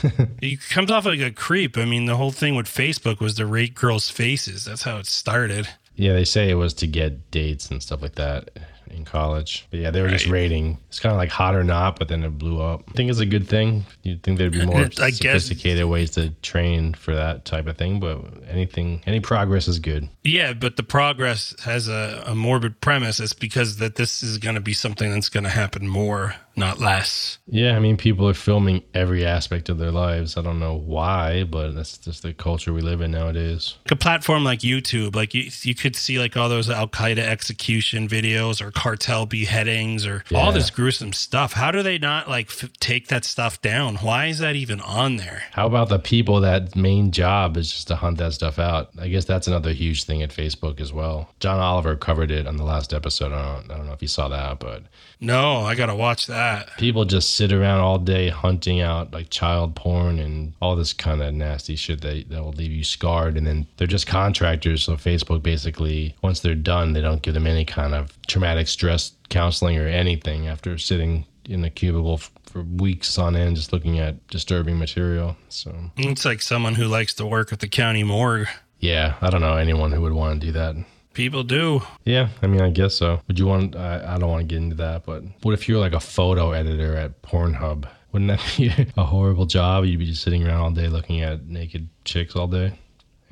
He 0.40 0.56
comes 0.56 0.90
off 0.92 1.06
like 1.06 1.18
a 1.20 1.32
creep. 1.32 1.76
I 1.76 1.84
mean, 1.84 2.04
the 2.06 2.16
whole 2.16 2.30
thing 2.30 2.54
with 2.54 2.66
Facebook 2.66 3.18
was 3.18 3.34
to 3.34 3.46
rate 3.46 3.74
girls' 3.74 4.08
faces. 4.10 4.64
That's 4.64 4.82
how 4.84 4.98
it 4.98 5.06
started. 5.06 5.66
Yeah, 5.96 6.12
they 6.12 6.24
say 6.24 6.48
it 6.50 6.54
was 6.54 6.72
to 6.74 6.86
get 6.86 7.30
dates 7.32 7.68
and 7.70 7.82
stuff 7.82 8.02
like 8.02 8.14
that. 8.14 8.50
In 8.92 9.04
college. 9.04 9.66
But 9.70 9.80
yeah, 9.80 9.90
they 9.90 10.02
were 10.02 10.08
just 10.08 10.26
rating. 10.26 10.78
It's 10.88 11.00
kind 11.00 11.12
of 11.12 11.16
like 11.18 11.30
hot 11.30 11.54
or 11.54 11.64
not, 11.64 11.98
but 11.98 12.08
then 12.08 12.22
it 12.22 12.38
blew 12.38 12.60
up. 12.60 12.84
I 12.88 12.92
think 12.92 13.10
it's 13.10 13.20
a 13.20 13.26
good 13.26 13.48
thing. 13.48 13.84
You'd 14.02 14.22
think 14.22 14.38
there'd 14.38 14.52
be 14.52 14.64
more 14.66 14.88
I 15.00 15.10
guess- 15.10 15.18
sophisticated 15.18 15.84
ways 15.86 16.10
to 16.12 16.30
train 16.42 16.94
for 16.94 17.14
that 17.14 17.44
type 17.44 17.66
of 17.66 17.76
thing, 17.76 18.00
but 18.00 18.20
anything, 18.48 19.02
any 19.06 19.20
progress 19.20 19.68
is 19.68 19.78
good. 19.78 20.08
Yeah, 20.24 20.52
but 20.52 20.76
the 20.76 20.82
progress 20.82 21.54
has 21.64 21.88
a, 21.88 22.22
a 22.26 22.34
morbid 22.34 22.80
premise. 22.80 23.20
It's 23.20 23.32
because 23.32 23.78
that 23.78 23.96
this 23.96 24.22
is 24.22 24.38
going 24.38 24.54
to 24.54 24.60
be 24.60 24.72
something 24.74 25.10
that's 25.10 25.28
going 25.28 25.44
to 25.44 25.50
happen 25.50 25.88
more, 25.88 26.34
not 26.58 26.78
less. 26.80 27.38
Yeah, 27.46 27.76
I 27.76 27.78
mean, 27.78 27.96
people 27.96 28.28
are 28.28 28.34
filming 28.34 28.82
every 28.92 29.24
aspect 29.24 29.68
of 29.68 29.78
their 29.78 29.90
lives. 29.90 30.36
I 30.36 30.42
don't 30.42 30.58
know 30.60 30.74
why, 30.74 31.44
but 31.44 31.72
that's 31.72 31.96
just 31.96 32.22
the 32.22 32.34
culture 32.34 32.72
we 32.72 32.80
live 32.80 33.00
in 33.00 33.10
nowadays. 33.12 33.76
Like 33.84 33.92
a 33.92 33.96
platform 33.96 34.44
like 34.44 34.60
YouTube, 34.60 35.14
like 35.14 35.32
you, 35.34 35.50
you 35.62 35.74
could 35.74 35.96
see 35.96 36.18
like 36.18 36.36
all 36.36 36.48
those 36.48 36.68
Al 36.68 36.88
Qaeda 36.88 37.18
execution 37.18 38.08
videos 38.08 38.60
or 38.60 38.70
cartel 38.70 39.24
beheadings 39.26 40.06
or 40.06 40.24
all 40.34 40.52
this 40.52 40.70
gruesome 40.70 41.12
stuff. 41.12 41.52
How 41.54 41.70
do 41.70 41.82
they 41.82 41.98
not 41.98 42.28
like 42.28 42.48
f- 42.48 42.70
take 42.80 43.08
that 43.08 43.24
stuff 43.24 43.60
down? 43.62 43.96
Why 43.96 44.26
is 44.26 44.38
that 44.40 44.56
even 44.56 44.80
on 44.80 45.16
there? 45.16 45.44
How 45.52 45.66
about 45.66 45.88
the 45.88 45.98
people 45.98 46.40
that 46.40 46.76
main 46.76 47.10
job 47.10 47.56
is 47.56 47.70
just 47.70 47.88
to 47.88 47.96
hunt 47.96 48.18
that 48.18 48.32
stuff 48.32 48.58
out? 48.58 48.90
I 48.98 49.08
guess 49.08 49.24
that's 49.24 49.46
another 49.46 49.72
huge 49.72 50.04
thing 50.04 50.22
at 50.22 50.30
Facebook 50.30 50.80
as 50.80 50.92
well. 50.92 51.30
John 51.40 51.60
Oliver 51.60 51.96
covered 51.96 52.30
it 52.30 52.46
on 52.46 52.56
the 52.56 52.64
last 52.64 52.92
episode. 52.92 53.32
I 53.32 53.42
don't, 53.56 53.70
I 53.70 53.76
don't 53.76 53.86
know 53.86 53.92
if 53.92 54.02
you 54.02 54.08
saw 54.08 54.28
that, 54.28 54.58
but 54.58 54.82
No, 55.20 55.60
I 55.62 55.74
got 55.74 55.86
to 55.86 55.94
watch 55.94 56.26
that. 56.26 56.47
People 56.78 57.04
just 57.04 57.34
sit 57.34 57.52
around 57.52 57.80
all 57.80 57.98
day 57.98 58.28
hunting 58.28 58.80
out 58.80 59.12
like 59.12 59.30
child 59.30 59.74
porn 59.74 60.18
and 60.18 60.52
all 60.60 60.76
this 60.76 60.92
kind 60.92 61.22
of 61.22 61.34
nasty 61.34 61.76
shit 61.76 62.00
that, 62.02 62.28
that 62.30 62.42
will 62.42 62.52
leave 62.52 62.72
you 62.72 62.84
scarred. 62.84 63.36
And 63.36 63.46
then 63.46 63.66
they're 63.76 63.86
just 63.86 64.06
contractors. 64.06 64.84
So 64.84 64.94
Facebook 64.96 65.42
basically, 65.42 66.14
once 66.22 66.40
they're 66.40 66.54
done, 66.54 66.92
they 66.92 67.00
don't 67.00 67.22
give 67.22 67.34
them 67.34 67.46
any 67.46 67.64
kind 67.64 67.94
of 67.94 68.16
traumatic 68.26 68.68
stress 68.68 69.12
counseling 69.28 69.78
or 69.78 69.86
anything 69.86 70.46
after 70.48 70.78
sitting 70.78 71.24
in 71.44 71.64
a 71.64 71.70
cubicle 71.70 72.18
for 72.18 72.62
weeks 72.62 73.18
on 73.18 73.34
end 73.36 73.56
just 73.56 73.72
looking 73.72 73.98
at 73.98 74.26
disturbing 74.28 74.78
material. 74.78 75.36
So 75.48 75.74
It's 75.96 76.24
like 76.24 76.42
someone 76.42 76.74
who 76.74 76.86
likes 76.86 77.14
to 77.14 77.26
work 77.26 77.52
at 77.52 77.60
the 77.60 77.68
county 77.68 78.04
morgue. 78.04 78.48
yeah, 78.80 79.14
I 79.20 79.30
don't 79.30 79.40
know 79.40 79.56
anyone 79.56 79.92
who 79.92 80.02
would 80.02 80.12
want 80.12 80.40
to 80.40 80.46
do 80.46 80.52
that. 80.52 80.76
People 81.18 81.42
do. 81.42 81.82
Yeah, 82.04 82.28
I 82.42 82.46
mean, 82.46 82.60
I 82.60 82.70
guess 82.70 82.94
so. 82.94 83.20
Would 83.26 83.40
you 83.40 83.46
want? 83.48 83.74
I, 83.74 84.14
I 84.14 84.18
don't 84.18 84.30
want 84.30 84.42
to 84.42 84.46
get 84.46 84.62
into 84.62 84.76
that, 84.76 85.04
but 85.04 85.24
what 85.42 85.52
if 85.52 85.68
you're 85.68 85.80
like 85.80 85.92
a 85.92 85.98
photo 85.98 86.52
editor 86.52 86.94
at 86.94 87.22
Pornhub? 87.22 87.88
Wouldn't 88.12 88.28
that 88.28 88.40
be 88.56 88.70
a 88.96 89.02
horrible 89.02 89.44
job? 89.44 89.84
You'd 89.84 89.98
be 89.98 90.06
just 90.06 90.22
sitting 90.22 90.46
around 90.46 90.60
all 90.60 90.70
day 90.70 90.86
looking 90.86 91.20
at 91.22 91.44
naked 91.44 91.88
chicks 92.04 92.36
all 92.36 92.46
day 92.46 92.78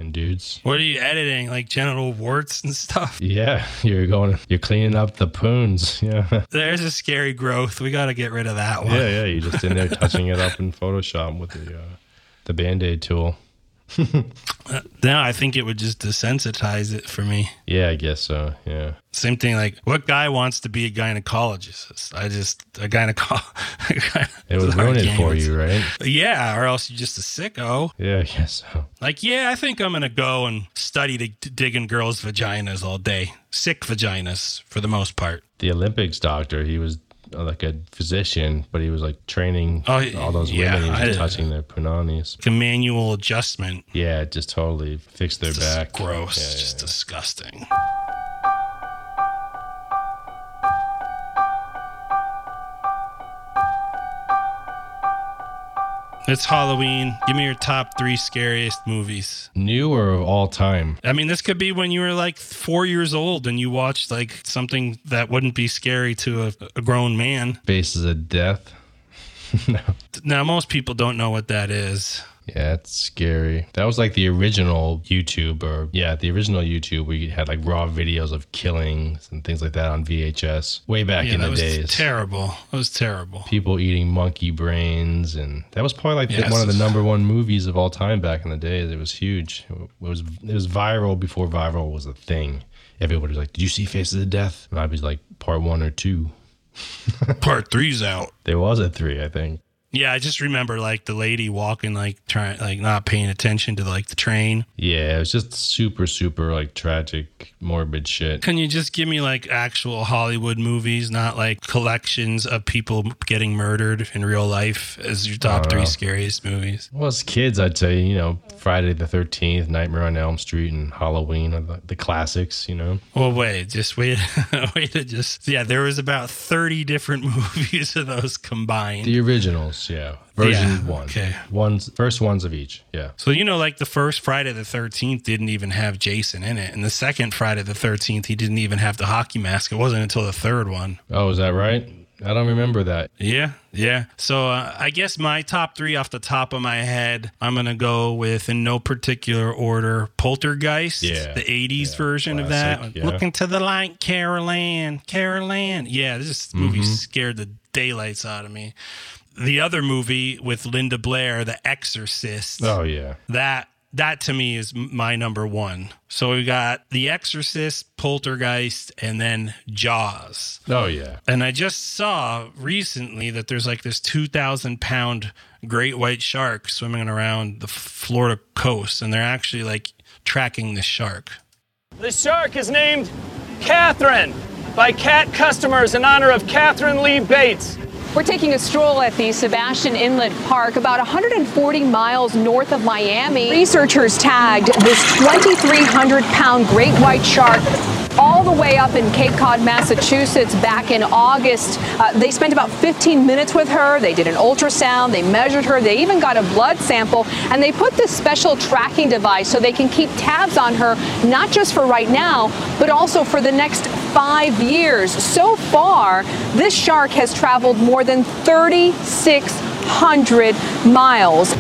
and 0.01 0.13
dudes. 0.13 0.59
What 0.65 0.79
are 0.79 0.83
you 0.83 0.99
editing? 0.99 1.49
Like 1.49 1.69
genital 1.69 2.13
warts 2.13 2.65
and 2.65 2.75
stuff? 2.75 3.21
Yeah, 3.23 3.65
you're 3.85 4.09
going. 4.09 4.37
You're 4.49 4.59
cleaning 4.59 4.97
up 4.97 5.19
the 5.19 5.29
poons. 5.29 6.03
Yeah. 6.07 6.43
There's 6.51 6.81
a 6.81 6.91
scary 6.91 7.35
growth. 7.35 7.81
We 7.81 7.93
got 7.93 8.07
to 8.07 8.15
get 8.15 8.33
rid 8.33 8.49
of 8.49 8.57
that 8.57 8.85
one. 8.85 8.95
Yeah, 8.97 9.09
yeah. 9.09 9.25
You're 9.27 9.49
just 9.49 9.63
in 9.63 9.77
there 9.77 9.87
touching 9.87 10.27
it 10.27 10.41
up 10.41 10.59
in 10.59 10.73
Photoshop 10.73 11.39
with 11.39 11.51
the 11.51 11.79
uh, 11.79 11.83
the 12.47 12.53
Band 12.53 12.83
Aid 12.83 13.01
tool. 13.01 13.37
Now 15.03 15.23
I 15.23 15.31
think 15.33 15.55
it 15.55 15.63
would 15.63 15.79
just 15.79 16.01
desensitize 16.01 16.93
it 16.93 17.09
for 17.09 17.23
me. 17.23 17.51
Yeah, 17.67 17.89
I 17.89 17.95
guess 17.95 18.21
so. 18.21 18.55
Yeah. 18.65 18.95
Same 19.13 19.37
thing. 19.37 19.55
Like, 19.55 19.79
what 19.85 20.07
guy 20.07 20.29
wants 20.29 20.61
to 20.61 20.69
be 20.69 20.87
a 20.87 20.91
gynecologist? 20.91 22.13
I 22.15 22.29
just 22.29 22.63
a 22.81 22.89
gyneco. 22.89 23.41
It 24.49 24.59
was 24.59 24.77
ruin 24.77 24.97
it 24.97 25.17
for 25.17 25.35
you, 25.35 25.59
right? 25.59 25.83
Yeah, 26.01 26.57
or 26.57 26.67
else 26.67 26.89
you're 26.89 26.97
just 26.97 27.19
a 27.19 27.21
sicko. 27.21 27.91
Yeah, 27.99 28.19
I 28.19 28.23
guess 28.23 28.63
so. 28.73 28.87
Like, 29.01 29.25
yeah, 29.25 29.51
I 29.51 29.57
think 29.57 29.81
I'm 29.81 29.93
gonna 29.93 30.09
go 30.09 30.47
and 30.47 30.67
study 30.75 31.19
to, 31.19 31.29
to 31.29 31.51
dig 31.51 31.75
in 31.75 31.89
girls' 31.89 32.23
vaginas 32.23 32.85
all 32.85 32.99
day. 32.99 33.33
Sick 33.51 33.81
vaginas 33.81 34.63
for 34.63 34.81
the 34.81 34.87
most 34.87 35.17
part. 35.17 35.43
The 35.59 35.73
Olympics 35.73 36.21
doctor, 36.21 36.63
he 36.65 36.79
was 36.79 36.99
Uh, 37.35 37.43
like 37.43 37.63
a 37.65 37.75
physician, 37.91 38.65
but 38.71 38.81
he 38.81 38.89
was 38.91 39.03
like 39.03 39.25
training 39.27 39.83
Oh, 39.89 40.01
all 40.19 40.31
those 40.31 40.53
yeah, 40.53 40.75
women. 40.77 40.95
He 40.95 41.09
was 41.09 41.17
I- 41.17 41.19
touching 41.21 41.51
their 41.51 41.63
punanis. 41.63 42.39
Like 42.39 42.47
a 42.47 42.51
manual 42.51 43.13
adjustment. 43.15 43.85
Yeah, 43.93 44.25
just 44.25 44.51
totally 44.51 44.99
fixed 44.99 45.41
their 45.41 45.51
It's 45.51 45.59
back. 45.59 45.93
gross. 45.93 46.37
Yeah, 46.39 46.45
It's 46.45 46.55
yeah, 46.55 46.61
just 46.61 46.79
disgusting. 46.79 47.67
It's 56.29 56.45
Halloween. 56.45 57.17
Give 57.29 57.37
me 57.37 57.45
your 57.45 57.55
top 57.55 57.97
three 57.97 58.17
scariest 58.17 58.85
movies. 58.85 59.49
New 59.55 59.93
or 59.95 60.11
of 60.11 60.23
all 60.23 60.49
time? 60.49 60.99
I 61.05 61.13
mean, 61.13 61.29
this 61.29 61.41
could 61.41 61.57
be 61.57 61.71
when 61.71 61.93
you 61.93 62.01
were 62.01 62.15
like 62.15 62.37
four 62.37 62.85
years 62.85 63.15
old 63.15 63.47
and 63.47 63.61
you 63.61 63.71
watched 63.71 64.11
like 64.11 64.41
something 64.43 64.99
that 65.05 65.31
wouldn't 65.31 65.55
be 65.55 65.69
scary 65.69 66.17
to 66.17 66.49
a, 66.49 66.53
a 66.75 66.83
grown 66.83 67.17
man. 67.17 67.61
Faces 67.65 68.05
of 68.05 68.29
Death. 68.29 68.73
no. 69.69 69.79
Now, 70.25 70.43
most 70.43 70.69
people 70.69 70.95
don't 70.95 71.17
know 71.17 71.31
what 71.31 71.47
that 71.47 71.71
is. 71.71 72.23
Yeah, 72.47 72.75
it's 72.75 72.93
scary. 72.95 73.67
That 73.73 73.85
was 73.87 73.99
like 73.99 74.15
the 74.15 74.29
original 74.29 75.01
YouTube, 75.05 75.65
or 75.65 75.89
yeah, 75.93 76.15
the 76.15 76.31
original 76.31 76.63
YouTube. 76.63 77.05
We 77.07 77.29
had 77.29 77.49
like 77.49 77.59
raw 77.65 77.89
videos 77.89 78.31
of 78.31 78.53
killings 78.53 79.29
and 79.33 79.43
things 79.43 79.61
like 79.63 79.73
that 79.73 79.91
on 79.91 80.05
VHS 80.05 80.87
way 80.87 81.03
back 81.03 81.27
yeah, 81.27 81.35
in 81.35 81.41
that 81.41 81.47
the 81.47 81.51
was 81.51 81.61
days. 81.61 81.91
terrible. 81.91 82.55
It 82.73 82.77
was 82.77 82.91
terrible. 82.91 83.43
People 83.49 83.81
eating 83.81 84.09
monkey 84.09 84.53
brains, 84.53 85.35
and 85.35 85.65
that 85.73 85.83
was 85.83 85.93
probably 85.93 86.15
like 86.15 86.29
the- 86.29 86.49
one 86.49 86.61
of 86.61 86.69
the 86.69 86.79
number 86.79 87.03
one 87.03 87.25
movies 87.25 87.67
of 87.67 87.77
all 87.77 87.91
time 87.91 88.21
back 88.21 88.45
in 88.45 88.51
the 88.53 88.57
days. 88.57 88.93
It 88.93 88.99
was 88.99 89.13
huge. 89.13 89.65
It 89.69 89.91
was 89.99 90.21
it 90.21 90.55
was 90.55 90.69
viral 90.69 91.19
before 91.19 91.49
viral 91.49 91.93
was 91.93 92.07
a 92.07 92.13
thing. 92.15 92.63
Everybody 93.01 93.31
was 93.31 93.39
like, 93.39 93.53
"Did 93.55 93.63
you 93.63 93.69
see 93.69 93.85
Faces 93.87 94.23
of 94.23 94.31
Death?" 94.31 94.69
And 94.71 94.79
I'd 94.79 94.91
be 94.91 94.99
like, 94.99 95.19
"Part 95.41 95.63
one 95.63 95.83
or 95.83 95.91
two. 95.91 96.31
Part 97.41 97.71
three's 97.71 98.03
out. 98.03 98.31
There 98.45 98.59
was 98.59 98.79
a 98.79 98.89
three, 98.89 99.23
I 99.23 99.29
think. 99.29 99.61
Yeah, 99.97 100.13
I 100.13 100.19
just 100.19 100.43
remember 100.43 100.79
like 100.79 101.07
the 101.07 101.15
lady 101.15 101.49
walking, 101.49 101.95
like 101.95 102.25
trying, 102.27 102.59
like 102.59 102.79
not 102.79 103.07
paying 103.07 103.29
attention 103.29 103.77
to 103.77 103.85
like 103.85 104.09
the 104.09 104.15
train. 104.15 104.67
Yeah, 104.77 105.17
it 105.17 105.19
was 105.21 105.33
just 105.33 105.55
super, 105.55 106.07
super 106.07 106.53
like 106.53 106.75
tragic, 106.75 107.55
morbid 107.61 108.07
shit. 108.07 108.43
Can 108.43 108.59
you 108.59 108.69
just 108.69 108.93
give 108.93 109.09
me 109.09 109.23
like 109.23 109.49
actual 109.49 110.05
Hollywood 110.05 110.59
movies, 110.59 111.11
not 111.11 111.39
like 111.39 111.63
collections 111.63 112.45
of 112.47 112.67
people 112.67 113.05
getting 113.25 113.55
murdered 113.55 114.09
in 114.13 114.25
real 114.25 114.47
life 114.47 114.99
as 114.99 115.27
your 115.27 115.39
top 115.39 115.67
uh, 115.67 115.69
three 115.71 115.81
know. 115.81 115.87
scariest 115.87 116.45
movies? 116.45 116.91
Well, 116.93 117.07
as 117.07 117.23
kids, 117.23 117.59
I'd 117.59 117.79
say, 117.79 118.01
you 118.01 118.17
know, 118.17 118.39
Friday 118.59 118.93
the 118.93 119.07
13th, 119.07 119.69
Nightmare 119.69 120.03
on 120.03 120.17
Elm 120.19 120.37
Street, 120.37 120.73
and 120.73 120.93
Halloween 120.93 121.55
are 121.55 121.61
the, 121.61 121.81
the 121.87 121.97
classics, 121.97 122.69
you 122.69 122.75
know? 122.75 122.99
Well, 123.15 123.33
wait, 123.33 123.71
just 123.71 123.97
wait, 123.97 124.19
wait 124.75 124.93
to 124.93 125.05
just 125.05 125.49
yeah. 125.49 125.65
There 125.65 125.83
was 125.83 125.99
about 125.99 126.31
thirty 126.31 126.85
different 126.85 127.25
movies 127.57 127.97
of 127.97 128.07
those 128.07 128.37
combined. 128.37 129.07
The 129.07 129.21
originals, 129.21 129.86
yeah. 129.91 130.17
Version 130.37 130.69
Yeah, 130.69 130.79
one. 130.83 131.05
okay. 131.05 131.35
Ones, 131.51 131.91
first 131.97 132.21
ones 132.21 132.45
of 132.45 132.53
each, 132.53 132.83
yeah. 132.93 133.11
So 133.17 133.31
you 133.31 133.45
know, 133.45 133.57
like 133.57 133.79
the 133.79 133.87
first 133.87 134.21
Friday 134.21 134.53
the 134.53 134.65
Thirteenth 134.65 135.23
didn't 135.23 135.49
even 135.49 135.71
have 135.71 135.99
Jason 135.99 136.43
in 136.43 136.59
it, 136.59 136.75
and 136.75 136.85
the 136.85 136.91
second 136.91 137.33
Friday 137.35 137.63
the 137.63 137.75
Thirteenth 137.75 138.27
he 138.27 138.35
didn't 138.35 138.59
even 138.59 138.79
have 138.79 138.97
the 138.99 139.07
hockey 139.07 139.39
mask. 139.39 139.73
It 139.73 139.77
wasn't 139.77 140.03
until 140.03 140.25
the 140.25 140.33
third 140.33 140.69
one. 140.69 140.99
Oh, 141.11 141.29
is 141.31 141.39
that 141.39 141.55
right? 141.55 141.89
I 142.25 142.33
don't 142.33 142.47
remember 142.47 142.83
that. 142.85 143.11
Yeah, 143.19 143.51
yeah. 143.73 144.07
So 144.17 144.49
uh, 144.49 144.75
I 144.79 144.89
guess 144.89 145.19
my 145.19 145.43
top 145.43 145.77
three 145.77 145.97
off 145.97 146.09
the 146.09 146.19
top 146.19 146.55
of 146.55 146.63
my 146.63 146.77
head, 146.77 147.31
I'm 147.43 147.55
gonna 147.55 147.75
go 147.75 148.15
with 148.15 148.49
in 148.49 148.65
no 148.65 148.79
particular 148.79 149.53
order. 149.53 150.09
Poltergeist, 150.17 151.03
Yeah, 151.03 151.35
the 151.35 151.43
'80s 151.43 151.95
version 151.95 152.39
of 152.39 152.49
that. 152.49 152.97
yeah. 152.97 153.05
Looking 153.05 153.33
to 153.33 153.47
the 153.47 153.61
light, 153.61 154.01
Carol 154.01 154.49
Anne, 154.51 155.01
Carol 155.07 155.53
Anne. 155.53 155.85
Yeah, 155.89 156.17
this 156.17 156.55
movie 156.55 156.81
Mhm. 156.81 156.85
scared 156.97 157.37
the 157.37 157.51
daylights 157.75 158.25
out 158.25 158.47
of 158.47 158.51
me. 158.51 158.73
The 159.39 159.61
other 159.61 159.83
movie 159.83 160.39
with 160.39 160.67
Linda 160.67 160.99
Blair, 160.99 161.45
The 161.45 161.67
Exorcist. 161.67 162.63
Oh, 162.63 162.83
yeah. 162.83 163.17
That 163.29 163.69
that 163.97 164.21
to 164.23 164.33
me 164.33 164.57
is 164.57 164.75
my 164.75 165.17
number 165.17 165.47
one. 165.47 165.89
So 166.09 166.33
we 166.33 166.45
got 166.45 166.89
The 166.91 167.09
Exorcist, 167.09 167.97
Poltergeist, 167.97 168.93
and 168.99 169.21
then 169.21 169.55
Jaws. 169.69 170.61
Oh, 170.69 170.87
yeah. 170.87 171.19
And 171.27 171.43
I 171.43 171.51
just 171.51 171.95
saw 171.95 172.51
recently 172.57 173.31
that 173.31 173.49
there's 173.49 173.67
like 173.67 173.83
this 173.83 173.99
2,000 174.01 174.81
pound 174.81 175.33
great 175.67 175.99
white 175.99 176.23
shark 176.23 176.69
swimming 176.69 177.09
around 177.09 177.61
the 177.61 177.67
Florida 177.67 178.41
coast, 178.55 179.01
and 179.01 179.13
they're 179.13 179.23
actually 179.23 179.65
like 179.65 179.93
tracking 180.25 180.75
the 180.75 180.83
shark. 180.83 181.31
The 181.99 182.13
shark 182.13 182.57
is 182.57 182.71
named 182.71 183.11
Katharine 183.61 184.35
by 184.75 184.93
cat 184.93 185.33
customers 185.33 185.95
in 185.95 186.05
honor 186.05 186.31
of 186.31 186.47
Katharine 186.47 187.03
Lee 187.03 187.21
Bates. 187.21 187.79
We're 188.17 188.23
taking 188.23 188.55
a 188.55 188.59
stroll 188.59 189.03
at 189.03 189.13
the 189.19 189.31
Sebastian 189.31 189.95
Inlet 189.95 190.33
Park, 190.45 190.77
about 190.77 190.99
140 191.01 191.85
miles 191.85 192.35
north 192.35 192.73
of 192.73 192.83
Miami. 192.83 193.51
Researchers 193.51 194.17
tagged 194.17 194.69
this 194.81 195.03
2,300 195.19 196.25
pound 196.25 196.67
great 196.69 196.95
white 196.95 197.23
shark 197.23 197.61
all 198.19 198.43
the 198.43 198.53
way 198.53 198.77
up 198.77 198.95
in 198.95 199.11
Cape 199.13 199.33
Cod, 199.33 199.63
Massachusetts 199.63 200.55
back 200.57 200.91
in 200.91 201.03
August. 201.03 201.79
Uh, 202.01 202.13
they 202.19 202.31
spent 202.31 202.53
about 202.53 202.71
15 202.71 203.27
minutes 203.27 203.55
with 203.55 203.69
her. 203.69 203.99
They 204.01 204.15
did 204.15 204.27
an 204.27 204.35
ultrasound, 204.35 205.13
they 205.13 205.23
measured 205.23 205.65
her, 205.65 205.81
they 205.81 205.99
even 205.99 206.21
got 206.21 206.37
a 206.37 206.43
blood 206.43 206.79
sample, 206.79 207.25
and 207.51 207.63
they 207.63 207.73
put 207.73 207.95
this 207.95 208.17
special 208.17 208.57
tracking 208.57 209.09
device 209.09 209.49
so 209.49 209.59
they 209.59 209.73
can 209.73 209.89
keep 209.89 210.11
tabs 210.17 210.57
on 210.57 210.75
her, 210.75 210.95
not 211.27 211.51
just 211.51 211.75
for 211.75 211.87
right 211.87 212.09
now, 212.09 212.49
but 212.79 212.91
also 212.91 213.25
for 213.25 213.41
the 213.41 213.53
next 213.53 213.87
five 214.13 214.63
years. 214.63 215.11
So 215.13 215.57
far, 215.57 216.23
this 216.55 216.75
shark 216.75 217.11
has 217.13 217.33
traveled 217.35 217.79
more 217.79 218.05
than 218.05 218.25
3,600 218.25 220.55
miles. 220.87 221.55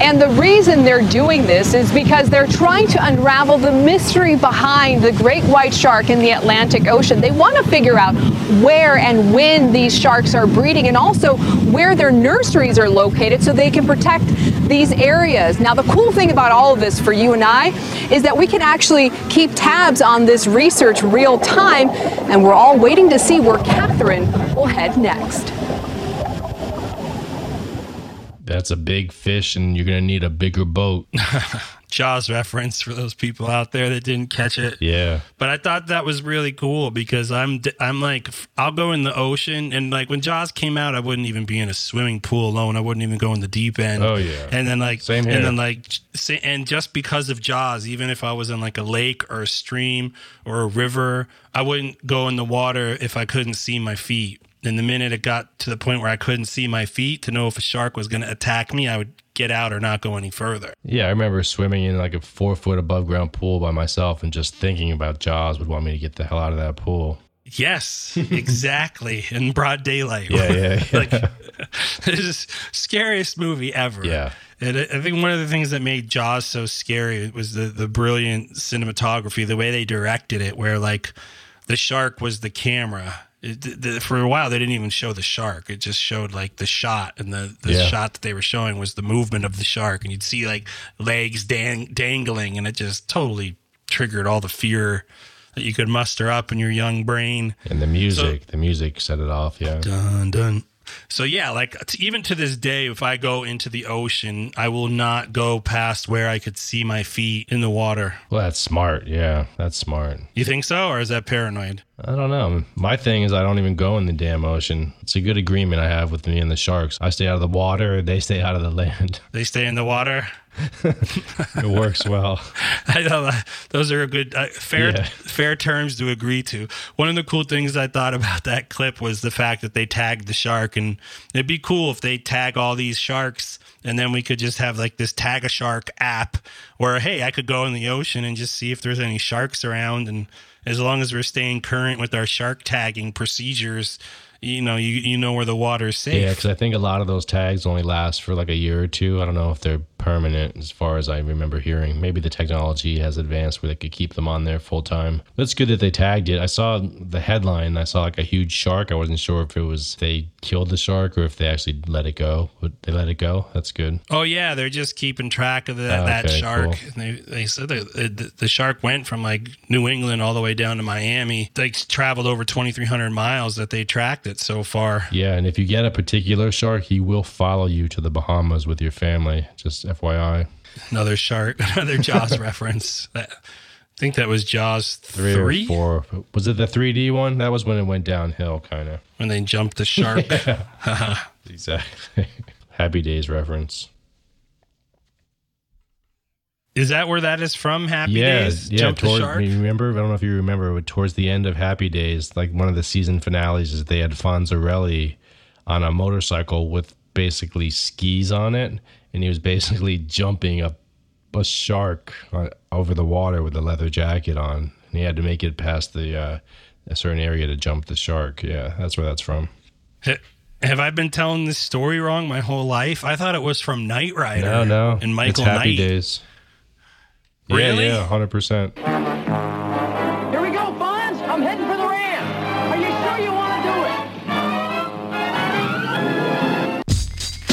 And 0.00 0.22
the 0.22 0.28
reason 0.40 0.84
they're 0.84 1.06
doing 1.08 1.42
this 1.42 1.74
is 1.74 1.92
because 1.92 2.30
they're 2.30 2.46
trying 2.46 2.86
to 2.88 3.04
unravel 3.04 3.58
the 3.58 3.72
mystery 3.72 4.36
behind 4.36 5.02
the 5.02 5.10
great 5.12 5.42
white 5.44 5.74
shark 5.74 6.08
in 6.08 6.20
the 6.20 6.30
Atlantic 6.30 6.86
Ocean. 6.86 7.20
They 7.20 7.32
want 7.32 7.56
to 7.56 7.68
figure 7.68 7.98
out 7.98 8.14
where 8.62 8.96
and 8.96 9.34
when 9.34 9.72
these 9.72 9.98
sharks 9.98 10.34
are 10.34 10.46
breeding 10.46 10.86
and 10.86 10.96
also 10.96 11.36
where 11.72 11.96
their 11.96 12.12
nurseries 12.12 12.78
are 12.78 12.88
located 12.88 13.42
so 13.42 13.52
they 13.52 13.70
can 13.70 13.86
protect 13.86 14.24
these 14.68 14.92
areas. 14.92 15.58
Now, 15.58 15.74
the 15.74 15.82
cool 15.92 16.12
thing 16.12 16.30
about 16.30 16.52
all 16.52 16.72
of 16.72 16.80
this 16.80 17.00
for 17.00 17.12
you 17.12 17.32
and 17.32 17.42
I 17.42 17.68
is 18.12 18.22
that 18.22 18.36
we 18.36 18.46
can 18.46 18.62
actually 18.62 19.10
keep 19.28 19.50
tabs 19.54 20.00
on 20.00 20.24
this 20.26 20.46
research 20.46 21.02
real 21.02 21.38
time, 21.38 21.90
and 22.30 22.44
we're 22.44 22.52
all 22.52 22.78
waiting 22.78 23.10
to 23.10 23.18
see 23.18 23.40
where 23.40 23.58
Katharine 23.58 24.30
will 24.54 24.66
head 24.66 24.96
next. 24.96 25.57
That's 28.48 28.70
a 28.70 28.76
big 28.76 29.12
fish, 29.12 29.56
and 29.56 29.76
you're 29.76 29.84
gonna 29.84 30.00
need 30.00 30.24
a 30.24 30.30
bigger 30.30 30.64
boat. 30.64 31.06
Jaws 31.90 32.28
reference 32.30 32.80
for 32.82 32.92
those 32.92 33.14
people 33.14 33.46
out 33.46 33.72
there 33.72 33.88
that 33.90 34.04
didn't 34.04 34.28
catch 34.28 34.58
it. 34.58 34.76
Yeah. 34.80 35.20
But 35.38 35.48
I 35.48 35.56
thought 35.56 35.86
that 35.88 36.04
was 36.04 36.22
really 36.22 36.52
cool 36.52 36.90
because 36.90 37.30
I'm 37.32 37.60
I'm 37.80 38.00
like 38.00 38.28
I'll 38.56 38.72
go 38.72 38.92
in 38.92 39.04
the 39.04 39.16
ocean 39.16 39.72
and 39.72 39.90
like 39.90 40.10
when 40.10 40.20
Jaws 40.20 40.52
came 40.52 40.76
out 40.76 40.94
I 40.94 41.00
wouldn't 41.00 41.26
even 41.26 41.44
be 41.44 41.58
in 41.58 41.68
a 41.68 41.74
swimming 41.74 42.20
pool 42.20 42.48
alone. 42.48 42.76
I 42.76 42.80
wouldn't 42.80 43.02
even 43.02 43.18
go 43.18 43.32
in 43.32 43.40
the 43.40 43.48
deep 43.48 43.78
end. 43.78 44.02
Oh, 44.02 44.16
yeah. 44.16 44.48
And 44.50 44.66
then 44.66 44.78
like 44.78 45.00
Same 45.00 45.24
here. 45.24 45.36
and 45.36 45.44
then 45.44 45.56
like 45.56 45.86
and 46.42 46.66
just 46.66 46.92
because 46.92 47.30
of 47.30 47.40
Jaws, 47.40 47.86
even 47.86 48.10
if 48.10 48.22
I 48.24 48.32
was 48.32 48.50
in 48.50 48.60
like 48.60 48.78
a 48.78 48.82
lake 48.82 49.30
or 49.30 49.42
a 49.42 49.46
stream 49.46 50.12
or 50.44 50.60
a 50.60 50.66
river, 50.66 51.28
I 51.54 51.62
wouldn't 51.62 52.06
go 52.06 52.28
in 52.28 52.36
the 52.36 52.44
water 52.44 52.98
if 53.00 53.16
I 53.16 53.24
couldn't 53.24 53.54
see 53.54 53.78
my 53.78 53.94
feet. 53.94 54.42
And 54.64 54.78
the 54.78 54.82
minute 54.82 55.12
it 55.12 55.22
got 55.22 55.58
to 55.60 55.70
the 55.70 55.76
point 55.76 56.00
where 56.00 56.10
I 56.10 56.16
couldn't 56.16 56.46
see 56.46 56.66
my 56.66 56.84
feet 56.84 57.22
to 57.22 57.30
know 57.30 57.46
if 57.46 57.56
a 57.58 57.60
shark 57.60 57.96
was 57.96 58.08
going 58.08 58.22
to 58.22 58.30
attack 58.30 58.74
me, 58.74 58.88
I 58.88 58.96
would 58.96 59.12
get 59.34 59.50
out 59.52 59.72
or 59.72 59.78
not 59.78 60.00
go 60.00 60.16
any 60.16 60.30
further. 60.30 60.74
Yeah, 60.82 61.06
I 61.06 61.10
remember 61.10 61.42
swimming 61.44 61.84
in 61.84 61.96
like 61.96 62.14
a 62.14 62.20
four 62.20 62.56
foot 62.56 62.78
above 62.78 63.06
ground 63.06 63.32
pool 63.32 63.60
by 63.60 63.70
myself, 63.70 64.22
and 64.22 64.32
just 64.32 64.54
thinking 64.54 64.90
about 64.90 65.20
Jaws 65.20 65.58
would 65.58 65.68
want 65.68 65.84
me 65.84 65.92
to 65.92 65.98
get 65.98 66.16
the 66.16 66.24
hell 66.24 66.38
out 66.38 66.52
of 66.52 66.58
that 66.58 66.76
pool. 66.76 67.18
Yes, 67.52 68.16
exactly. 68.16 69.24
In 69.30 69.52
broad 69.52 69.82
daylight. 69.82 70.30
Yeah, 70.30 70.52
yeah, 70.52 70.84
yeah. 70.92 70.98
like 70.98 71.10
this 72.04 72.20
is 72.20 72.46
scariest 72.72 73.38
movie 73.38 73.74
ever. 73.74 74.04
Yeah. 74.04 74.32
And 74.60 74.76
I 74.76 74.82
I 74.82 75.00
think 75.00 75.22
one 75.22 75.30
of 75.30 75.38
the 75.38 75.46
things 75.46 75.70
that 75.70 75.82
made 75.82 76.08
Jaws 76.08 76.44
so 76.44 76.66
scary 76.66 77.30
was 77.30 77.54
the 77.54 77.66
the 77.66 77.88
brilliant 77.88 78.54
cinematography, 78.54 79.46
the 79.46 79.56
way 79.56 79.70
they 79.70 79.84
directed 79.84 80.42
it, 80.42 80.56
where 80.56 80.78
like 80.78 81.14
the 81.66 81.76
shark 81.76 82.20
was 82.20 82.40
the 82.40 82.50
camera. 82.50 83.20
It, 83.40 83.60
the, 83.60 83.70
the- 83.90 84.00
for 84.00 84.18
a 84.18 84.28
while, 84.28 84.50
they 84.50 84.58
didn't 84.58 84.74
even 84.74 84.90
show 84.90 85.12
the 85.12 85.22
shark. 85.22 85.70
It 85.70 85.76
just 85.76 86.00
showed 86.00 86.32
like 86.32 86.56
the 86.56 86.66
shot, 86.66 87.14
and 87.18 87.32
the, 87.32 87.56
the 87.62 87.74
Yeah. 87.74 87.82
shot 87.86 88.14
that 88.14 88.22
they 88.22 88.34
were 88.34 88.42
showing 88.42 88.78
was 88.78 88.94
the 88.94 89.02
movement 89.02 89.44
of 89.44 89.58
the 89.58 89.64
shark, 89.64 90.02
and 90.04 90.10
you'd 90.12 90.22
see 90.22 90.46
like 90.46 90.66
legs 90.98 91.44
dang, 91.44 91.86
dangling, 91.86 92.58
and 92.58 92.66
it 92.66 92.74
just 92.76 93.08
totally 93.08 93.56
triggered 93.88 94.26
all 94.26 94.40
the 94.40 94.48
fear 94.48 95.04
that 95.54 95.62
you 95.64 95.72
could 95.72 95.88
muster 95.88 96.30
up 96.30 96.52
in 96.52 96.58
your 96.58 96.70
young 96.70 97.04
brain. 97.04 97.54
And 97.64 97.80
the 97.80 97.86
music, 97.86 98.46
the 98.48 98.56
music 98.56 99.00
set 99.00 99.18
it 99.18 99.28
off. 99.30 99.60
Yeah. 99.60 99.80
Dun 99.80 100.30
dun. 100.30 100.62
So 101.08 101.22
yeah, 101.24 101.50
like 101.50 101.76
t- 101.86 102.04
even 102.04 102.22
to 102.24 102.34
this 102.34 102.56
day, 102.56 102.86
if 102.86 103.02
I 103.02 103.18
go 103.18 103.44
into 103.44 103.68
the 103.68 103.84
ocean, 103.86 104.52
I 104.56 104.68
will 104.68 104.88
not 104.88 105.32
go 105.34 105.60
past 105.60 106.08
where 106.08 106.28
I 106.28 106.38
could 106.38 106.56
see 106.56 106.82
my 106.82 107.02
feet 107.02 107.48
in 107.50 107.60
the 107.60 107.68
water. 107.70 108.14
Well, 108.30 108.40
that's 108.42 108.58
smart. 108.58 109.06
Yeah, 109.06 109.46
that's 109.58 109.76
smart. 109.76 110.18
You 110.34 110.44
think 110.46 110.64
so, 110.64 110.88
or 110.88 110.98
is 111.00 111.10
that 111.10 111.26
paranoid? 111.26 111.82
I 112.04 112.14
don't 112.14 112.30
know. 112.30 112.62
My 112.76 112.96
thing 112.96 113.24
is, 113.24 113.32
I 113.32 113.42
don't 113.42 113.58
even 113.58 113.74
go 113.74 113.98
in 113.98 114.06
the 114.06 114.12
damn 114.12 114.44
ocean. 114.44 114.92
It's 115.02 115.16
a 115.16 115.20
good 115.20 115.36
agreement 115.36 115.80
I 115.82 115.88
have 115.88 116.12
with 116.12 116.28
me 116.28 116.38
and 116.38 116.48
the 116.50 116.56
sharks. 116.56 116.96
I 117.00 117.10
stay 117.10 117.26
out 117.26 117.34
of 117.34 117.40
the 117.40 117.48
water, 117.48 118.02
they 118.02 118.20
stay 118.20 118.40
out 118.40 118.54
of 118.54 118.62
the 118.62 118.70
land. 118.70 119.20
They 119.32 119.42
stay 119.44 119.66
in 119.66 119.74
the 119.74 119.84
water. 119.84 120.26
it 120.84 121.64
works 121.66 122.06
well. 122.06 122.40
I 122.86 123.02
know 123.02 123.24
that- 123.24 123.46
those 123.70 123.90
are 123.92 124.02
a 124.02 124.06
good 124.06 124.34
uh, 124.34 124.46
fair 124.48 124.90
Yeah. 124.90 125.02
fair 125.04 125.56
terms 125.56 125.96
to 125.98 126.08
agree 126.08 126.42
to. 126.44 126.68
One 126.96 127.08
of 127.08 127.14
the 127.16 127.24
cool 127.24 127.42
things 127.44 127.76
I 127.76 127.86
thought 127.88 128.14
about 128.14 128.44
that 128.44 128.68
clip 128.68 129.00
was 129.00 129.20
the 129.20 129.30
fact 129.30 129.62
that 129.62 129.74
they 129.74 129.86
tagged 129.86 130.26
the 130.28 130.32
shark, 130.32 130.76
and 130.76 130.98
it'd 131.34 131.46
be 131.48 131.58
cool 131.58 131.90
if 131.90 132.00
they 132.00 132.16
tag 132.18 132.56
all 132.56 132.74
these 132.76 132.96
sharks, 132.98 133.58
and 133.84 133.98
then 133.98 134.12
we 134.12 134.22
could 134.22 134.38
just 134.38 134.58
have 134.58 134.78
like 134.78 134.96
this 134.98 135.12
tag 135.12 135.44
a 135.44 135.48
shark 135.48 135.90
app, 135.98 136.36
where 136.78 136.98
hey, 137.00 137.22
I 137.24 137.30
could 137.32 137.46
go 137.46 137.64
in 137.64 137.72
the 137.72 137.88
ocean 137.88 138.24
and 138.24 138.36
just 138.36 138.54
see 138.54 138.70
if 138.72 138.80
there's 138.82 139.00
any 139.00 139.18
sharks 139.18 139.64
around, 139.64 140.08
and 140.08 140.26
as 140.68 140.78
long 140.78 141.00
as 141.00 141.14
we're 141.14 141.22
staying 141.22 141.62
current 141.62 141.98
with 141.98 142.14
our 142.14 142.26
shark 142.26 142.62
tagging 142.62 143.10
procedures, 143.10 143.98
you 144.40 144.62
know, 144.62 144.76
you 144.76 144.94
you 144.94 145.18
know 145.18 145.32
where 145.32 145.44
the 145.44 145.56
water's 145.56 145.98
safe. 145.98 146.22
Yeah, 146.22 146.30
because 146.30 146.46
I 146.46 146.54
think 146.54 146.74
a 146.74 146.78
lot 146.78 147.00
of 147.00 147.06
those 147.06 147.24
tags 147.24 147.66
only 147.66 147.82
last 147.82 148.22
for 148.22 148.34
like 148.34 148.48
a 148.48 148.54
year 148.54 148.82
or 148.82 148.86
two. 148.86 149.20
I 149.20 149.24
don't 149.24 149.34
know 149.34 149.50
if 149.50 149.60
they're 149.60 149.80
permanent, 149.98 150.56
as 150.56 150.70
far 150.70 150.96
as 150.96 151.08
I 151.08 151.18
remember 151.18 151.58
hearing. 151.58 152.00
Maybe 152.00 152.20
the 152.20 152.30
technology 152.30 153.00
has 153.00 153.18
advanced 153.18 153.62
where 153.62 153.68
they 153.68 153.74
could 153.74 153.90
keep 153.90 154.14
them 154.14 154.28
on 154.28 154.44
there 154.44 154.60
full 154.60 154.82
time. 154.82 155.22
But 155.34 155.42
it's 155.42 155.54
good 155.54 155.66
that 155.68 155.80
they 155.80 155.90
tagged 155.90 156.28
it. 156.28 156.38
I 156.40 156.46
saw 156.46 156.78
the 156.78 157.18
headline. 157.18 157.76
I 157.76 157.82
saw 157.82 158.02
like 158.02 158.16
a 158.16 158.22
huge 158.22 158.52
shark. 158.52 158.92
I 158.92 158.94
wasn't 158.94 159.18
sure 159.18 159.42
if 159.42 159.56
it 159.56 159.62
was 159.62 159.96
they 159.96 160.28
killed 160.40 160.70
the 160.70 160.76
shark 160.76 161.18
or 161.18 161.24
if 161.24 161.36
they 161.36 161.48
actually 161.48 161.82
let 161.88 162.06
it 162.06 162.14
go. 162.14 162.50
But 162.60 162.80
they 162.82 162.92
let 162.92 163.08
it 163.08 163.14
go. 163.18 163.46
That's 163.54 163.72
good. 163.72 163.98
Oh 164.08 164.22
yeah, 164.22 164.54
they're 164.54 164.68
just 164.70 164.94
keeping 164.94 165.30
track 165.30 165.68
of 165.68 165.76
the, 165.76 165.84
Oh, 165.98 166.06
that 166.06 166.26
okay, 166.26 166.38
shark. 166.40 166.76
cool. 166.76 166.90
And 166.94 167.02
they 167.02 167.20
they 167.22 167.46
said 167.46 167.68
the, 167.68 168.32
the 168.36 168.46
shark 168.48 168.84
went 168.84 169.08
from 169.08 169.24
like 169.24 169.48
New 169.68 169.88
England 169.88 170.22
all 170.22 170.32
the 170.32 170.40
way 170.40 170.54
down 170.54 170.76
to 170.76 170.84
Miami. 170.84 171.50
They 171.54 171.70
traveled 171.70 172.28
over 172.28 172.44
twenty 172.44 172.70
three 172.70 172.86
hundred 172.86 173.10
miles 173.10 173.56
that 173.56 173.70
they 173.70 173.82
tracked 173.84 174.27
it 174.28 174.38
so 174.38 174.62
far. 174.62 175.08
Yeah, 175.10 175.34
and 175.34 175.46
if 175.46 175.58
you 175.58 175.64
get 175.66 175.84
a 175.84 175.90
particular 175.90 176.52
shark, 176.52 176.84
he 176.84 177.00
will 177.00 177.24
follow 177.24 177.66
you 177.66 177.88
to 177.88 178.00
the 178.00 178.10
Bahamas 178.10 178.66
with 178.66 178.80
your 178.80 178.92
family. 178.92 179.48
Just 179.56 179.84
FYI. 179.86 180.46
Another 180.90 181.16
shark, 181.16 181.56
another 181.74 181.98
Jaws 181.98 182.38
reference. 182.48 183.08
That, 183.14 183.30
I 183.32 183.96
think 183.98 184.14
that 184.14 184.28
was 184.28 184.44
Jaws 184.44 184.96
Three, 184.96 185.32
three, 185.34 185.66
or 185.68 186.02
four. 186.02 186.24
Was 186.34 186.46
it 186.46 186.56
the 186.56 186.66
3D 186.66 187.10
one? 187.12 187.38
That 187.38 187.48
was 187.50 187.64
when 187.64 187.78
it 187.78 187.82
went 187.84 188.04
downhill, 188.04 188.60
kind 188.60 188.88
of. 188.88 189.00
when 189.16 189.28
they 189.28 189.40
jumped 189.40 189.76
the 189.78 189.84
shark. 189.84 190.26
Exactly. 191.50 192.26
Happy 192.72 193.00
Days 193.00 193.28
reference. 193.30 193.88
Is 196.78 196.90
that 196.90 197.08
where 197.08 197.20
that 197.20 197.40
is 197.40 197.56
from? 197.56 197.88
Happy 197.88 198.12
yeah, 198.12 198.44
Days. 198.44 198.70
yeah. 198.70 198.78
Jump 198.78 198.98
the 198.98 199.18
shark. 199.18 199.38
remember? 199.38 199.90
I 199.90 199.94
don't 199.94 200.08
know 200.08 200.14
if 200.14 200.22
you 200.22 200.36
remember, 200.36 200.72
but 200.72 200.86
towards 200.86 201.14
the 201.14 201.28
end 201.28 201.44
of 201.44 201.56
Happy 201.56 201.88
Days, 201.88 202.36
like 202.36 202.52
one 202.52 202.68
of 202.68 202.76
the 202.76 202.84
season 202.84 203.18
finales, 203.18 203.72
is 203.72 203.86
they 203.86 203.98
had 203.98 204.12
Fonzarelli 204.12 205.16
on 205.66 205.82
a 205.82 205.90
motorcycle 205.90 206.70
with 206.70 206.94
basically 207.14 207.68
skis 207.68 208.30
on 208.30 208.54
it, 208.54 208.78
and 209.12 209.22
he 209.24 209.28
was 209.28 209.40
basically 209.40 209.98
jumping 210.06 210.60
up 210.60 210.78
a 211.34 211.42
shark 211.42 212.14
uh, 212.32 212.48
over 212.70 212.94
the 212.94 213.04
water 213.04 213.42
with 213.42 213.56
a 213.56 213.60
leather 213.60 213.90
jacket 213.90 214.36
on, 214.36 214.72
and 214.90 214.92
he 214.92 215.00
had 215.00 215.16
to 215.16 215.22
make 215.22 215.42
it 215.42 215.56
past 215.56 215.94
the 215.94 216.16
uh, 216.16 216.38
a 216.86 216.94
certain 216.94 217.18
area 217.18 217.48
to 217.48 217.56
jump 217.56 217.86
the 217.86 217.96
shark. 217.96 218.44
Yeah, 218.44 218.74
that's 218.78 218.96
where 218.96 219.04
that's 219.04 219.20
from. 219.20 219.48
Have 220.62 220.78
I 220.80 220.90
been 220.90 221.10
telling 221.10 221.44
this 221.44 221.58
story 221.58 221.98
wrong 221.98 222.28
my 222.28 222.40
whole 222.40 222.66
life? 222.66 223.04
I 223.04 223.16
thought 223.16 223.34
it 223.34 223.42
was 223.42 223.60
from 223.60 223.88
Knight 223.88 224.14
Rider. 224.14 224.46
No, 224.46 224.64
no, 224.64 224.98
and 225.02 225.12
Michael 225.14 225.42
it's 225.42 225.50
Happy 225.50 225.76
Knight. 225.76 225.88
Days. 225.88 226.20
Really? 227.50 227.86
Yeah, 227.86 227.98
yeah, 228.00 228.06
hundred 228.06 228.30
percent. 228.30 228.76
Here 228.78 228.86
we 228.86 230.50
go, 230.50 230.72
Fonz. 230.78 231.20
I'm 231.28 231.42
heading 231.42 231.66
for 231.66 231.76
the 231.76 231.88
ramp. 231.88 232.26
Are 232.70 232.76
you 232.76 232.90
sure 233.02 233.18
you 233.24 233.32
want 233.32 233.52
to 233.54 233.60
do 233.68 233.74
it? 233.84 233.88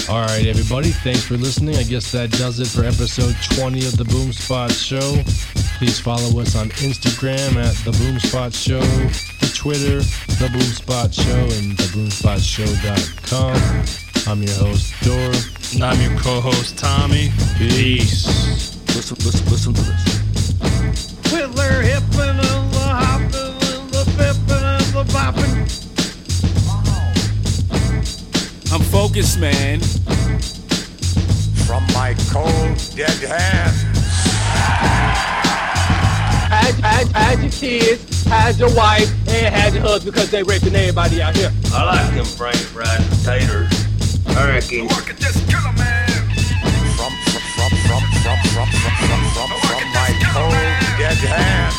All 0.09 0.21
right, 0.21 0.45
everybody. 0.45 0.89
Thanks 0.91 1.23
for 1.23 1.35
listening. 1.37 1.75
I 1.77 1.83
guess 1.83 2.11
that 2.11 2.29
does 2.31 2.59
it 2.59 2.67
for 2.67 2.83
episode 2.83 3.35
20 3.55 3.85
of 3.85 3.95
the 3.97 4.03
Boomspot 4.03 4.71
Show. 4.71 5.23
Please 5.77 5.99
follow 5.99 6.39
us 6.41 6.55
on 6.55 6.69
Instagram 6.69 7.55
at 7.55 7.73
the 7.85 7.91
Boom 7.97 8.19
Spot 8.19 8.53
Show, 8.53 8.79
the 8.81 9.51
Twitter, 9.55 9.99
the 10.39 10.47
Boomspot 10.49 11.13
Show, 11.13 11.47
and 11.57 11.77
theboomspotshow.com. 11.77 13.55
I'm 14.27 14.41
your 14.43 14.55
host, 14.55 14.93
Dor. 15.03 15.31
And 15.73 15.83
I'm 15.83 15.99
your 16.01 16.15
co-host, 16.19 16.77
Tommy. 16.77 17.31
Peace. 17.57 18.74
Listen, 18.95 19.17
listen, 19.25 19.45
listen 19.51 19.73
to 19.73 19.81
this. 19.81 20.03
With 21.29 21.53
their 21.53 21.81
hippin' 21.81 22.39
and 22.39 22.71
the 22.71 22.79
hoppin' 22.79 23.51
and 23.75 23.89
the 23.91 24.05
bippin' 24.15 24.63
and 24.63 24.85
the 24.93 25.03
boppin'. 25.11 25.53
I'm 28.71 28.81
focused, 28.81 29.37
man. 29.37 29.81
From 31.67 31.83
my 31.93 32.15
cold, 32.31 32.79
dead 32.95 33.19
hand. 33.19 33.75
Add, 36.49 36.75
add, 36.81 37.11
add 37.15 37.39
your 37.41 37.51
kids, 37.51 38.23
had 38.23 38.57
your 38.57 38.73
wife, 38.75 39.11
and 39.27 39.53
had 39.53 39.73
your 39.73 39.83
husband 39.83 40.13
because 40.13 40.31
they 40.31 40.41
raping 40.41 40.73
everybody 40.73 41.21
out 41.21 41.35
here. 41.35 41.51
I 41.73 41.83
like 41.83 42.15
them 42.15 42.23
French 42.23 42.55
fried 42.55 43.03
potatoes. 43.09 43.67
I 44.27 44.47
reckon. 44.47 44.87
From, 44.87 45.03
from, 45.03 45.15
from, 45.17 45.61
from, 45.61 45.74
from, 48.55 48.67
from, 48.71 49.19
from, 49.35 49.91
my 49.91 50.15
cold, 50.31 50.53
dead 50.97 51.17
hand. 51.27 51.75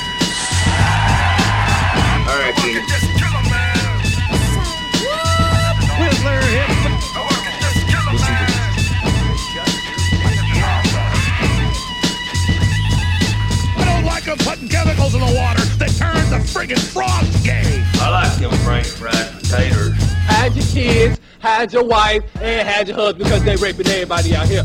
I 2.28 2.52
reckon. 2.52 2.84
Whistler. 5.96 6.36
I 13.78 13.84
don't 13.86 14.04
like 14.04 14.24
them 14.24 14.36
putting 14.36 14.68
chemicals 14.68 15.14
in 15.14 15.20
the 15.20 15.34
water 15.34 15.62
that 15.78 15.94
turn 15.96 16.28
the 16.28 16.44
friggin' 16.44 16.78
frogs 16.92 17.42
gay. 17.42 17.82
I 17.94 18.10
like 18.10 18.38
them 18.38 18.52
French 18.66 18.88
fried 18.88 19.32
potatoes. 19.40 19.94
Had 20.26 20.54
your 20.54 20.66
kids, 20.66 21.18
had 21.38 21.72
your 21.72 21.84
wife, 21.84 22.22
and 22.42 22.68
had 22.68 22.86
your 22.86 22.98
husband 22.98 23.24
because 23.24 23.42
they 23.44 23.56
raping 23.56 23.86
everybody 23.86 24.36
out 24.36 24.46
here. 24.46 24.64